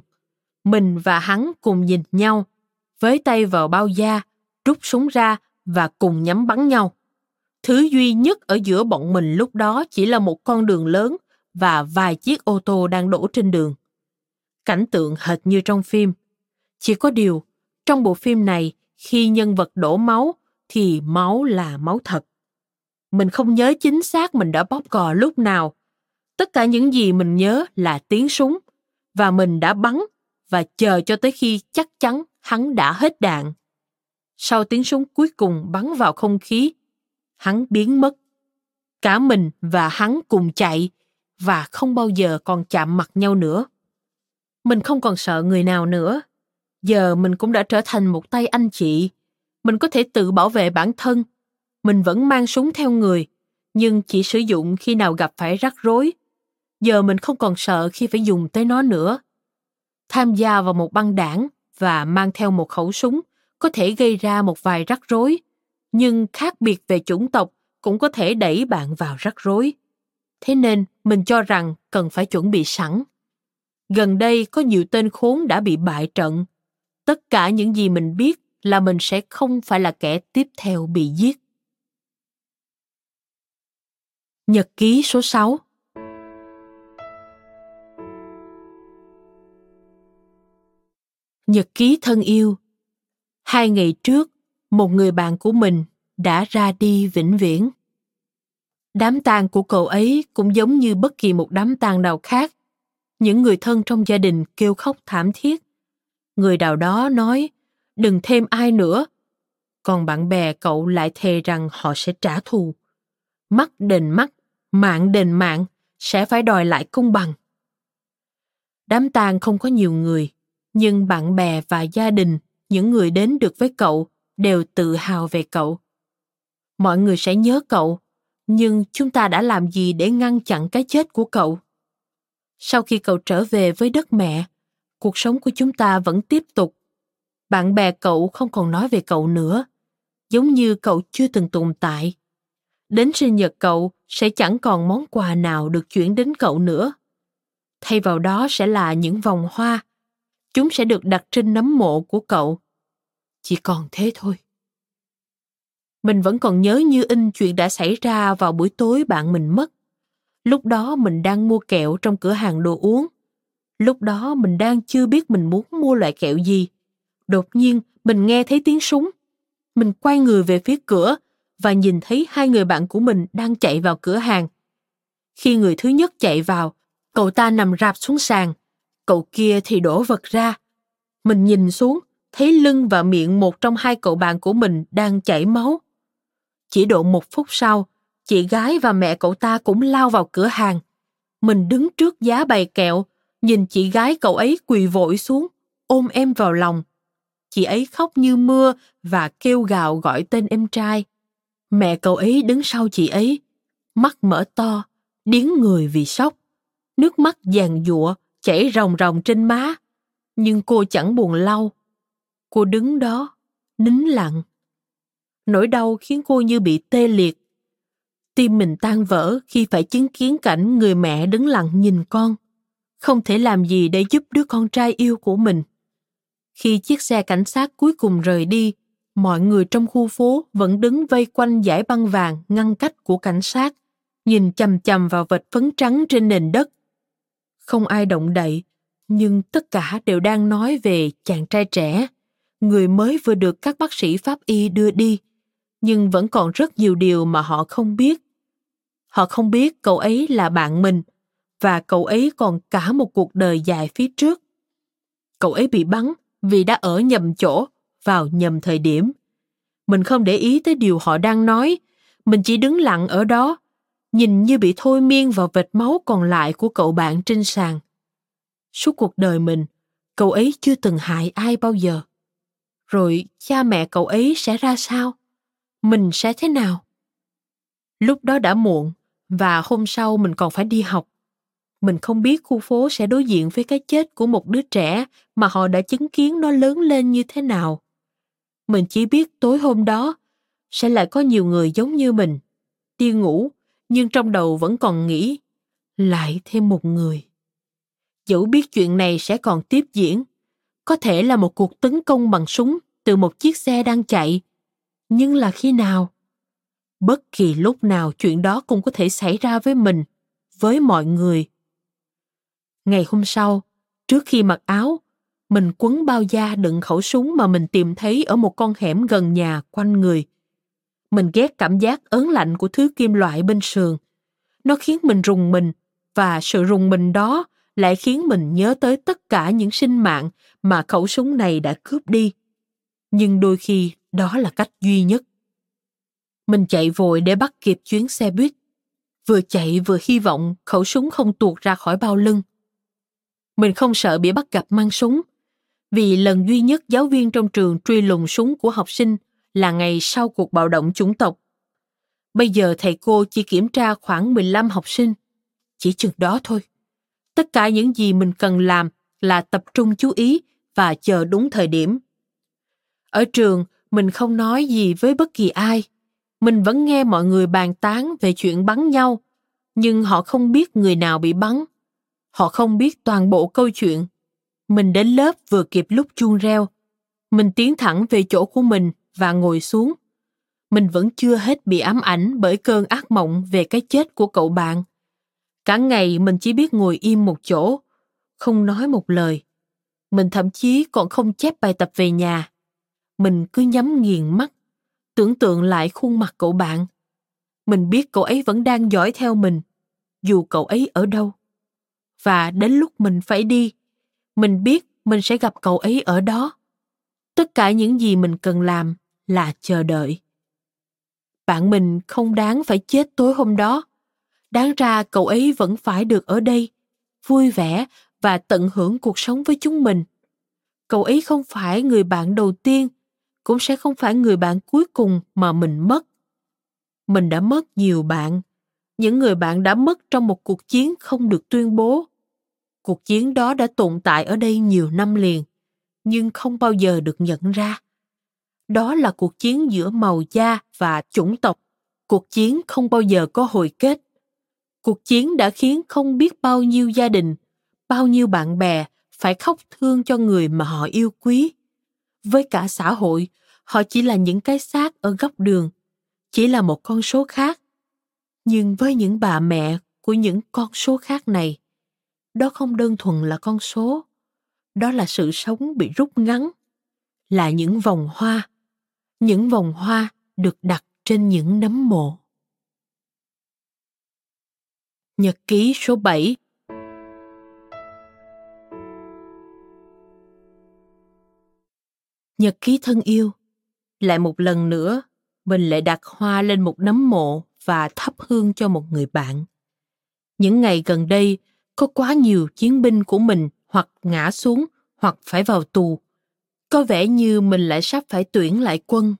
[0.63, 2.45] Mình và hắn cùng nhìn nhau,
[2.99, 4.21] với tay vào bao da,
[4.65, 5.37] rút súng ra
[5.67, 6.93] và cùng nhắm bắn nhau.
[7.63, 11.17] Thứ duy nhất ở giữa bọn mình lúc đó chỉ là một con đường lớn
[11.53, 13.73] và vài chiếc ô tô đang đổ trên đường.
[14.65, 16.13] Cảnh tượng hệt như trong phim.
[16.79, 17.43] Chỉ có điều,
[17.85, 20.35] trong bộ phim này, khi nhân vật đổ máu,
[20.69, 22.25] thì máu là máu thật.
[23.11, 25.73] Mình không nhớ chính xác mình đã bóp cò lúc nào.
[26.37, 28.57] Tất cả những gì mình nhớ là tiếng súng,
[29.13, 29.99] và mình đã bắn
[30.49, 33.53] và chờ cho tới khi chắc chắn hắn đã hết đạn.
[34.37, 36.73] Sau tiếng súng cuối cùng bắn vào không khí,
[37.37, 38.15] hắn biến mất.
[39.01, 40.89] Cả mình và hắn cùng chạy
[41.39, 43.65] và không bao giờ còn chạm mặt nhau nữa.
[44.63, 46.21] Mình không còn sợ người nào nữa.
[46.81, 49.09] Giờ mình cũng đã trở thành một tay anh chị.
[49.63, 51.23] Mình có thể tự bảo vệ bản thân.
[51.83, 53.27] Mình vẫn mang súng theo người,
[53.73, 56.13] nhưng chỉ sử dụng khi nào gặp phải rắc rối.
[56.81, 59.19] Giờ mình không còn sợ khi phải dùng tới nó nữa.
[60.09, 63.21] Tham gia vào một băng đảng và mang theo một khẩu súng
[63.59, 65.39] có thể gây ra một vài rắc rối,
[65.91, 67.51] nhưng khác biệt về chủng tộc
[67.81, 69.73] cũng có thể đẩy bạn vào rắc rối.
[70.41, 73.03] Thế nên mình cho rằng cần phải chuẩn bị sẵn.
[73.89, 76.45] Gần đây có nhiều tên khốn đã bị bại trận.
[77.05, 80.87] Tất cả những gì mình biết là mình sẽ không phải là kẻ tiếp theo
[80.87, 81.39] bị giết.
[84.47, 85.59] Nhật ký số 6
[91.47, 92.57] Nhật ký thân yêu
[93.47, 94.31] Hai ngày trước,
[94.71, 95.83] một người bạn của mình
[96.17, 97.69] đã ra đi vĩnh viễn.
[98.93, 102.53] Đám tang của cậu ấy cũng giống như bất kỳ một đám tang nào khác.
[103.19, 105.63] Những người thân trong gia đình kêu khóc thảm thiết.
[106.35, 107.49] Người nào đó nói,
[107.95, 109.05] đừng thêm ai nữa.
[109.83, 112.75] Còn bạn bè cậu lại thề rằng họ sẽ trả thù.
[113.49, 114.33] Mắt đền mắt,
[114.71, 115.65] mạng đền mạng,
[115.99, 117.33] sẽ phải đòi lại công bằng.
[118.87, 120.29] Đám tang không có nhiều người,
[120.73, 122.37] nhưng bạn bè và gia đình
[122.69, 124.07] những người đến được với cậu
[124.37, 125.79] đều tự hào về cậu.
[126.77, 127.99] Mọi người sẽ nhớ cậu,
[128.47, 131.59] nhưng chúng ta đã làm gì để ngăn chặn cái chết của cậu?
[132.59, 134.45] Sau khi cậu trở về với đất mẹ,
[134.99, 136.75] cuộc sống của chúng ta vẫn tiếp tục.
[137.49, 139.65] Bạn bè cậu không còn nói về cậu nữa,
[140.29, 142.13] giống như cậu chưa từng tồn tại.
[142.89, 146.93] Đến sinh nhật cậu sẽ chẳng còn món quà nào được chuyển đến cậu nữa.
[147.81, 149.85] Thay vào đó sẽ là những vòng hoa
[150.53, 152.59] chúng sẽ được đặt trên nấm mộ của cậu.
[153.41, 154.35] Chỉ còn thế thôi.
[156.03, 159.49] Mình vẫn còn nhớ như in chuyện đã xảy ra vào buổi tối bạn mình
[159.49, 159.71] mất.
[160.43, 163.07] Lúc đó mình đang mua kẹo trong cửa hàng đồ uống.
[163.79, 166.67] Lúc đó mình đang chưa biết mình muốn mua loại kẹo gì.
[167.27, 169.09] Đột nhiên mình nghe thấy tiếng súng.
[169.75, 171.15] Mình quay người về phía cửa
[171.59, 174.47] và nhìn thấy hai người bạn của mình đang chạy vào cửa hàng.
[175.35, 176.73] Khi người thứ nhất chạy vào,
[177.13, 178.53] cậu ta nằm rạp xuống sàn,
[179.07, 180.55] cậu kia thì đổ vật ra.
[181.23, 181.99] Mình nhìn xuống,
[182.31, 185.81] thấy lưng và miệng một trong hai cậu bạn của mình đang chảy máu.
[186.69, 187.87] Chỉ độ một phút sau,
[188.25, 190.79] chị gái và mẹ cậu ta cũng lao vào cửa hàng.
[191.41, 193.05] Mình đứng trước giá bày kẹo,
[193.41, 195.47] nhìn chị gái cậu ấy quỳ vội xuống,
[195.87, 196.83] ôm em vào lòng.
[197.49, 201.03] Chị ấy khóc như mưa và kêu gào gọi tên em trai.
[201.69, 203.39] Mẹ cậu ấy đứng sau chị ấy,
[203.95, 204.83] mắt mở to,
[205.25, 206.33] điếng người vì sốc.
[206.97, 208.15] Nước mắt giàn giụa
[208.47, 209.75] chảy ròng ròng trên má,
[210.35, 211.71] nhưng cô chẳng buồn lau.
[212.49, 213.35] cô đứng đó
[213.77, 214.43] nín lặng.
[215.45, 217.37] Nỗi đau khiến cô như bị tê liệt.
[218.35, 222.35] Tim mình tan vỡ khi phải chứng kiến cảnh người mẹ đứng lặng nhìn con.
[222.99, 225.63] Không thể làm gì để giúp đứa con trai yêu của mình.
[226.53, 228.73] Khi chiếc xe cảnh sát cuối cùng rời đi
[229.15, 233.17] mọi người trong khu phố vẫn đứng vây quanh dải băng vàng ngăn cách của
[233.17, 233.75] cảnh sát
[234.25, 236.69] nhìn chằm chằm vào vệt phấn trắng trên nền đất
[237.67, 238.63] không ai động đậy,
[239.07, 242.07] nhưng tất cả đều đang nói về chàng trai trẻ.
[242.59, 245.19] Người mới vừa được các bác sĩ pháp y đưa đi,
[245.81, 248.21] nhưng vẫn còn rất nhiều điều mà họ không biết.
[249.07, 251.01] Họ không biết cậu ấy là bạn mình,
[251.61, 254.41] và cậu ấy còn cả một cuộc đời dài phía trước.
[255.39, 257.65] Cậu ấy bị bắn vì đã ở nhầm chỗ,
[258.03, 259.11] vào nhầm thời điểm.
[259.87, 261.77] Mình không để ý tới điều họ đang nói,
[262.25, 263.57] mình chỉ đứng lặng ở đó
[264.11, 267.79] nhìn như bị thôi miên vào vệt máu còn lại của cậu bạn trên sàn.
[268.73, 269.65] Suốt cuộc đời mình,
[270.15, 272.01] cậu ấy chưa từng hại ai bao giờ.
[272.87, 275.13] Rồi cha mẹ cậu ấy sẽ ra sao?
[275.81, 276.85] Mình sẽ thế nào?
[277.99, 278.91] Lúc đó đã muộn
[279.29, 281.07] và hôm sau mình còn phải đi học.
[281.81, 285.05] Mình không biết khu phố sẽ đối diện với cái chết của một đứa trẻ
[285.35, 287.81] mà họ đã chứng kiến nó lớn lên như thế nào.
[288.67, 290.17] Mình chỉ biết tối hôm đó
[290.71, 292.39] sẽ lại có nhiều người giống như mình,
[292.97, 293.51] đi ngủ
[293.89, 295.39] nhưng trong đầu vẫn còn nghĩ,
[295.97, 297.23] lại thêm một người.
[298.25, 300.23] Dẫu biết chuyện này sẽ còn tiếp diễn,
[300.85, 304.41] có thể là một cuộc tấn công bằng súng từ một chiếc xe đang chạy.
[305.09, 306.09] Nhưng là khi nào?
[306.99, 310.03] Bất kỳ lúc nào chuyện đó cũng có thể xảy ra với mình,
[310.59, 311.45] với mọi người.
[312.85, 313.61] Ngày hôm sau,
[314.07, 314.99] trước khi mặc áo,
[315.49, 319.05] mình quấn bao da đựng khẩu súng mà mình tìm thấy ở một con hẻm
[319.05, 320.25] gần nhà quanh người
[321.11, 323.97] mình ghét cảm giác ớn lạnh của thứ kim loại bên sườn.
[324.63, 325.71] Nó khiến mình rùng mình,
[326.15, 327.45] và sự rùng mình đó
[327.75, 330.29] lại khiến mình nhớ tới tất cả những sinh mạng
[330.61, 332.31] mà khẩu súng này đã cướp đi.
[333.11, 335.23] Nhưng đôi khi đó là cách duy nhất.
[336.47, 338.53] Mình chạy vội để bắt kịp chuyến xe buýt.
[339.27, 342.41] Vừa chạy vừa hy vọng khẩu súng không tuột ra khỏi bao lưng.
[343.57, 345.21] Mình không sợ bị bắt gặp mang súng,
[345.91, 349.17] vì lần duy nhất giáo viên trong trường truy lùng súng của học sinh
[349.57, 351.37] là ngày sau cuộc bạo động chủng tộc.
[352.33, 355.13] Bây giờ thầy cô chỉ kiểm tra khoảng 15 học sinh.
[355.77, 356.59] Chỉ chừng đó thôi.
[357.35, 358.89] Tất cả những gì mình cần làm
[359.21, 360.41] là tập trung chú ý
[360.75, 361.99] và chờ đúng thời điểm.
[363.11, 365.83] Ở trường, mình không nói gì với bất kỳ ai.
[366.41, 369.21] Mình vẫn nghe mọi người bàn tán về chuyện bắn nhau,
[369.75, 371.63] nhưng họ không biết người nào bị bắn.
[372.31, 374.07] Họ không biết toàn bộ câu chuyện.
[374.67, 376.67] Mình đến lớp vừa kịp lúc chuông reo.
[377.31, 379.93] Mình tiến thẳng về chỗ của mình và ngồi xuống.
[380.69, 384.27] Mình vẫn chưa hết bị ám ảnh bởi cơn ác mộng về cái chết của
[384.27, 384.83] cậu bạn.
[385.65, 387.79] Cả ngày mình chỉ biết ngồi im một chỗ,
[388.37, 389.43] không nói một lời.
[390.11, 392.51] Mình thậm chí còn không chép bài tập về nhà.
[393.17, 394.51] Mình cứ nhắm nghiền mắt,
[395.15, 396.85] tưởng tượng lại khuôn mặt cậu bạn.
[397.65, 399.61] Mình biết cậu ấy vẫn đang dõi theo mình,
[400.21, 401.31] dù cậu ấy ở đâu.
[402.23, 403.71] Và đến lúc mình phải đi,
[404.35, 406.51] mình biết mình sẽ gặp cậu ấy ở đó.
[407.35, 408.95] Tất cả những gì mình cần làm
[409.27, 410.19] là chờ đợi.
[411.45, 413.83] Bạn mình không đáng phải chết tối hôm đó.
[414.51, 416.69] Đáng ra cậu ấy vẫn phải được ở đây,
[417.27, 417.85] vui vẻ
[418.21, 420.03] và tận hưởng cuộc sống với chúng mình.
[420.87, 422.87] Cậu ấy không phải người bạn đầu tiên,
[423.43, 426.07] cũng sẽ không phải người bạn cuối cùng mà mình mất.
[427.07, 428.41] Mình đã mất nhiều bạn.
[428.97, 432.05] Những người bạn đã mất trong một cuộc chiến không được tuyên bố.
[432.81, 435.43] Cuộc chiến đó đã tồn tại ở đây nhiều năm liền,
[436.03, 437.79] nhưng không bao giờ được nhận ra
[438.67, 441.59] đó là cuộc chiến giữa màu da và chủng tộc.
[442.07, 444.01] Cuộc chiến không bao giờ có hồi kết.
[444.81, 447.35] Cuộc chiến đã khiến không biết bao nhiêu gia đình,
[447.87, 451.53] bao nhiêu bạn bè phải khóc thương cho người mà họ yêu quý.
[452.23, 453.27] Với cả xã hội,
[453.63, 455.69] họ chỉ là những cái xác ở góc đường,
[456.31, 457.59] chỉ là một con số khác.
[458.45, 461.57] Nhưng với những bà mẹ của những con số khác này,
[462.33, 464.05] đó không đơn thuần là con số,
[464.75, 466.49] đó là sự sống bị rút ngắn,
[467.29, 468.49] là những vòng hoa
[469.19, 472.17] những vòng hoa được đặt trên những nấm mộ.
[475.17, 476.35] Nhật ký số 7
[482.37, 483.31] Nhật ký thân yêu
[483.99, 485.01] Lại một lần nữa,
[485.45, 489.45] mình lại đặt hoa lên một nấm mộ và thắp hương cho một người bạn.
[490.37, 491.37] Những ngày gần đây,
[491.75, 494.65] có quá nhiều chiến binh của mình hoặc ngã xuống
[494.95, 495.99] hoặc phải vào tù
[496.69, 499.15] có vẻ như mình lại sắp phải tuyển lại quân.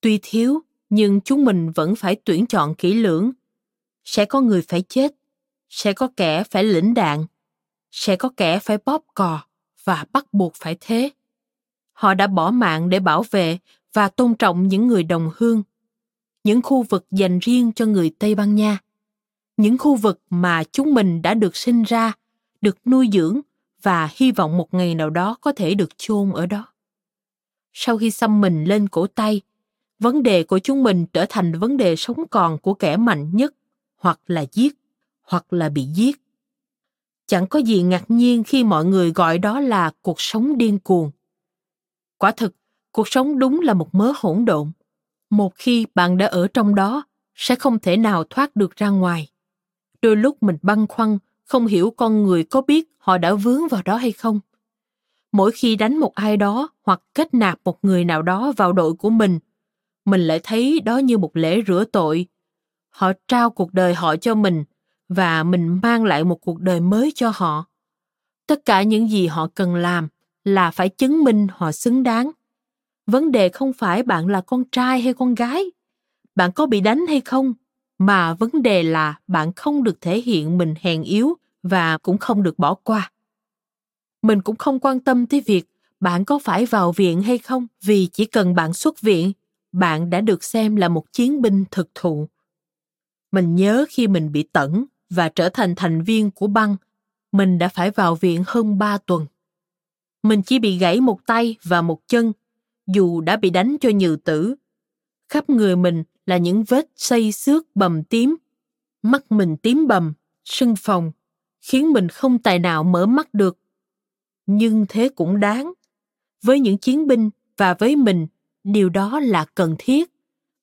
[0.00, 0.60] Tuy thiếu,
[0.90, 3.30] nhưng chúng mình vẫn phải tuyển chọn kỹ lưỡng.
[4.04, 5.14] Sẽ có người phải chết,
[5.68, 7.26] sẽ có kẻ phải lĩnh đạn,
[7.90, 9.40] sẽ có kẻ phải bóp cò
[9.84, 11.10] và bắt buộc phải thế.
[11.92, 13.58] họ đã bỏ mạng để bảo vệ
[13.92, 15.62] và tôn trọng những người đồng hương
[16.44, 18.78] những khu vực dành riêng cho người tây ban nha
[19.56, 22.12] những khu vực mà chúng mình đã được sinh ra
[22.60, 23.40] được nuôi dưỡng
[23.82, 26.69] và hy vọng một ngày nào đó có thể được chôn ở đó
[27.72, 29.40] sau khi xăm mình lên cổ tay,
[29.98, 33.54] vấn đề của chúng mình trở thành vấn đề sống còn của kẻ mạnh nhất,
[33.96, 34.78] hoặc là giết,
[35.22, 36.20] hoặc là bị giết.
[37.26, 41.10] Chẳng có gì ngạc nhiên khi mọi người gọi đó là cuộc sống điên cuồng.
[42.18, 42.54] Quả thực,
[42.92, 44.72] cuộc sống đúng là một mớ hỗn độn.
[45.30, 47.04] Một khi bạn đã ở trong đó,
[47.34, 49.28] sẽ không thể nào thoát được ra ngoài.
[50.02, 53.82] Đôi lúc mình băn khoăn, không hiểu con người có biết họ đã vướng vào
[53.84, 54.40] đó hay không
[55.32, 58.94] mỗi khi đánh một ai đó hoặc kết nạp một người nào đó vào đội
[58.94, 59.38] của mình
[60.04, 62.26] mình lại thấy đó như một lễ rửa tội.
[62.90, 64.64] Họ trao cuộc đời họ cho mình
[65.08, 67.64] và mình mang lại một cuộc đời mới cho họ.
[68.46, 70.08] Tất cả những gì họ cần làm
[70.44, 72.30] là phải chứng minh họ xứng đáng.
[73.06, 75.64] Vấn đề không phải bạn là con trai hay con gái,
[76.34, 77.54] bạn có bị đánh hay không,
[77.98, 82.42] mà vấn đề là bạn không được thể hiện mình hèn yếu và cũng không
[82.42, 83.10] được bỏ qua
[84.22, 85.66] mình cũng không quan tâm tới việc
[86.00, 89.32] bạn có phải vào viện hay không, vì chỉ cần bạn xuất viện,
[89.72, 92.28] bạn đã được xem là một chiến binh thực thụ.
[93.32, 96.76] Mình nhớ khi mình bị tẩn và trở thành thành viên của băng,
[97.32, 99.26] mình đã phải vào viện hơn ba tuần.
[100.22, 102.32] Mình chỉ bị gãy một tay và một chân,
[102.86, 104.54] dù đã bị đánh cho nhiều tử.
[105.28, 108.36] Khắp người mình là những vết xây xước bầm tím.
[109.02, 110.12] Mắt mình tím bầm,
[110.44, 111.12] sưng phồng,
[111.60, 113.58] khiến mình không tài nào mở mắt được
[114.56, 115.72] nhưng thế cũng đáng.
[116.42, 118.26] Với những chiến binh và với mình,
[118.64, 120.10] điều đó là cần thiết.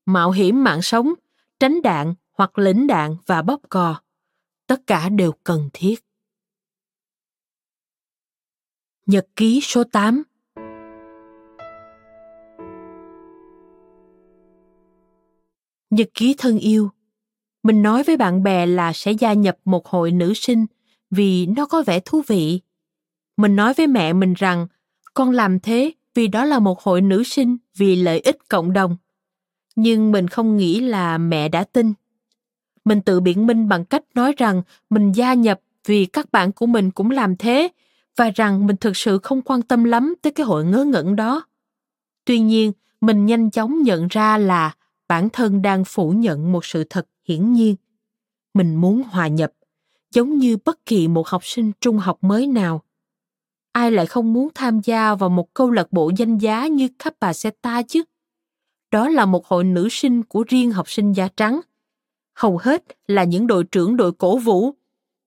[0.06, 1.14] Mạo hiểm mạng sống,
[1.60, 4.02] tránh đạn hoặc lĩnh đạn và bóp cò,
[4.68, 5.96] tất cả đều cần thiết.
[9.06, 10.24] Nhật ký số 8
[15.90, 16.90] Nhật ký thân yêu.
[17.64, 20.66] Mình nói với bạn bè là sẽ gia nhập một hội nữ sinh
[21.12, 22.62] vì nó có vẻ thú vị.
[23.38, 24.68] Mình nói với mẹ mình rằng
[25.14, 28.98] con làm thế vì đó là một hội nữ sinh vì lợi ích cộng đồng.
[29.76, 31.94] Nhưng mình không nghĩ là mẹ đã tin.
[32.86, 36.66] Mình tự biện minh bằng cách nói rằng mình gia nhập vì các bạn của
[36.66, 37.70] mình cũng làm thế
[38.16, 41.46] và rằng mình thực sự không quan tâm lắm tới cái hội ngớ ngẩn đó.
[42.26, 42.72] Tuy nhiên,
[43.02, 44.76] mình nhanh chóng nhận ra là
[45.08, 47.76] bản thân đang phủ nhận một sự thật hiển nhiên.
[48.54, 49.52] Mình muốn hòa nhập,
[50.12, 52.84] giống như bất kỳ một học sinh trung học mới nào.
[53.78, 57.82] Ai lại không muốn tham gia vào một câu lạc bộ danh giá như Capaceta
[57.82, 58.04] chứ?
[58.92, 61.62] Đó là một hội nữ sinh của riêng học sinh da trắng.
[62.34, 64.72] Hầu hết là những đội trưởng đội cổ vũ,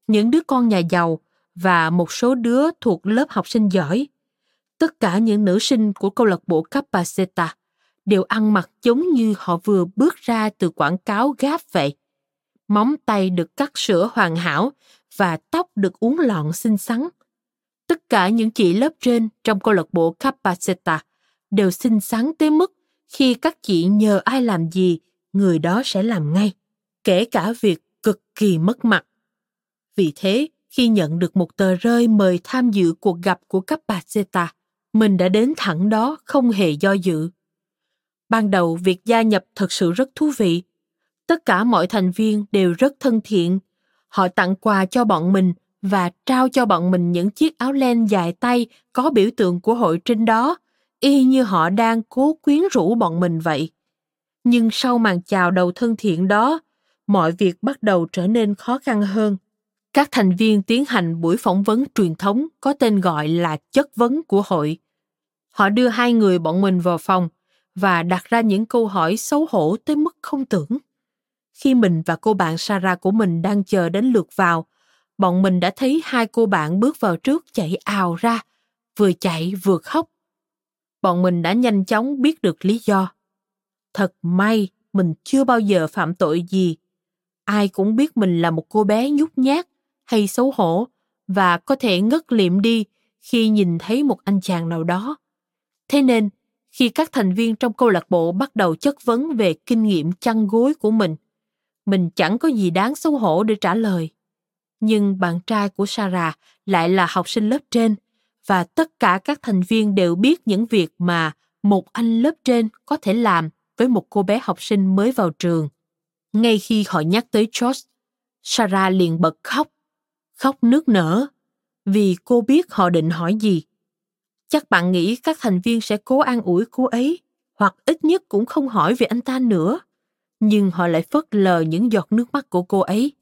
[0.06, 1.18] những đứa con nhà giàu
[1.54, 4.08] và một số đứa thuộc lớp học sinh giỏi.
[4.78, 7.54] Tất cả những nữ sinh của câu lạc bộ Capaceta
[8.04, 11.96] đều ăn mặc giống như họ vừa bước ra từ quảng cáo gáp vậy.
[12.68, 14.72] Móng tay được cắt sữa hoàn hảo
[15.16, 17.08] và tóc được uốn lọn xinh xắn.
[17.90, 21.04] Tất cả những chị lớp trên trong câu lạc bộ Capaceta
[21.50, 22.72] đều xinh xắn tới mức
[23.08, 24.98] khi các chị nhờ ai làm gì,
[25.32, 26.52] người đó sẽ làm ngay,
[27.04, 29.04] kể cả việc cực kỳ mất mặt.
[29.96, 34.54] Vì thế, khi nhận được một tờ rơi mời tham dự cuộc gặp của Capaceta,
[34.92, 37.30] mình đã đến thẳng đó không hề do dự.
[38.28, 40.62] Ban đầu việc gia nhập thật sự rất thú vị.
[41.26, 43.58] Tất cả mọi thành viên đều rất thân thiện.
[44.08, 48.06] Họ tặng quà cho bọn mình và trao cho bọn mình những chiếc áo len
[48.06, 50.56] dài tay có biểu tượng của hội trên đó,
[51.00, 53.70] y như họ đang cố quyến rũ bọn mình vậy.
[54.44, 56.60] Nhưng sau màn chào đầu thân thiện đó,
[57.06, 59.36] mọi việc bắt đầu trở nên khó khăn hơn
[59.92, 63.96] các thành viên tiến hành buổi phỏng vấn truyền thống có tên gọi là chất
[63.96, 64.78] vấn của hội.
[65.50, 67.28] Họ đưa hai người bọn mình vào phòng
[67.74, 70.68] và đặt ra những câu hỏi xấu hổ tới mức không tưởng.
[71.52, 74.66] Khi mình và cô bạn Sarah của mình đang chờ đến lượt vào,
[75.20, 78.40] bọn mình đã thấy hai cô bạn bước vào trước chạy ào ra,
[78.96, 80.10] vừa chạy vừa khóc.
[81.02, 83.12] Bọn mình đã nhanh chóng biết được lý do.
[83.94, 86.76] Thật may mình chưa bao giờ phạm tội gì.
[87.44, 89.68] Ai cũng biết mình là một cô bé nhút nhát,
[90.04, 90.88] hay xấu hổ
[91.28, 92.84] và có thể ngất liệm đi
[93.20, 95.16] khi nhìn thấy một anh chàng nào đó.
[95.88, 96.28] Thế nên,
[96.70, 100.12] khi các thành viên trong câu lạc bộ bắt đầu chất vấn về kinh nghiệm
[100.12, 101.16] chăn gối của mình,
[101.86, 104.10] mình chẳng có gì đáng xấu hổ để trả lời.
[104.80, 107.94] Nhưng bạn trai của Sarah lại là học sinh lớp trên
[108.46, 112.68] và tất cả các thành viên đều biết những việc mà một anh lớp trên
[112.86, 115.68] có thể làm với một cô bé học sinh mới vào trường.
[116.32, 117.80] Ngay khi họ nhắc tới George,
[118.42, 119.68] Sarah liền bật khóc
[120.40, 121.26] khóc nước nở
[121.84, 123.62] vì cô biết họ định hỏi gì.
[124.48, 127.18] Chắc bạn nghĩ các thành viên sẽ cố an ủi cô ấy,
[127.58, 129.80] hoặc ít nhất cũng không hỏi về anh ta nữa.
[130.40, 133.12] Nhưng họ lại phớt lờ những giọt nước mắt của cô ấy.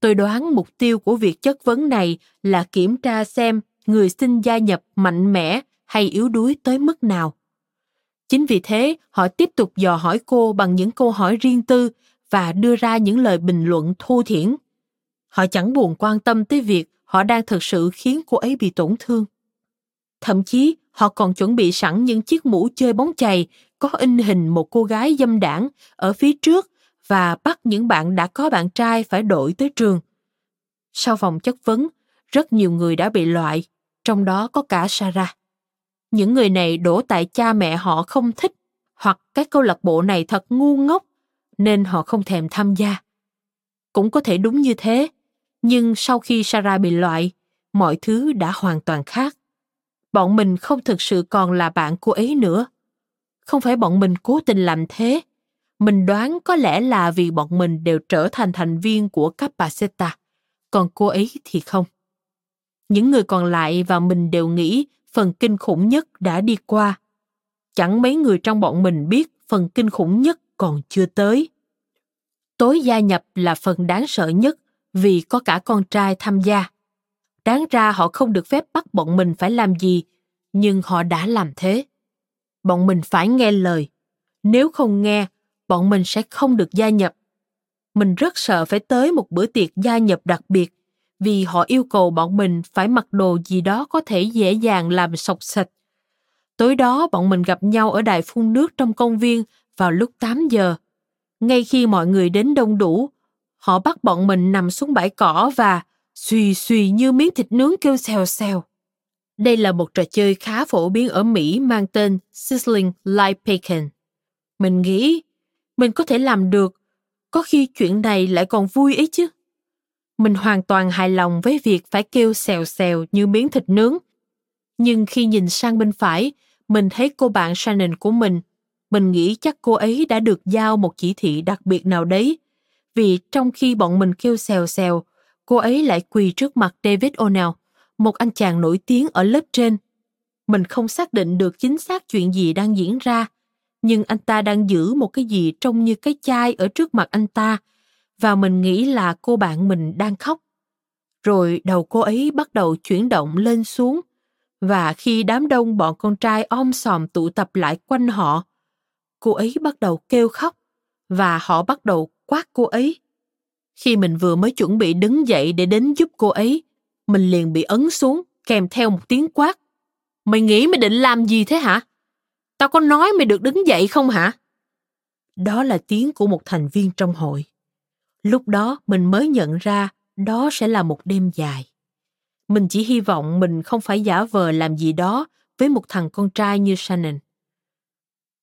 [0.00, 4.40] Tôi đoán mục tiêu của việc chất vấn này là kiểm tra xem người xin
[4.40, 7.34] gia nhập mạnh mẽ hay yếu đuối tới mức nào.
[8.28, 11.90] Chính vì thế, họ tiếp tục dò hỏi cô bằng những câu hỏi riêng tư
[12.30, 14.56] và đưa ra những lời bình luận thô thiển.
[15.28, 18.70] Họ chẳng buồn quan tâm tới việc họ đang thực sự khiến cô ấy bị
[18.70, 19.24] tổn thương.
[20.20, 23.46] Thậm chí, họ còn chuẩn bị sẵn những chiếc mũ chơi bóng chày
[23.78, 26.70] có in hình một cô gái dâm đảng ở phía trước
[27.08, 30.00] và bắt những bạn đã có bạn trai phải đổi tới trường.
[30.92, 31.88] Sau vòng chất vấn,
[32.32, 33.64] rất nhiều người đã bị loại,
[34.04, 35.36] trong đó có cả Sarah.
[36.10, 38.52] Những người này đổ tại cha mẹ họ không thích
[38.94, 41.04] hoặc cái câu lạc bộ này thật ngu ngốc
[41.58, 42.96] nên họ không thèm tham gia.
[43.92, 45.08] Cũng có thể đúng như thế,
[45.62, 47.30] nhưng sau khi Sarah bị loại,
[47.72, 49.36] mọi thứ đã hoàn toàn khác.
[50.12, 52.66] Bọn mình không thực sự còn là bạn cô ấy nữa.
[53.40, 55.20] Không phải bọn mình cố tình làm thế.
[55.78, 60.16] Mình đoán có lẽ là vì bọn mình đều trở thành thành viên của Capaceta,
[60.70, 61.84] còn cô ấy thì không.
[62.88, 67.00] Những người còn lại và mình đều nghĩ phần kinh khủng nhất đã đi qua.
[67.74, 71.48] Chẳng mấy người trong bọn mình biết phần kinh khủng nhất còn chưa tới.
[72.56, 74.58] Tối gia nhập là phần đáng sợ nhất
[74.92, 76.70] vì có cả con trai tham gia.
[77.44, 80.02] Đáng ra họ không được phép bắt bọn mình phải làm gì,
[80.52, 81.84] nhưng họ đã làm thế.
[82.62, 83.88] Bọn mình phải nghe lời.
[84.42, 85.26] Nếu không nghe,
[85.68, 87.14] bọn mình sẽ không được gia nhập.
[87.94, 90.74] Mình rất sợ phải tới một bữa tiệc gia nhập đặc biệt
[91.20, 94.90] vì họ yêu cầu bọn mình phải mặc đồ gì đó có thể dễ dàng
[94.90, 95.68] làm sọc sạch.
[96.56, 99.44] Tối đó bọn mình gặp nhau ở đài phun nước trong công viên
[99.76, 100.74] vào lúc 8 giờ.
[101.40, 103.10] Ngay khi mọi người đến đông đủ,
[103.56, 105.82] họ bắt bọn mình nằm xuống bãi cỏ và
[106.14, 108.64] xùy xùy như miếng thịt nướng kêu xèo xèo.
[109.36, 113.88] Đây là một trò chơi khá phổ biến ở Mỹ mang tên Sizzling Light Bacon.
[114.58, 115.22] Mình nghĩ
[115.78, 116.80] mình có thể làm được,
[117.30, 119.28] có khi chuyện này lại còn vui ấy chứ.
[120.18, 123.96] Mình hoàn toàn hài lòng với việc phải kêu xèo xèo như miếng thịt nướng.
[124.78, 126.32] Nhưng khi nhìn sang bên phải,
[126.68, 128.40] mình thấy cô bạn Shannon của mình.
[128.90, 132.38] Mình nghĩ chắc cô ấy đã được giao một chỉ thị đặc biệt nào đấy.
[132.94, 135.02] Vì trong khi bọn mình kêu xèo xèo,
[135.46, 137.52] cô ấy lại quỳ trước mặt David O'Neill,
[137.98, 139.76] một anh chàng nổi tiếng ở lớp trên.
[140.46, 143.26] Mình không xác định được chính xác chuyện gì đang diễn ra,
[143.82, 147.08] nhưng anh ta đang giữ một cái gì trông như cái chai ở trước mặt
[147.10, 147.58] anh ta,
[148.20, 150.40] và mình nghĩ là cô bạn mình đang khóc.
[151.22, 154.00] Rồi đầu cô ấy bắt đầu chuyển động lên xuống,
[154.60, 158.44] và khi đám đông bọn con trai om sòm tụ tập lại quanh họ,
[159.20, 160.56] cô ấy bắt đầu kêu khóc,
[161.08, 163.00] và họ bắt đầu quát cô ấy.
[163.76, 166.62] Khi mình vừa mới chuẩn bị đứng dậy để đến giúp cô ấy,
[167.06, 169.58] mình liền bị ấn xuống kèm theo một tiếng quát.
[170.24, 171.80] Mày nghĩ mày định làm gì thế hả?
[172.58, 174.32] Tao có nói mày được đứng dậy không hả?
[175.36, 177.44] Đó là tiếng của một thành viên trong hội.
[178.22, 181.64] Lúc đó mình mới nhận ra đó sẽ là một đêm dài.
[182.48, 185.26] Mình chỉ hy vọng mình không phải giả vờ làm gì đó
[185.58, 187.18] với một thằng con trai như Shannon.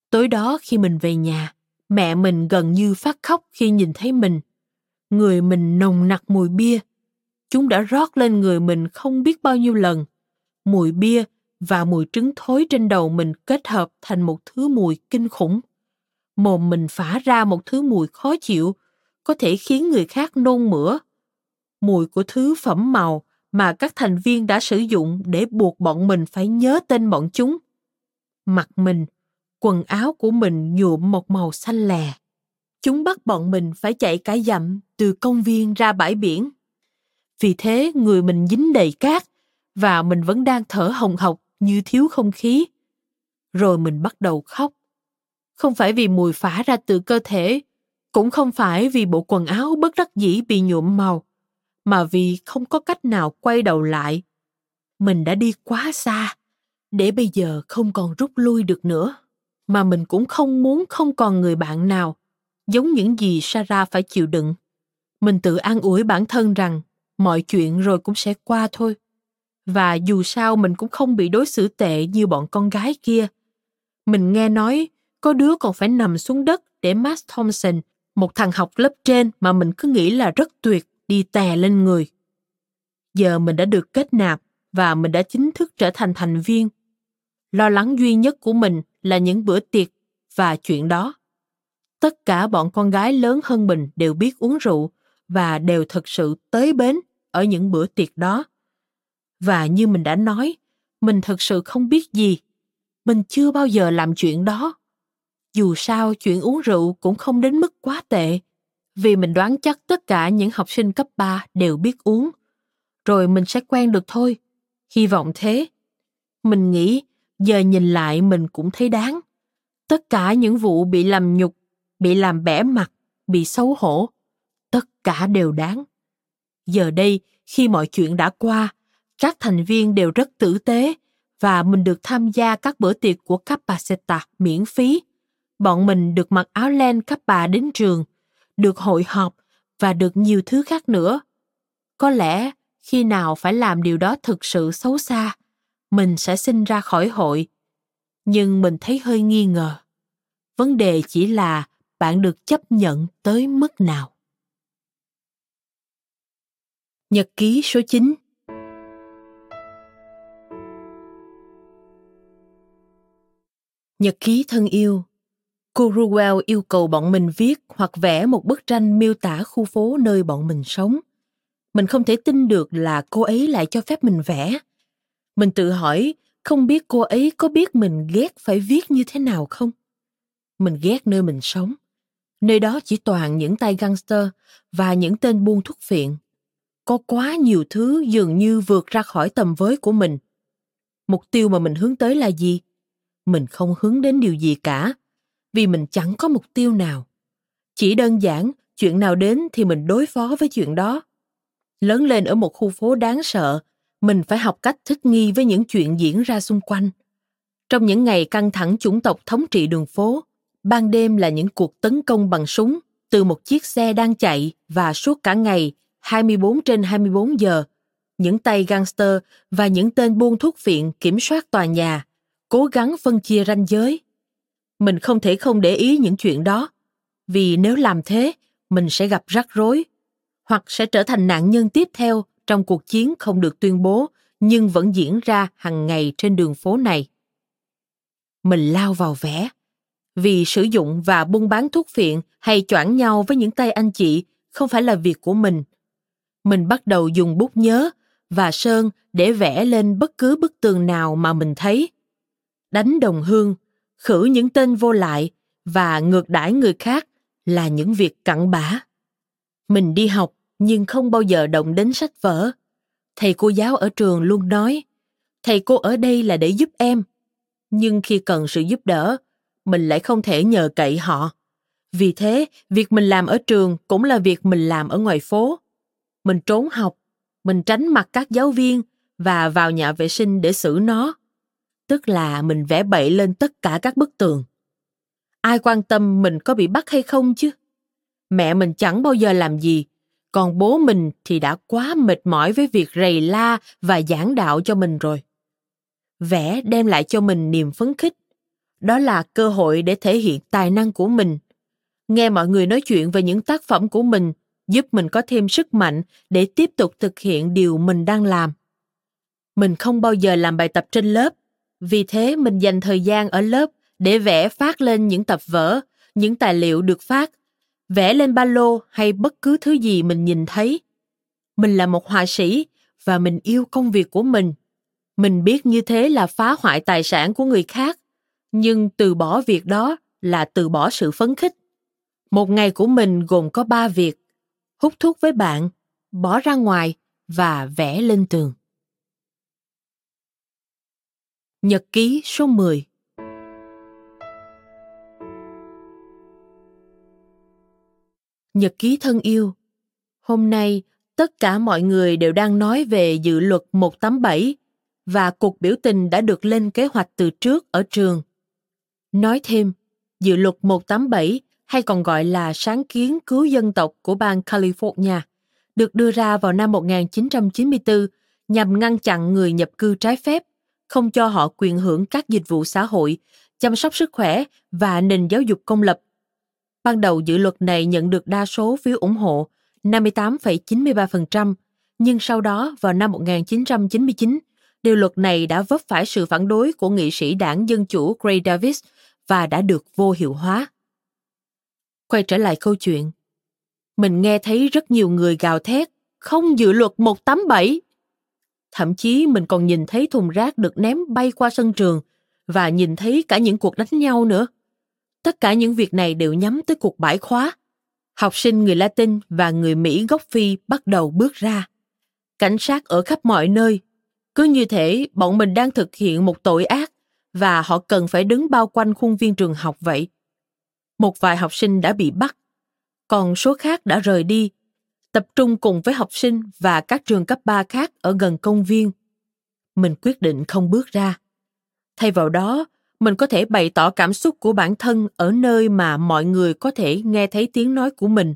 [0.10, 1.54] Tối đó khi mình về nhà,
[1.90, 4.42] mẹ mình gần như phát khóc khi nhìn thấy mình.
[5.10, 6.80] Người mình nồng nặc mùi bia.
[7.50, 10.06] Chúng đã rót lên người mình không biết bao nhiêu lần.
[10.66, 11.24] Mùi bia
[11.68, 15.60] và mùi trứng thối trên đầu mình kết hợp thành một thứ mùi kinh khủng.
[16.36, 18.76] Mồm mình phả ra một thứ mùi khó chịu,
[19.24, 21.00] có thể khiến người khác nôn mửa.
[21.82, 26.08] Mùi của thứ phẩm màu mà các thành viên đã sử dụng để buộc bọn
[26.08, 27.58] mình phải nhớ tên bọn chúng.
[28.46, 29.06] Mặt mình,
[29.60, 32.14] quần áo của mình nhuộm một màu xanh lè.
[32.82, 36.50] Chúng bắt bọn mình phải chạy cả dặm từ công viên ra bãi biển.
[37.40, 39.24] Vì thế người mình dính đầy cát
[39.76, 42.66] và mình vẫn đang thở hồng hộc như thiếu không khí.
[43.54, 44.74] Rồi mình bắt đầu khóc.
[45.56, 47.62] Không phải vì mùi phả ra từ cơ thể,
[48.12, 51.24] cũng không phải vì bộ quần áo bất đắc dĩ bị nhuộm màu,
[51.86, 54.22] mà vì không có cách nào quay đầu lại.
[55.00, 56.36] Mình đã đi quá xa,
[56.92, 59.16] để bây giờ không còn rút lui được nữa.
[59.68, 62.16] Mà mình cũng không muốn không còn người bạn nào,
[62.68, 64.54] giống những gì Sarah phải chịu đựng.
[65.22, 66.82] Mình tự an ủi bản thân rằng
[67.18, 68.96] mọi chuyện rồi cũng sẽ qua thôi
[69.66, 73.28] và dù sao mình cũng không bị đối xử tệ như bọn con gái kia.
[74.06, 74.90] Mình nghe nói
[75.22, 77.82] có đứa còn phải nằm xuống đất để Matt Thompson,
[78.16, 81.84] một thằng học lớp trên mà mình cứ nghĩ là rất tuyệt, đi tè lên
[81.84, 82.08] người.
[83.14, 86.70] Giờ mình đã được kết nạp và mình đã chính thức trở thành thành viên.
[87.52, 89.88] Lo lắng duy nhất của mình là những bữa tiệc
[90.36, 91.14] và chuyện đó.
[92.00, 94.92] Tất cả bọn con gái lớn hơn mình đều biết uống rượu
[95.28, 97.00] và đều thật sự tới bến
[97.32, 98.44] ở những bữa tiệc đó
[99.40, 100.56] và như mình đã nói,
[101.02, 102.38] mình thật sự không biết gì
[103.06, 104.76] mình chưa bao giờ làm chuyện đó
[105.56, 108.40] dù sao chuyện uống rượu cũng không đến mức quá tệ
[108.96, 112.30] vì mình đoán chắc tất cả những học sinh cấp 3 đều biết uống.
[113.06, 114.36] Rồi mình sẽ quen được thôi.
[114.96, 115.68] Hy vọng thế.
[116.44, 117.02] Mình nghĩ
[117.40, 119.20] giờ nhìn lại mình cũng thấy đáng.
[119.88, 121.56] Tất cả những vụ bị làm nhục,
[122.00, 122.92] bị làm bẻ mặt,
[123.28, 124.10] bị xấu hổ,
[124.72, 125.84] tất cả đều đáng.
[126.66, 128.74] Giờ đây, khi mọi chuyện đã qua,
[129.18, 130.94] các thành viên đều rất tử tế
[131.40, 135.02] và mình được tham gia các bữa tiệc của Capaceta miễn phí.
[135.60, 138.04] Bọn mình được mặc áo len Kappa đến trường,
[138.58, 139.36] được hội họp
[139.80, 141.20] và được nhiều thứ khác nữa.
[141.98, 142.52] Có lẽ
[142.82, 145.36] khi nào phải làm điều đó thực sự xấu xa,
[145.92, 147.48] mình sẽ sinh ra khỏi hội.
[148.26, 149.76] Nhưng mình thấy hơi nghi ngờ.
[150.58, 151.68] Vấn đề chỉ là
[152.00, 154.12] bạn được chấp nhận tới mức nào.
[157.10, 158.16] Nhật ký số 9
[164.00, 165.04] Nhật ký thân yêu
[165.74, 169.66] Cô Ruel yêu cầu bọn mình viết hoặc vẽ một bức tranh miêu tả khu
[169.66, 171.00] phố nơi bọn mình sống.
[171.74, 174.60] Mình không thể tin được là cô ấy lại cho phép mình vẽ.
[175.36, 176.14] Mình tự hỏi,
[176.44, 179.72] không biết cô ấy có biết mình ghét phải viết như thế nào không?
[180.60, 181.74] Mình ghét nơi mình sống.
[182.42, 184.28] Nơi đó chỉ toàn những tay gangster
[184.72, 186.16] và những tên buôn thuốc phiện.
[186.86, 190.18] Có quá nhiều thứ dường như vượt ra khỏi tầm với của mình.
[191.08, 192.60] Mục tiêu mà mình hướng tới là gì?
[193.26, 194.94] Mình không hướng đến điều gì cả
[195.54, 197.08] vì mình chẳng có mục tiêu nào.
[197.76, 201.02] Chỉ đơn giản chuyện nào đến thì mình đối phó với chuyện đó.
[201.82, 203.60] Lớn lên ở một khu phố đáng sợ
[204.02, 206.90] mình phải học cách thích nghi với những chuyện diễn ra xung quanh.
[207.70, 210.24] Trong những ngày căng thẳng chủng tộc thống trị đường phố
[210.64, 212.80] ban đêm là những cuộc tấn công bằng súng
[213.10, 217.64] từ một chiếc xe đang chạy và suốt cả ngày 24 trên 24 giờ,
[218.18, 219.18] những tay gangster
[219.52, 222.05] và những tên buôn thuốc phiện kiểm soát tòa nhà,
[222.50, 224.00] cố gắng phân chia ranh giới.
[224.80, 226.70] Mình không thể không để ý những chuyện đó,
[227.28, 228.32] vì nếu làm thế,
[228.70, 229.86] mình sẽ gặp rắc rối,
[230.44, 234.10] hoặc sẽ trở thành nạn nhân tiếp theo trong cuộc chiến không được tuyên bố,
[234.40, 237.08] nhưng vẫn diễn ra hàng ngày trên đường phố này.
[238.44, 239.50] Mình lao vào vẽ.
[240.16, 243.92] Vì sử dụng và buôn bán thuốc phiện hay choảng nhau với những tay anh
[243.92, 245.64] chị không phải là việc của mình.
[246.44, 247.90] Mình bắt đầu dùng bút nhớ
[248.30, 251.90] và sơn để vẽ lên bất cứ bức tường nào mà mình thấy
[252.76, 253.56] đánh đồng hương,
[253.98, 255.30] khử những tên vô lại
[255.66, 257.08] và ngược đãi người khác
[257.46, 258.80] là những việc cặn bã.
[259.68, 262.52] Mình đi học nhưng không bao giờ động đến sách vở.
[263.16, 264.84] Thầy cô giáo ở trường luôn nói,
[265.44, 267.04] thầy cô ở đây là để giúp em,
[267.70, 269.18] nhưng khi cần sự giúp đỡ,
[269.66, 271.30] mình lại không thể nhờ cậy họ.
[271.92, 275.60] Vì thế, việc mình làm ở trường cũng là việc mình làm ở ngoài phố.
[276.24, 276.96] Mình trốn học,
[277.44, 278.82] mình tránh mặt các giáo viên
[279.18, 281.16] và vào nhà vệ sinh để xử nó
[281.88, 284.44] tức là mình vẽ bậy lên tất cả các bức tường.
[285.42, 287.50] Ai quan tâm mình có bị bắt hay không chứ?
[288.30, 289.86] Mẹ mình chẳng bao giờ làm gì,
[290.32, 294.62] còn bố mình thì đã quá mệt mỏi với việc rầy la và giảng đạo
[294.62, 295.22] cho mình rồi.
[296.20, 298.14] Vẽ đem lại cho mình niềm phấn khích.
[298.80, 301.38] Đó là cơ hội để thể hiện tài năng của mình.
[302.08, 304.34] Nghe mọi người nói chuyện về những tác phẩm của mình
[304.68, 308.54] giúp mình có thêm sức mạnh để tiếp tục thực hiện điều mình đang làm.
[309.56, 311.34] Mình không bao giờ làm bài tập trên lớp
[311.80, 313.70] vì thế mình dành thời gian ở lớp
[314.00, 315.82] để vẽ phát lên những tập vở,
[316.16, 317.32] những tài liệu được phát,
[317.90, 320.80] vẽ lên ba lô hay bất cứ thứ gì mình nhìn thấy.
[321.58, 322.66] Mình là một họa sĩ
[323.04, 324.54] và mình yêu công việc của mình.
[325.18, 328.00] Mình biết như thế là phá hoại tài sản của người khác,
[328.52, 331.54] nhưng từ bỏ việc đó là từ bỏ sự phấn khích.
[332.32, 334.18] Một ngày của mình gồm có ba việc:
[334.82, 335.70] hút thuốc với bạn,
[336.12, 336.94] bỏ ra ngoài
[337.28, 338.54] và vẽ lên tường.
[341.66, 342.86] Nhật ký số 10
[348.54, 349.54] Nhật ký thân yêu.
[350.22, 350.82] Hôm nay,
[351.16, 354.56] tất cả mọi người đều đang nói về dự luật 187
[355.06, 358.22] và cuộc biểu tình đã được lên kế hoạch từ trước ở trường.
[359.12, 359.74] Nói thêm,
[360.20, 365.22] dự luật 187 hay còn gọi là sáng kiến cứu dân tộc của bang California
[365.76, 368.08] được đưa ra vào năm 1994
[368.48, 370.44] nhằm ngăn chặn người nhập cư trái phép
[370.88, 373.18] không cho họ quyền hưởng các dịch vụ xã hội,
[373.60, 376.00] chăm sóc sức khỏe và nền giáo dục công lập.
[376.84, 379.48] Ban đầu dự luật này nhận được đa số phiếu ủng hộ,
[379.84, 381.54] 58,93%,
[381.98, 384.40] nhưng sau đó vào năm 1999,
[384.84, 388.16] điều luật này đã vấp phải sự phản đối của nghị sĩ đảng Dân Chủ
[388.20, 388.84] Gray Davis
[389.28, 390.68] và đã được vô hiệu hóa.
[392.08, 393.12] Quay trở lại câu chuyện,
[393.98, 395.90] mình nghe thấy rất nhiều người gào thét,
[396.20, 397.82] không dự luật 187.
[398.78, 402.02] Thậm chí mình còn nhìn thấy thùng rác được ném bay qua sân trường
[402.48, 404.48] và nhìn thấy cả những cuộc đánh nhau nữa.
[405.24, 407.52] Tất cả những việc này đều nhắm tới cuộc bãi khóa.
[408.16, 411.68] Học sinh người Latin và người Mỹ gốc Phi bắt đầu bước ra.
[412.40, 413.80] Cảnh sát ở khắp mọi nơi.
[414.36, 416.92] Cứ như thể bọn mình đang thực hiện một tội ác
[417.34, 420.08] và họ cần phải đứng bao quanh khuôn viên trường học vậy.
[420.98, 422.38] Một vài học sinh đã bị bắt,
[423.08, 424.50] còn số khác đã rời đi,
[425.16, 428.64] tập trung cùng với học sinh và các trường cấp 3 khác ở gần công
[428.64, 428.92] viên.
[429.76, 431.20] Mình quyết định không bước ra.
[431.98, 432.66] Thay vào đó,
[433.00, 436.54] mình có thể bày tỏ cảm xúc của bản thân ở nơi mà mọi người
[436.54, 438.36] có thể nghe thấy tiếng nói của mình,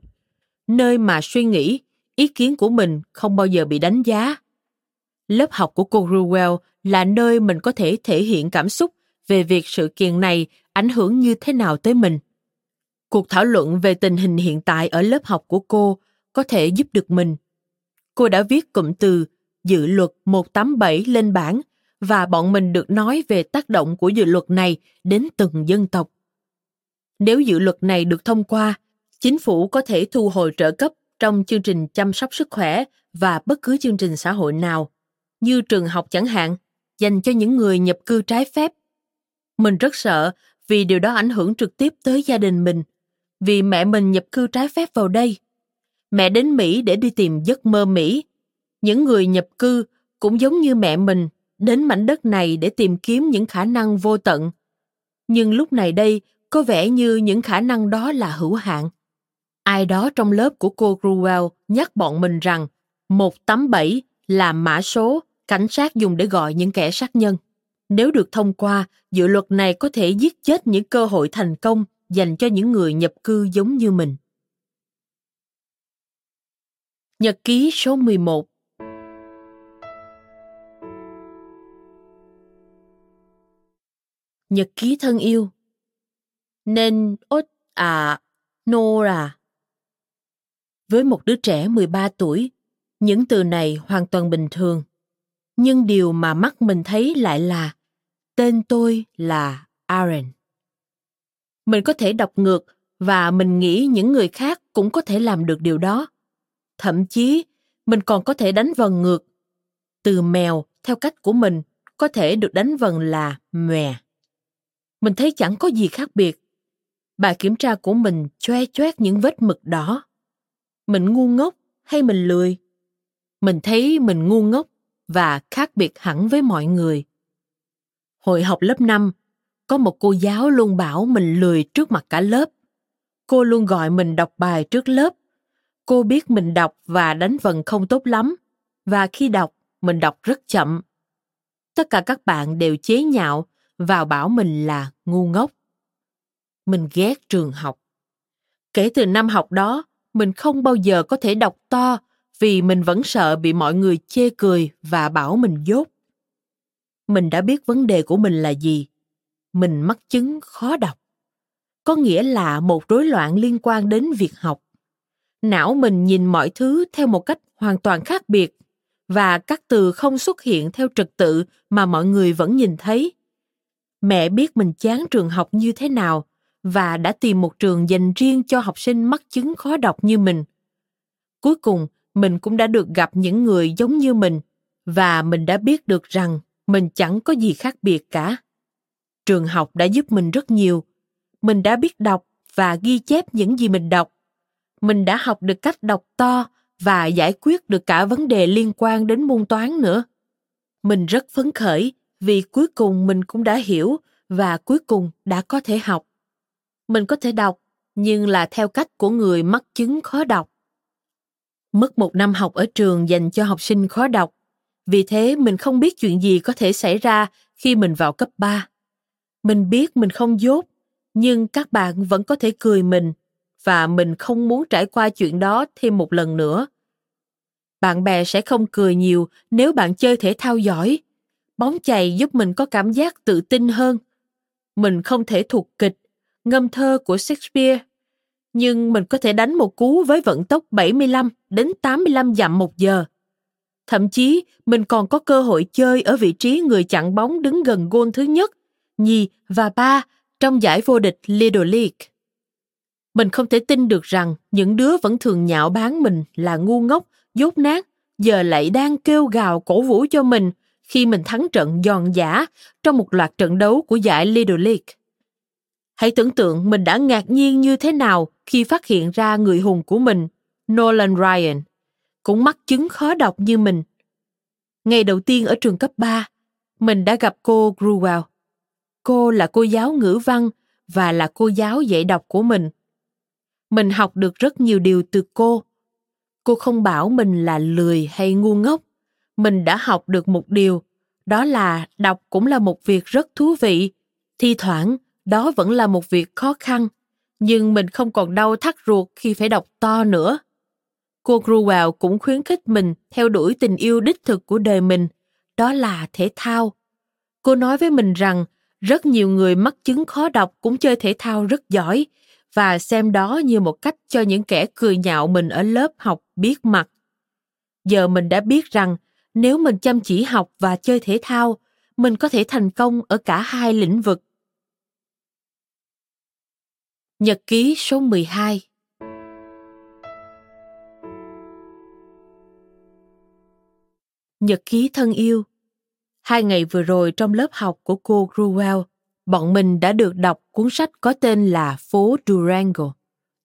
[0.68, 1.80] nơi mà suy nghĩ,
[2.16, 4.36] ý kiến của mình không bao giờ bị đánh giá.
[5.28, 8.94] Lớp học của cô Ruwell là nơi mình có thể thể hiện cảm xúc
[9.28, 12.20] về việc sự kiện này ảnh hưởng như thế nào tới mình.
[13.10, 16.00] Cuộc thảo luận về tình hình hiện tại ở lớp học của cô
[16.34, 17.36] có thể giúp được mình.
[18.16, 19.26] Cô đã viết cụm từ
[19.64, 21.62] dự luật 187 lên bảng
[22.02, 25.88] và bọn mình được nói về tác động của dự luật này đến từng dân
[25.88, 26.10] tộc.
[27.20, 28.80] Nếu dự luật này được thông qua,
[29.20, 32.84] chính phủ có thể thu hồi trợ cấp trong chương trình chăm sóc sức khỏe
[33.14, 34.92] và bất cứ chương trình xã hội nào,
[35.42, 36.58] như trường học chẳng hạn,
[36.98, 38.72] dành cho những người nhập cư trái phép.
[39.58, 40.32] Mình rất sợ
[40.68, 42.84] vì điều đó ảnh hưởng trực tiếp tới gia đình mình,
[43.40, 45.38] vì mẹ mình nhập cư trái phép vào đây.
[46.12, 48.24] Mẹ đến Mỹ để đi tìm giấc mơ Mỹ.
[48.82, 49.84] Những người nhập cư
[50.20, 53.98] cũng giống như mẹ mình đến mảnh đất này để tìm kiếm những khả năng
[53.98, 54.52] vô tận.
[55.28, 58.90] Nhưng lúc này đây, có vẻ như những khả năng đó là hữu hạn.
[59.64, 62.68] Ai đó trong lớp của cô Gruwell nhắc bọn mình rằng
[63.10, 67.38] 187 là mã số cảnh sát dùng để gọi những kẻ sát nhân.
[67.90, 71.56] Nếu được thông qua, dự luật này có thể giết chết những cơ hội thành
[71.56, 74.16] công dành cho những người nhập cư giống như mình.
[77.24, 78.48] Nhật ký số 11
[84.50, 85.50] Nhật ký thân yêu
[86.66, 88.20] Nên ốt à
[88.72, 89.38] Nora
[90.88, 92.52] Với một đứa trẻ 13 tuổi,
[93.00, 94.84] những từ này hoàn toàn bình thường.
[95.56, 97.76] Nhưng điều mà mắt mình thấy lại là
[98.36, 100.26] tên tôi là Aaron.
[101.66, 102.66] Mình có thể đọc ngược
[103.00, 106.08] và mình nghĩ những người khác cũng có thể làm được điều đó.
[106.80, 107.46] Thậm chí,
[107.86, 109.26] mình còn có thể đánh vần ngược.
[110.04, 111.62] Từ mèo theo cách của mình
[111.98, 113.96] có thể được đánh vần là mè.
[115.02, 116.44] Mình thấy chẳng có gì khác biệt.
[117.18, 120.04] Bài kiểm tra của mình choe choét những vết mực đỏ.
[120.88, 122.58] Mình ngu ngốc hay mình lười?
[123.42, 124.68] Mình thấy mình ngu ngốc
[125.08, 127.04] và khác biệt hẳn với mọi người.
[128.20, 129.12] Hồi học lớp 5,
[129.68, 132.50] có một cô giáo luôn bảo mình lười trước mặt cả lớp.
[133.28, 135.14] Cô luôn gọi mình đọc bài trước lớp.
[135.90, 138.36] Cô biết mình đọc và đánh vần không tốt lắm,
[138.86, 140.82] và khi đọc, mình đọc rất chậm.
[141.76, 143.46] Tất cả các bạn đều chế nhạo
[143.78, 145.52] và bảo mình là ngu ngốc.
[146.66, 147.80] Mình ghét trường học.
[148.74, 149.84] Kể từ năm học đó,
[150.14, 151.98] mình không bao giờ có thể đọc to
[152.40, 155.88] vì mình vẫn sợ bị mọi người chê cười và bảo mình dốt.
[157.08, 158.88] Mình đã biết vấn đề của mình là gì.
[159.54, 161.00] Mình mắc chứng khó đọc.
[161.84, 164.62] Có nghĩa là một rối loạn liên quan đến việc học.
[165.42, 168.58] Não mình nhìn mọi thứ theo một cách hoàn toàn khác biệt
[169.08, 173.14] và các từ không xuất hiện theo trật tự mà mọi người vẫn nhìn thấy.
[174.02, 176.26] Mẹ biết mình chán trường học như thế nào
[176.64, 180.18] và đã tìm một trường dành riêng cho học sinh mắc chứng khó đọc như
[180.18, 180.44] mình.
[181.42, 184.42] Cuối cùng, mình cũng đã được gặp những người giống như mình
[184.86, 188.38] và mình đã biết được rằng mình chẳng có gì khác biệt cả
[189.30, 190.84] trường học đã giúp mình rất nhiều
[191.42, 192.26] mình đã biết đọc
[192.56, 194.12] và ghi chép những gì mình đọc
[194.82, 196.50] mình đã học được cách đọc to
[196.82, 200.04] và giải quyết được cả vấn đề liên quan đến môn toán nữa
[200.84, 203.98] mình rất phấn khởi vì cuối cùng mình cũng đã hiểu
[204.30, 206.04] và cuối cùng đã có thể học
[206.88, 207.58] mình có thể đọc
[207.96, 210.50] nhưng là theo cách của người mắc chứng khó đọc
[211.72, 214.32] Mất một năm học ở trường dành cho học sinh khó đọc.
[214.86, 218.30] Vì thế mình không biết chuyện gì có thể xảy ra khi mình vào cấp
[218.38, 218.68] 3.
[219.44, 220.66] Mình biết mình không dốt,
[221.14, 223.14] nhưng các bạn vẫn có thể cười mình
[223.64, 226.68] và mình không muốn trải qua chuyện đó thêm một lần nữa.
[227.82, 231.00] Bạn bè sẽ không cười nhiều nếu bạn chơi thể thao giỏi.
[231.58, 233.98] Bóng chày giúp mình có cảm giác tự tin hơn.
[234.76, 235.98] Mình không thể thuộc kịch,
[236.44, 237.80] ngâm thơ của Shakespeare
[238.54, 242.78] nhưng mình có thể đánh một cú với vận tốc 75 đến 85 dặm một
[242.78, 243.06] giờ.
[243.88, 247.64] Thậm chí, mình còn có cơ hội chơi ở vị trí người chặn bóng đứng
[247.64, 248.52] gần gôn thứ nhất,
[248.98, 250.02] nhì và ba
[250.40, 251.98] trong giải vô địch Little League.
[253.20, 256.82] Mình không thể tin được rằng những đứa vẫn thường nhạo báng mình là ngu
[256.82, 257.88] ngốc, dốt nát,
[258.18, 260.52] giờ lại đang kêu gào cổ vũ cho mình
[260.84, 262.46] khi mình thắng trận giòn giả
[262.84, 264.86] trong một loạt trận đấu của giải Little League.
[265.96, 269.60] Hãy tưởng tượng mình đã ngạc nhiên như thế nào khi phát hiện ra người
[269.60, 270.28] hùng của mình,
[270.72, 271.62] Nolan Ryan,
[272.24, 273.84] cũng mắc chứng khó đọc như mình.
[274.84, 276.28] Ngày đầu tiên ở trường cấp 3,
[276.80, 278.22] mình đã gặp cô Gruwell.
[279.04, 280.50] Cô là cô giáo ngữ văn
[280.88, 282.70] và là cô giáo dạy đọc của mình.
[283.70, 285.64] Mình học được rất nhiều điều từ cô.
[286.44, 288.82] Cô không bảo mình là lười hay ngu ngốc.
[289.38, 290.84] Mình đã học được một điều,
[291.26, 293.92] đó là đọc cũng là một việc rất thú vị.
[294.38, 296.88] Thi thoảng, đó vẫn là một việc khó khăn,
[297.40, 300.40] nhưng mình không còn đau thắt ruột khi phải đọc to nữa.
[301.24, 305.08] Cô Gruwell cũng khuyến khích mình theo đuổi tình yêu đích thực của đời mình,
[305.58, 306.74] đó là thể thao.
[307.42, 308.46] Cô nói với mình rằng
[308.82, 312.06] rất nhiều người mắc chứng khó đọc cũng chơi thể thao rất giỏi
[312.54, 316.20] và xem đó như một cách cho những kẻ cười nhạo mình ở lớp học
[316.36, 316.90] biết mặt.
[317.86, 318.98] Giờ mình đã biết rằng
[319.34, 321.58] nếu mình chăm chỉ học và chơi thể thao,
[321.98, 324.24] mình có thể thành công ở cả hai lĩnh vực.
[327.20, 328.62] Nhật ký số 12
[334.40, 335.44] Nhật ký thân yêu
[336.22, 338.84] Hai ngày vừa rồi trong lớp học của cô Gruwell,
[339.30, 342.94] bọn mình đã được đọc cuốn sách có tên là Phố Durango,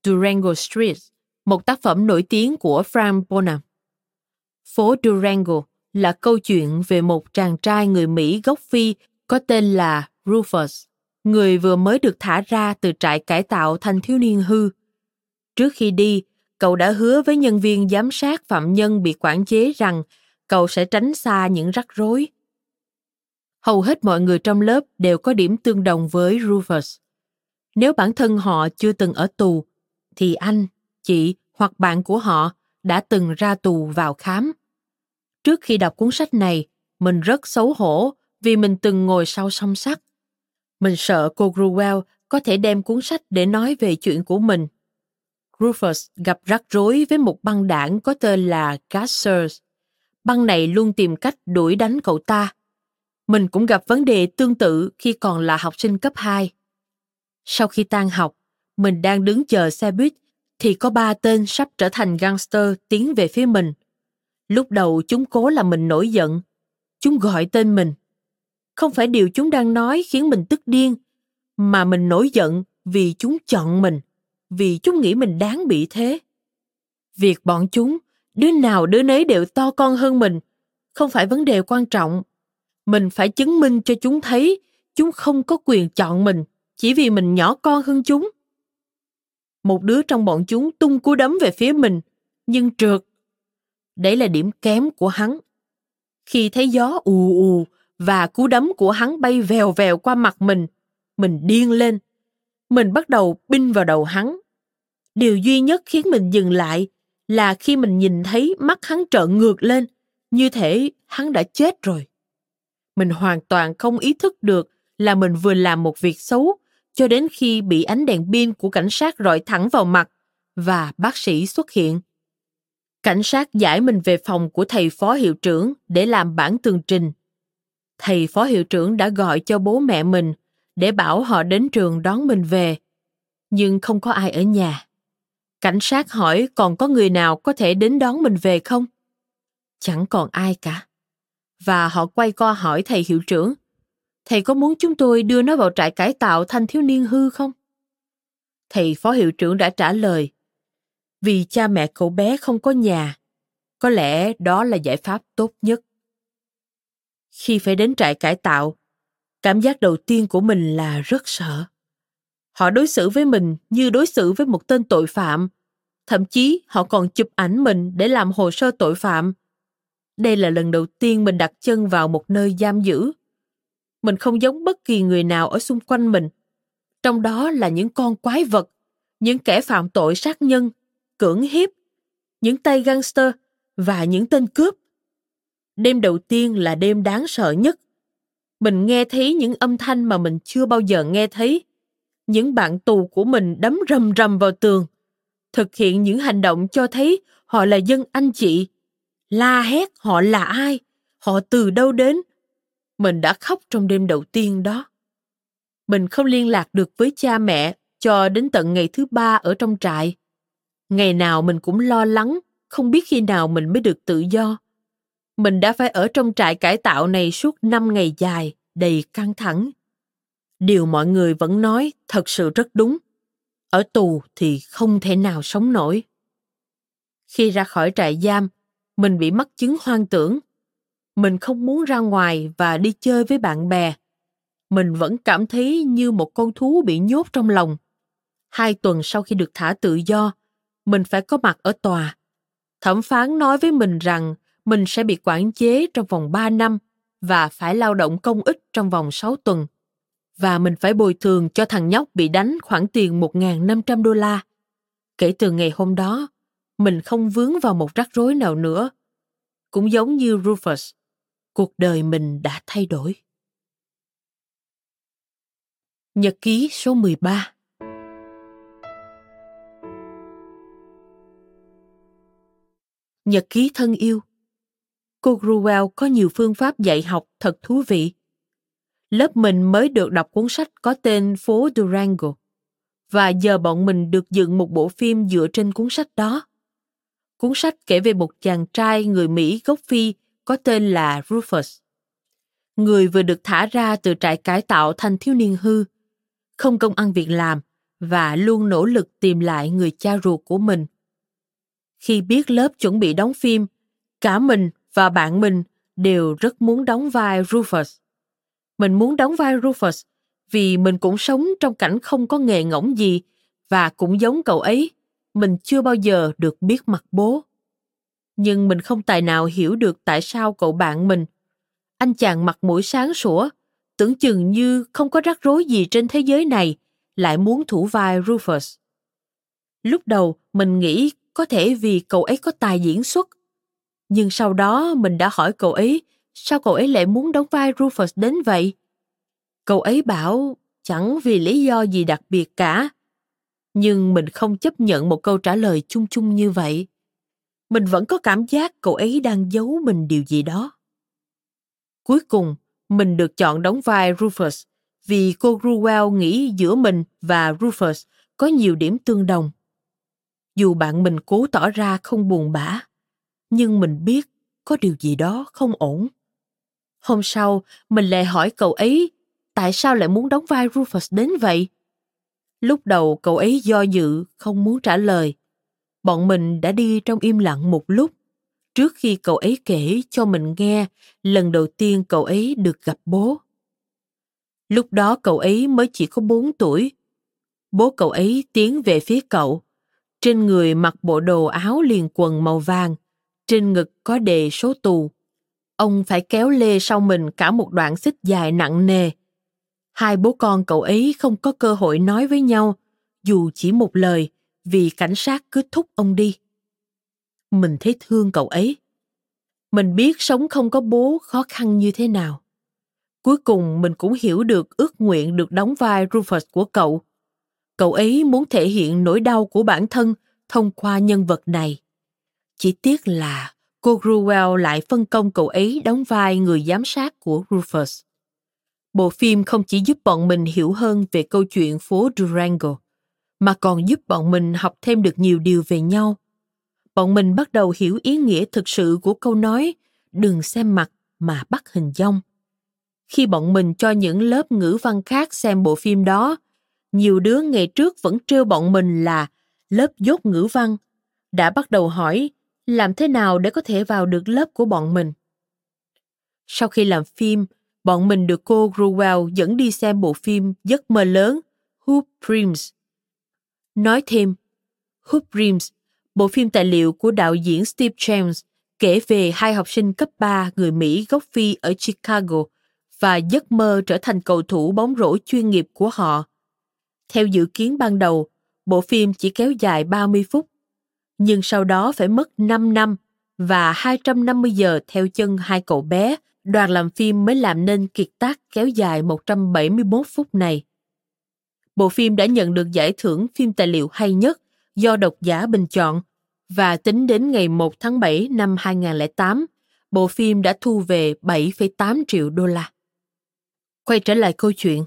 [0.05, 0.97] Durango Street,
[1.45, 3.61] một tác phẩm nổi tiếng của Frank Bonham.
[4.75, 5.63] Phố Durango
[5.93, 8.95] là câu chuyện về một chàng trai người Mỹ gốc Phi
[9.27, 10.87] có tên là Rufus,
[11.25, 14.71] người vừa mới được thả ra từ trại cải tạo thành thiếu niên hư.
[15.57, 16.23] Trước khi đi,
[16.59, 20.03] cậu đã hứa với nhân viên giám sát phạm nhân bị quản chế rằng
[20.49, 22.29] cậu sẽ tránh xa những rắc rối.
[23.65, 26.99] Hầu hết mọi người trong lớp đều có điểm tương đồng với Rufus.
[27.75, 29.65] Nếu bản thân họ chưa từng ở tù,
[30.17, 30.67] thì anh,
[31.03, 34.53] chị hoặc bạn của họ đã từng ra tù vào khám.
[35.45, 36.67] Trước khi đọc cuốn sách này,
[36.99, 40.01] mình rất xấu hổ vì mình từng ngồi sau song sắt.
[40.81, 44.67] Mình sợ cô Gruwell có thể đem cuốn sách để nói về chuyện của mình.
[45.59, 49.59] Rufus gặp rắc rối với một băng đảng có tên là Gassers.
[50.25, 52.53] Băng này luôn tìm cách đuổi đánh cậu ta.
[53.27, 56.51] Mình cũng gặp vấn đề tương tự khi còn là học sinh cấp 2.
[57.45, 58.33] Sau khi tan học,
[58.77, 60.13] mình đang đứng chờ xe buýt
[60.59, 63.73] thì có ba tên sắp trở thành gangster tiến về phía mình.
[64.49, 66.41] Lúc đầu chúng cố làm mình nổi giận.
[67.01, 67.93] Chúng gọi tên mình.
[68.77, 70.97] Không phải điều chúng đang nói khiến mình tức điên,
[71.57, 74.01] mà mình nổi giận vì chúng chọn mình,
[74.51, 76.19] vì chúng nghĩ mình đáng bị thế.
[77.17, 77.99] Việc bọn chúng,
[78.35, 80.41] đứa nào đứa nấy đều to con hơn mình,
[80.95, 82.23] không phải vấn đề quan trọng.
[82.87, 84.61] Mình phải chứng minh cho chúng thấy
[84.95, 86.45] chúng không có quyền chọn mình
[86.77, 88.31] chỉ vì mình nhỏ con hơn chúng.
[89.63, 92.01] Một đứa trong bọn chúng tung cú đấm về phía mình,
[92.47, 93.01] nhưng trượt
[93.97, 95.39] Đấy là điểm kém của hắn.
[96.27, 97.65] Khi thấy gió ù ù
[97.99, 100.67] và cú đấm của hắn bay vèo vèo qua mặt mình,
[101.17, 101.99] mình điên lên.
[102.71, 104.37] Mình bắt đầu binh vào đầu hắn.
[105.15, 106.89] Điều duy nhất khiến mình dừng lại
[107.29, 109.87] là khi mình nhìn thấy mắt hắn trợn ngược lên,
[110.31, 112.07] như thể hắn đã chết rồi.
[112.97, 114.69] Mình hoàn toàn không ý thức được
[114.99, 116.59] là mình vừa làm một việc xấu
[116.95, 120.09] cho đến khi bị ánh đèn pin của cảnh sát rọi thẳng vào mặt
[120.57, 122.01] và bác sĩ xuất hiện.
[123.03, 126.83] Cảnh sát giải mình về phòng của thầy phó hiệu trưởng để làm bản tường
[126.87, 127.13] trình.
[127.99, 130.35] Thầy phó hiệu trưởng đã gọi cho bố mẹ mình
[130.77, 132.77] để bảo họ đến trường đón mình về.
[133.51, 134.87] Nhưng không có ai ở nhà.
[135.61, 138.87] Cảnh sát hỏi còn có người nào có thể đến đón mình về không?
[139.79, 140.87] Chẳng còn ai cả.
[141.65, 143.55] Và họ quay qua hỏi thầy hiệu trưởng.
[144.25, 147.31] Thầy có muốn chúng tôi đưa nó vào trại cải tạo thanh thiếu niên hư
[147.31, 147.53] không?
[148.69, 150.31] Thầy phó hiệu trưởng đã trả lời
[151.25, 153.17] vì cha mẹ cậu bé không có nhà.
[153.79, 155.81] Có lẽ đó là giải pháp tốt nhất.
[157.31, 158.77] Khi phải đến trại cải tạo,
[159.43, 161.65] cảm giác đầu tiên của mình là rất sợ.
[162.53, 165.49] Họ đối xử với mình như đối xử với một tên tội phạm.
[166.07, 169.33] Thậm chí họ còn chụp ảnh mình để làm hồ sơ tội phạm.
[170.17, 173.13] Đây là lần đầu tiên mình đặt chân vào một nơi giam giữ.
[174.03, 176.29] Mình không giống bất kỳ người nào ở xung quanh mình.
[177.03, 178.71] Trong đó là những con quái vật,
[179.21, 180.71] những kẻ phạm tội sát nhân
[181.19, 181.71] cưỡng hiếp,
[182.41, 183.31] những tay gangster
[183.77, 184.75] và những tên cướp.
[185.77, 187.81] Đêm đầu tiên là đêm đáng sợ nhất.
[188.61, 191.65] Mình nghe thấy những âm thanh mà mình chưa bao giờ nghe thấy.
[192.27, 194.87] Những bạn tù của mình đấm rầm rầm vào tường,
[195.53, 198.67] thực hiện những hành động cho thấy họ là dân anh chị.
[199.35, 200.81] La hét họ là ai,
[201.19, 202.17] họ từ đâu đến.
[202.99, 204.87] Mình đã khóc trong đêm đầu tiên đó.
[205.87, 209.55] Mình không liên lạc được với cha mẹ cho đến tận ngày thứ ba ở
[209.55, 210.15] trong trại
[210.89, 212.39] Ngày nào mình cũng lo lắng,
[212.69, 214.59] không biết khi nào mình mới được tự do.
[215.37, 219.35] Mình đã phải ở trong trại cải tạo này suốt 5 ngày dài, đầy căng
[219.35, 219.71] thẳng.
[220.59, 222.97] Điều mọi người vẫn nói thật sự rất đúng.
[223.71, 226.03] Ở tù thì không thể nào sống nổi.
[227.29, 228.49] Khi ra khỏi trại giam,
[228.97, 230.39] mình bị mắc chứng hoang tưởng.
[231.17, 233.95] Mình không muốn ra ngoài và đi chơi với bạn bè.
[234.71, 237.77] Mình vẫn cảm thấy như một con thú bị nhốt trong lòng.
[238.51, 240.33] Hai tuần sau khi được thả tự do,
[240.87, 242.17] mình phải có mặt ở tòa.
[242.81, 244.35] Thẩm phán nói với mình rằng
[244.65, 246.79] mình sẽ bị quản chế trong vòng 3 năm
[247.21, 249.67] và phải lao động công ích trong vòng 6 tuần.
[250.37, 254.41] Và mình phải bồi thường cho thằng nhóc bị đánh khoản tiền 1.500 đô la.
[255.19, 256.29] Kể từ ngày hôm đó,
[256.79, 258.91] mình không vướng vào một rắc rối nào nữa.
[259.71, 260.93] Cũng giống như Rufus,
[261.53, 263.15] cuộc đời mình đã thay đổi.
[266.15, 267.55] Nhật ký số 13
[273.25, 274.21] Nhật ký thân yêu
[275.21, 278.13] Cô Gruwell có nhiều phương pháp dạy học thật thú vị.
[279.11, 282.35] Lớp mình mới được đọc cuốn sách có tên Phố Durango
[283.11, 286.47] và giờ bọn mình được dựng một bộ phim dựa trên cuốn sách đó.
[287.45, 290.15] Cuốn sách kể về một chàng trai người Mỹ gốc Phi
[290.45, 291.81] có tên là Rufus.
[292.77, 295.85] Người vừa được thả ra từ trại cải tạo thành thiếu niên hư,
[296.57, 297.61] không công ăn việc làm
[298.01, 300.87] và luôn nỗ lực tìm lại người cha ruột của mình.
[302.01, 303.67] Khi biết lớp chuẩn bị đóng phim,
[304.21, 305.63] cả mình và bạn mình
[305.97, 307.99] đều rất muốn đóng vai Rufus.
[308.79, 310.05] Mình muốn đóng vai Rufus
[310.51, 313.23] vì mình cũng sống trong cảnh không có nghề ngỗng gì
[313.69, 314.91] và cũng giống cậu ấy,
[315.35, 317.45] mình chưa bao giờ được biết mặt bố.
[318.37, 321.27] Nhưng mình không tài nào hiểu được tại sao cậu bạn mình,
[321.99, 323.49] anh chàng mặt mũi sáng sủa,
[323.97, 326.77] tưởng chừng như không có rắc rối gì trên thế giới này,
[327.17, 328.77] lại muốn thủ vai Rufus.
[329.83, 333.29] Lúc đầu mình nghĩ có thể vì cậu ấy có tài diễn xuất
[334.09, 336.03] nhưng sau đó mình đã hỏi cậu ấy
[336.35, 338.73] sao cậu ấy lại muốn đóng vai Rufus đến vậy?
[339.65, 342.89] Cậu ấy bảo chẳng vì lý do gì đặc biệt cả.
[343.75, 346.87] Nhưng mình không chấp nhận một câu trả lời chung chung như vậy.
[347.71, 350.73] Mình vẫn có cảm giác cậu ấy đang giấu mình điều gì đó.
[352.03, 352.55] Cuối cùng,
[352.89, 354.65] mình được chọn đóng vai Rufus
[355.07, 358.05] vì cô Ruwell nghĩ giữa mình và Rufus
[358.37, 359.51] có nhiều điểm tương đồng.
[360.57, 362.81] Dù bạn mình cố tỏ ra không buồn bã,
[363.51, 364.31] nhưng mình biết
[364.65, 366.09] có điều gì đó không ổn.
[367.01, 369.11] Hôm sau, mình lại hỏi cậu ấy
[369.55, 371.69] tại sao lại muốn đóng vai Rufus đến vậy.
[372.65, 375.35] Lúc đầu cậu ấy do dự, không muốn trả lời.
[376.03, 378.11] Bọn mình đã đi trong im lặng một lúc,
[378.75, 380.87] trước khi cậu ấy kể cho mình nghe
[381.23, 383.37] lần đầu tiên cậu ấy được gặp bố.
[384.69, 386.93] Lúc đó cậu ấy mới chỉ có 4 tuổi.
[387.73, 389.63] Bố cậu ấy tiến về phía cậu.
[390.21, 392.95] Trên người mặc bộ đồ áo liền quần màu vàng,
[393.47, 395.11] trên ngực có đề số tù.
[395.77, 399.11] Ông phải kéo lê sau mình cả một đoạn xích dài nặng nề.
[399.95, 402.75] Hai bố con cậu ấy không có cơ hội nói với nhau,
[403.23, 404.31] dù chỉ một lời,
[404.65, 406.37] vì cảnh sát cứ thúc ông đi.
[407.51, 408.77] Mình thấy thương cậu ấy.
[409.73, 412.41] Mình biết sống không có bố khó khăn như thế nào.
[413.23, 417.01] Cuối cùng mình cũng hiểu được ước nguyện được đóng vai Rufus của cậu.
[417.77, 420.15] Cậu ấy muốn thể hiện nỗi đau của bản thân
[420.49, 421.79] thông qua nhân vật này.
[422.59, 427.21] Chỉ tiếc là cô Gruwell lại phân công cậu ấy đóng vai người giám sát
[427.21, 428.03] của Rufus.
[428.95, 432.77] Bộ phim không chỉ giúp bọn mình hiểu hơn về câu chuyện phố Durango,
[433.41, 436.17] mà còn giúp bọn mình học thêm được nhiều điều về nhau.
[436.95, 439.75] Bọn mình bắt đầu hiểu ý nghĩa thực sự của câu nói
[440.13, 442.21] đừng xem mặt mà bắt hình dong.
[443.09, 446.37] Khi bọn mình cho những lớp ngữ văn khác xem bộ phim đó,
[446.93, 449.27] nhiều đứa ngày trước vẫn trêu bọn mình là
[449.71, 450.77] lớp dốt ngữ văn,
[451.33, 452.31] đã bắt đầu hỏi
[452.67, 455.13] làm thế nào để có thể vào được lớp của bọn mình.
[456.47, 457.47] Sau khi làm phim,
[457.85, 461.41] bọn mình được cô Gruwell dẫn đi xem bộ phim Giấc mơ lớn
[461.79, 462.71] Hoop Dreams.
[463.75, 464.35] Nói thêm,
[465.03, 465.69] Hoop Dreams,
[466.15, 468.43] bộ phim tài liệu của đạo diễn Steve James
[468.79, 472.45] kể về hai học sinh cấp 3 người Mỹ gốc Phi ở Chicago
[473.01, 476.25] và giấc mơ trở thành cầu thủ bóng rổ chuyên nghiệp của họ.
[477.09, 478.27] Theo dự kiến ban đầu,
[478.67, 480.49] bộ phim chỉ kéo dài 30 phút
[481.19, 482.97] nhưng sau đó phải mất 5 năm
[483.39, 488.09] và 250 giờ theo chân hai cậu bé, đoàn làm phim mới làm nên kiệt
[488.19, 490.63] tác kéo dài 171 phút này.
[491.77, 494.41] Bộ phim đã nhận được giải thưởng phim tài liệu hay nhất
[494.77, 496.03] do độc giả bình chọn
[496.49, 499.47] và tính đến ngày 1 tháng 7 năm 2008,
[499.91, 502.71] bộ phim đã thu về 7,8 triệu đô la.
[503.85, 504.85] Quay trở lại câu chuyện.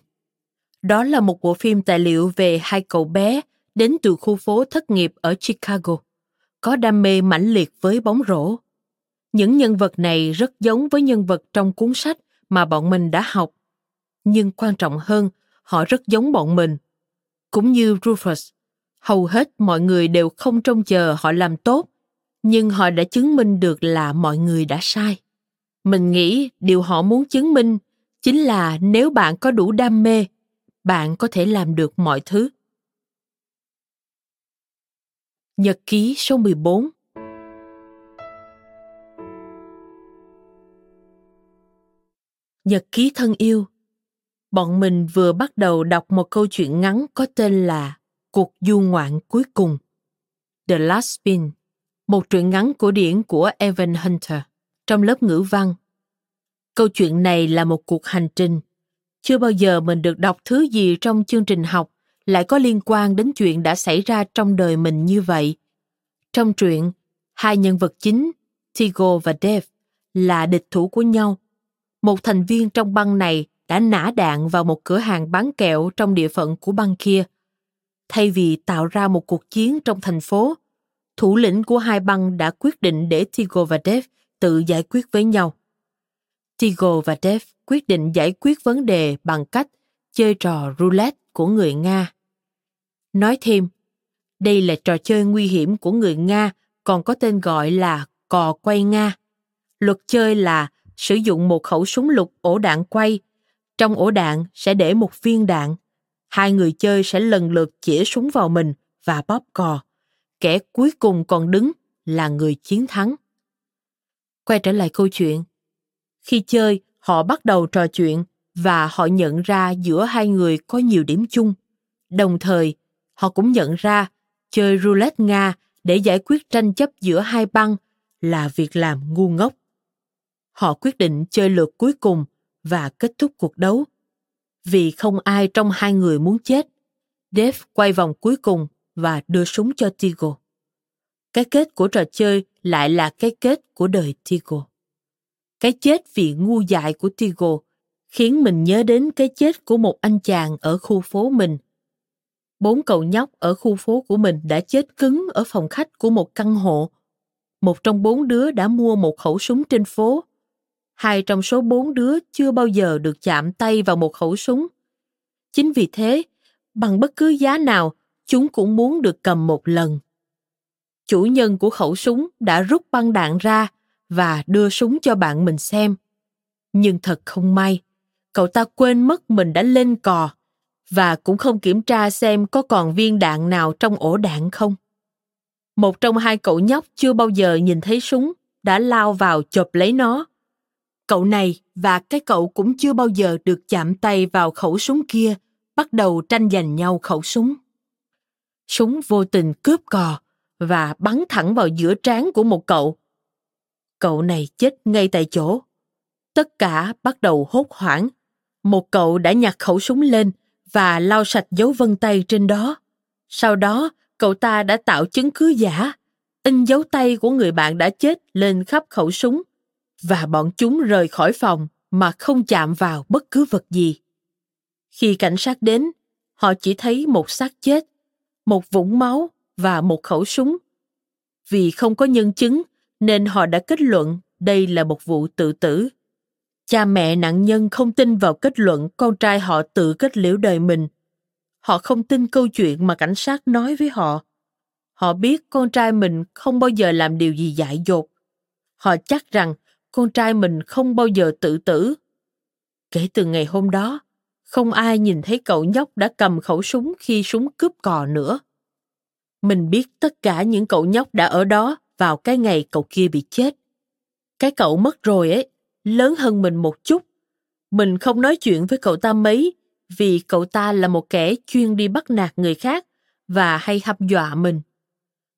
[0.82, 3.42] Đó là một bộ phim tài liệu về hai cậu bé
[3.76, 5.98] đến từ khu phố thất nghiệp ở Chicago
[6.62, 8.56] có đam mê mãnh liệt với bóng rổ.
[9.32, 12.18] Những nhân vật này rất giống với nhân vật trong cuốn sách
[12.50, 13.52] mà bọn mình đã học.
[14.24, 15.30] Nhưng quan trọng hơn,
[15.64, 16.78] họ rất giống bọn mình.
[17.52, 18.52] Cũng như Rufus,
[19.00, 21.90] hầu hết mọi người đều không trông chờ họ làm tốt,
[22.44, 25.18] nhưng họ đã chứng minh được là mọi người đã sai.
[25.84, 27.78] Mình nghĩ điều họ muốn chứng minh
[28.22, 30.26] chính là nếu bạn có đủ đam mê,
[30.84, 32.50] bạn có thể làm được mọi thứ.
[35.58, 36.90] Nhật ký số 14
[42.68, 43.66] Nhật ký thân yêu
[44.52, 47.98] Bọn mình vừa bắt đầu đọc một câu chuyện ngắn có tên là
[48.32, 49.78] Cuộc du ngoạn cuối cùng
[50.68, 51.52] The Last Spin
[52.08, 54.40] một truyện ngắn cổ điển của Evan Hunter
[54.88, 55.76] trong lớp ngữ văn.
[56.76, 58.60] Câu chuyện này là một cuộc hành trình.
[59.22, 61.92] Chưa bao giờ mình được đọc thứ gì trong chương trình học
[62.26, 65.56] lại có liên quan đến chuyện đã xảy ra trong đời mình như vậy.
[66.34, 66.92] Trong truyện,
[67.34, 68.32] hai nhân vật chính,
[68.78, 69.64] Tigo và Dev
[70.14, 71.38] là địch thủ của nhau.
[72.08, 75.90] Một thành viên trong băng này đã nã đạn vào một cửa hàng bán kẹo
[75.98, 77.24] trong địa phận của băng kia.
[78.10, 80.58] Thay vì tạo ra một cuộc chiến trong thành phố,
[81.18, 84.06] thủ lĩnh của hai băng đã quyết định để Tigo và Dev
[84.40, 85.54] tự giải quyết với nhau.
[86.58, 89.68] Tigo và Dev quyết định giải quyết vấn đề bằng cách
[90.12, 92.14] chơi trò roulette của người Nga.
[93.14, 93.68] Nói thêm,
[94.40, 96.52] đây là trò chơi nguy hiểm của người Nga
[96.84, 99.16] còn có tên gọi là cò quay Nga.
[99.80, 100.68] Luật chơi là
[100.98, 103.20] sử dụng một khẩu súng lục ổ đạn quay.
[103.78, 105.76] Trong ổ đạn sẽ để một viên đạn.
[106.30, 109.80] Hai người chơi sẽ lần lượt chĩa súng vào mình và bóp cò
[110.40, 111.72] kẻ cuối cùng còn đứng
[112.06, 113.16] là người chiến thắng.
[114.46, 115.44] Quay trở lại câu chuyện.
[116.22, 118.24] Khi chơi, họ bắt đầu trò chuyện
[118.56, 121.54] và họ nhận ra giữa hai người có nhiều điểm chung.
[122.10, 122.76] Đồng thời,
[123.14, 124.08] họ cũng nhận ra
[124.50, 125.54] chơi roulette Nga
[125.84, 127.76] để giải quyết tranh chấp giữa hai băng
[128.22, 129.54] là việc làm ngu ngốc.
[130.58, 132.26] Họ quyết định chơi lượt cuối cùng
[132.64, 133.86] và kết thúc cuộc đấu.
[134.66, 136.68] Vì không ai trong hai người muốn chết,
[137.32, 140.38] Dave quay vòng cuối cùng và đưa súng cho Tigo.
[141.34, 144.66] Cái kết của trò chơi lại là cái kết của đời Tigo.
[145.60, 147.58] Cái chết vì ngu dại của Tigo
[148.08, 151.58] khiến mình nhớ đến cái chết của một anh chàng ở khu phố mình.
[152.60, 156.10] Bốn cậu nhóc ở khu phố của mình đã chết cứng ở phòng khách của
[156.10, 156.92] một căn hộ.
[157.62, 160.24] Một trong bốn đứa đã mua một khẩu súng trên phố.
[160.98, 164.68] Hai trong số bốn đứa chưa bao giờ được chạm tay vào một khẩu súng.
[165.52, 166.24] Chính vì thế,
[166.74, 167.94] bằng bất cứ giá nào,
[168.26, 170.00] chúng cũng muốn được cầm một lần.
[171.08, 173.68] Chủ nhân của khẩu súng đã rút băng đạn ra
[174.10, 175.96] và đưa súng cho bạn mình xem.
[176.74, 177.82] Nhưng thật không may,
[178.34, 180.30] cậu ta quên mất mình đã lên cò
[180.90, 184.76] và cũng không kiểm tra xem có còn viên đạn nào trong ổ đạn không.
[185.76, 188.34] Một trong hai cậu nhóc chưa bao giờ nhìn thấy súng
[188.64, 190.26] đã lao vào chộp lấy nó.
[191.08, 195.02] Cậu này và cái cậu cũng chưa bao giờ được chạm tay vào khẩu súng
[195.08, 195.36] kia,
[195.76, 197.54] bắt đầu tranh giành nhau khẩu súng
[198.68, 200.20] súng vô tình cướp cò
[200.60, 202.98] và bắn thẳng vào giữa trán của một cậu.
[204.00, 205.62] Cậu này chết ngay tại chỗ.
[206.34, 208.08] Tất cả bắt đầu hốt hoảng.
[208.64, 210.32] Một cậu đã nhặt khẩu súng lên
[210.72, 212.76] và lau sạch dấu vân tay trên đó.
[213.30, 215.92] Sau đó, cậu ta đã tạo chứng cứ giả,
[216.44, 219.42] in dấu tay của người bạn đã chết lên khắp khẩu súng
[220.02, 224.00] và bọn chúng rời khỏi phòng mà không chạm vào bất cứ vật gì.
[224.90, 225.92] Khi cảnh sát đến,
[226.34, 227.86] họ chỉ thấy một xác chết
[228.48, 230.58] một vũng máu và một khẩu súng.
[231.50, 232.62] Vì không có nhân chứng
[233.00, 235.90] nên họ đã kết luận đây là một vụ tự tử.
[236.66, 240.38] Cha mẹ nạn nhân không tin vào kết luận con trai họ tự kết liễu
[240.38, 240.88] đời mình.
[241.60, 244.24] Họ không tin câu chuyện mà cảnh sát nói với họ.
[244.94, 248.06] Họ biết con trai mình không bao giờ làm điều gì dại dột.
[248.76, 249.54] Họ chắc rằng
[249.92, 251.94] con trai mình không bao giờ tự tử.
[252.92, 254.00] Kể từ ngày hôm đó,
[254.44, 258.40] không ai nhìn thấy cậu nhóc đã cầm khẩu súng khi súng cướp cò nữa.
[259.42, 263.08] Mình biết tất cả những cậu nhóc đã ở đó vào cái ngày cậu kia
[263.08, 263.56] bị chết.
[264.40, 265.50] Cái cậu mất rồi ấy,
[265.84, 267.06] lớn hơn mình một chút.
[267.72, 269.54] Mình không nói chuyện với cậu ta mấy
[269.98, 272.86] vì cậu ta là một kẻ chuyên đi bắt nạt người khác
[273.28, 274.62] và hay hăm dọa mình.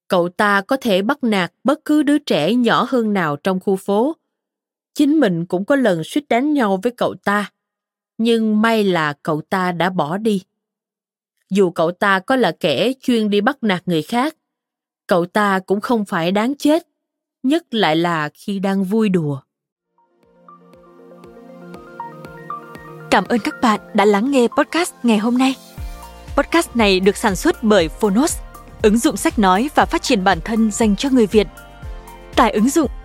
[0.07, 3.75] Cậu ta có thể bắt nạt bất cứ đứa trẻ nhỏ hơn nào trong khu
[3.75, 4.15] phố.
[4.99, 7.51] Chính mình cũng có lần suýt đánh nhau với cậu ta
[8.17, 10.43] nhưng may là cậu ta đã bỏ đi.
[11.49, 14.35] Dù cậu ta có là kẻ chuyên đi bắt nạt người khác,
[15.07, 16.87] cậu ta cũng không phải đáng chết,
[17.43, 19.39] nhất lại là khi đang vui đùa.
[23.11, 25.55] Cảm ơn các bạn đã lắng nghe podcast ngày hôm nay.
[26.37, 28.37] Podcast này được sản xuất bởi Phonos,
[28.81, 31.47] ứng dụng sách nói và phát triển bản thân dành cho người Việt.
[32.35, 32.91] Tải ứng dụng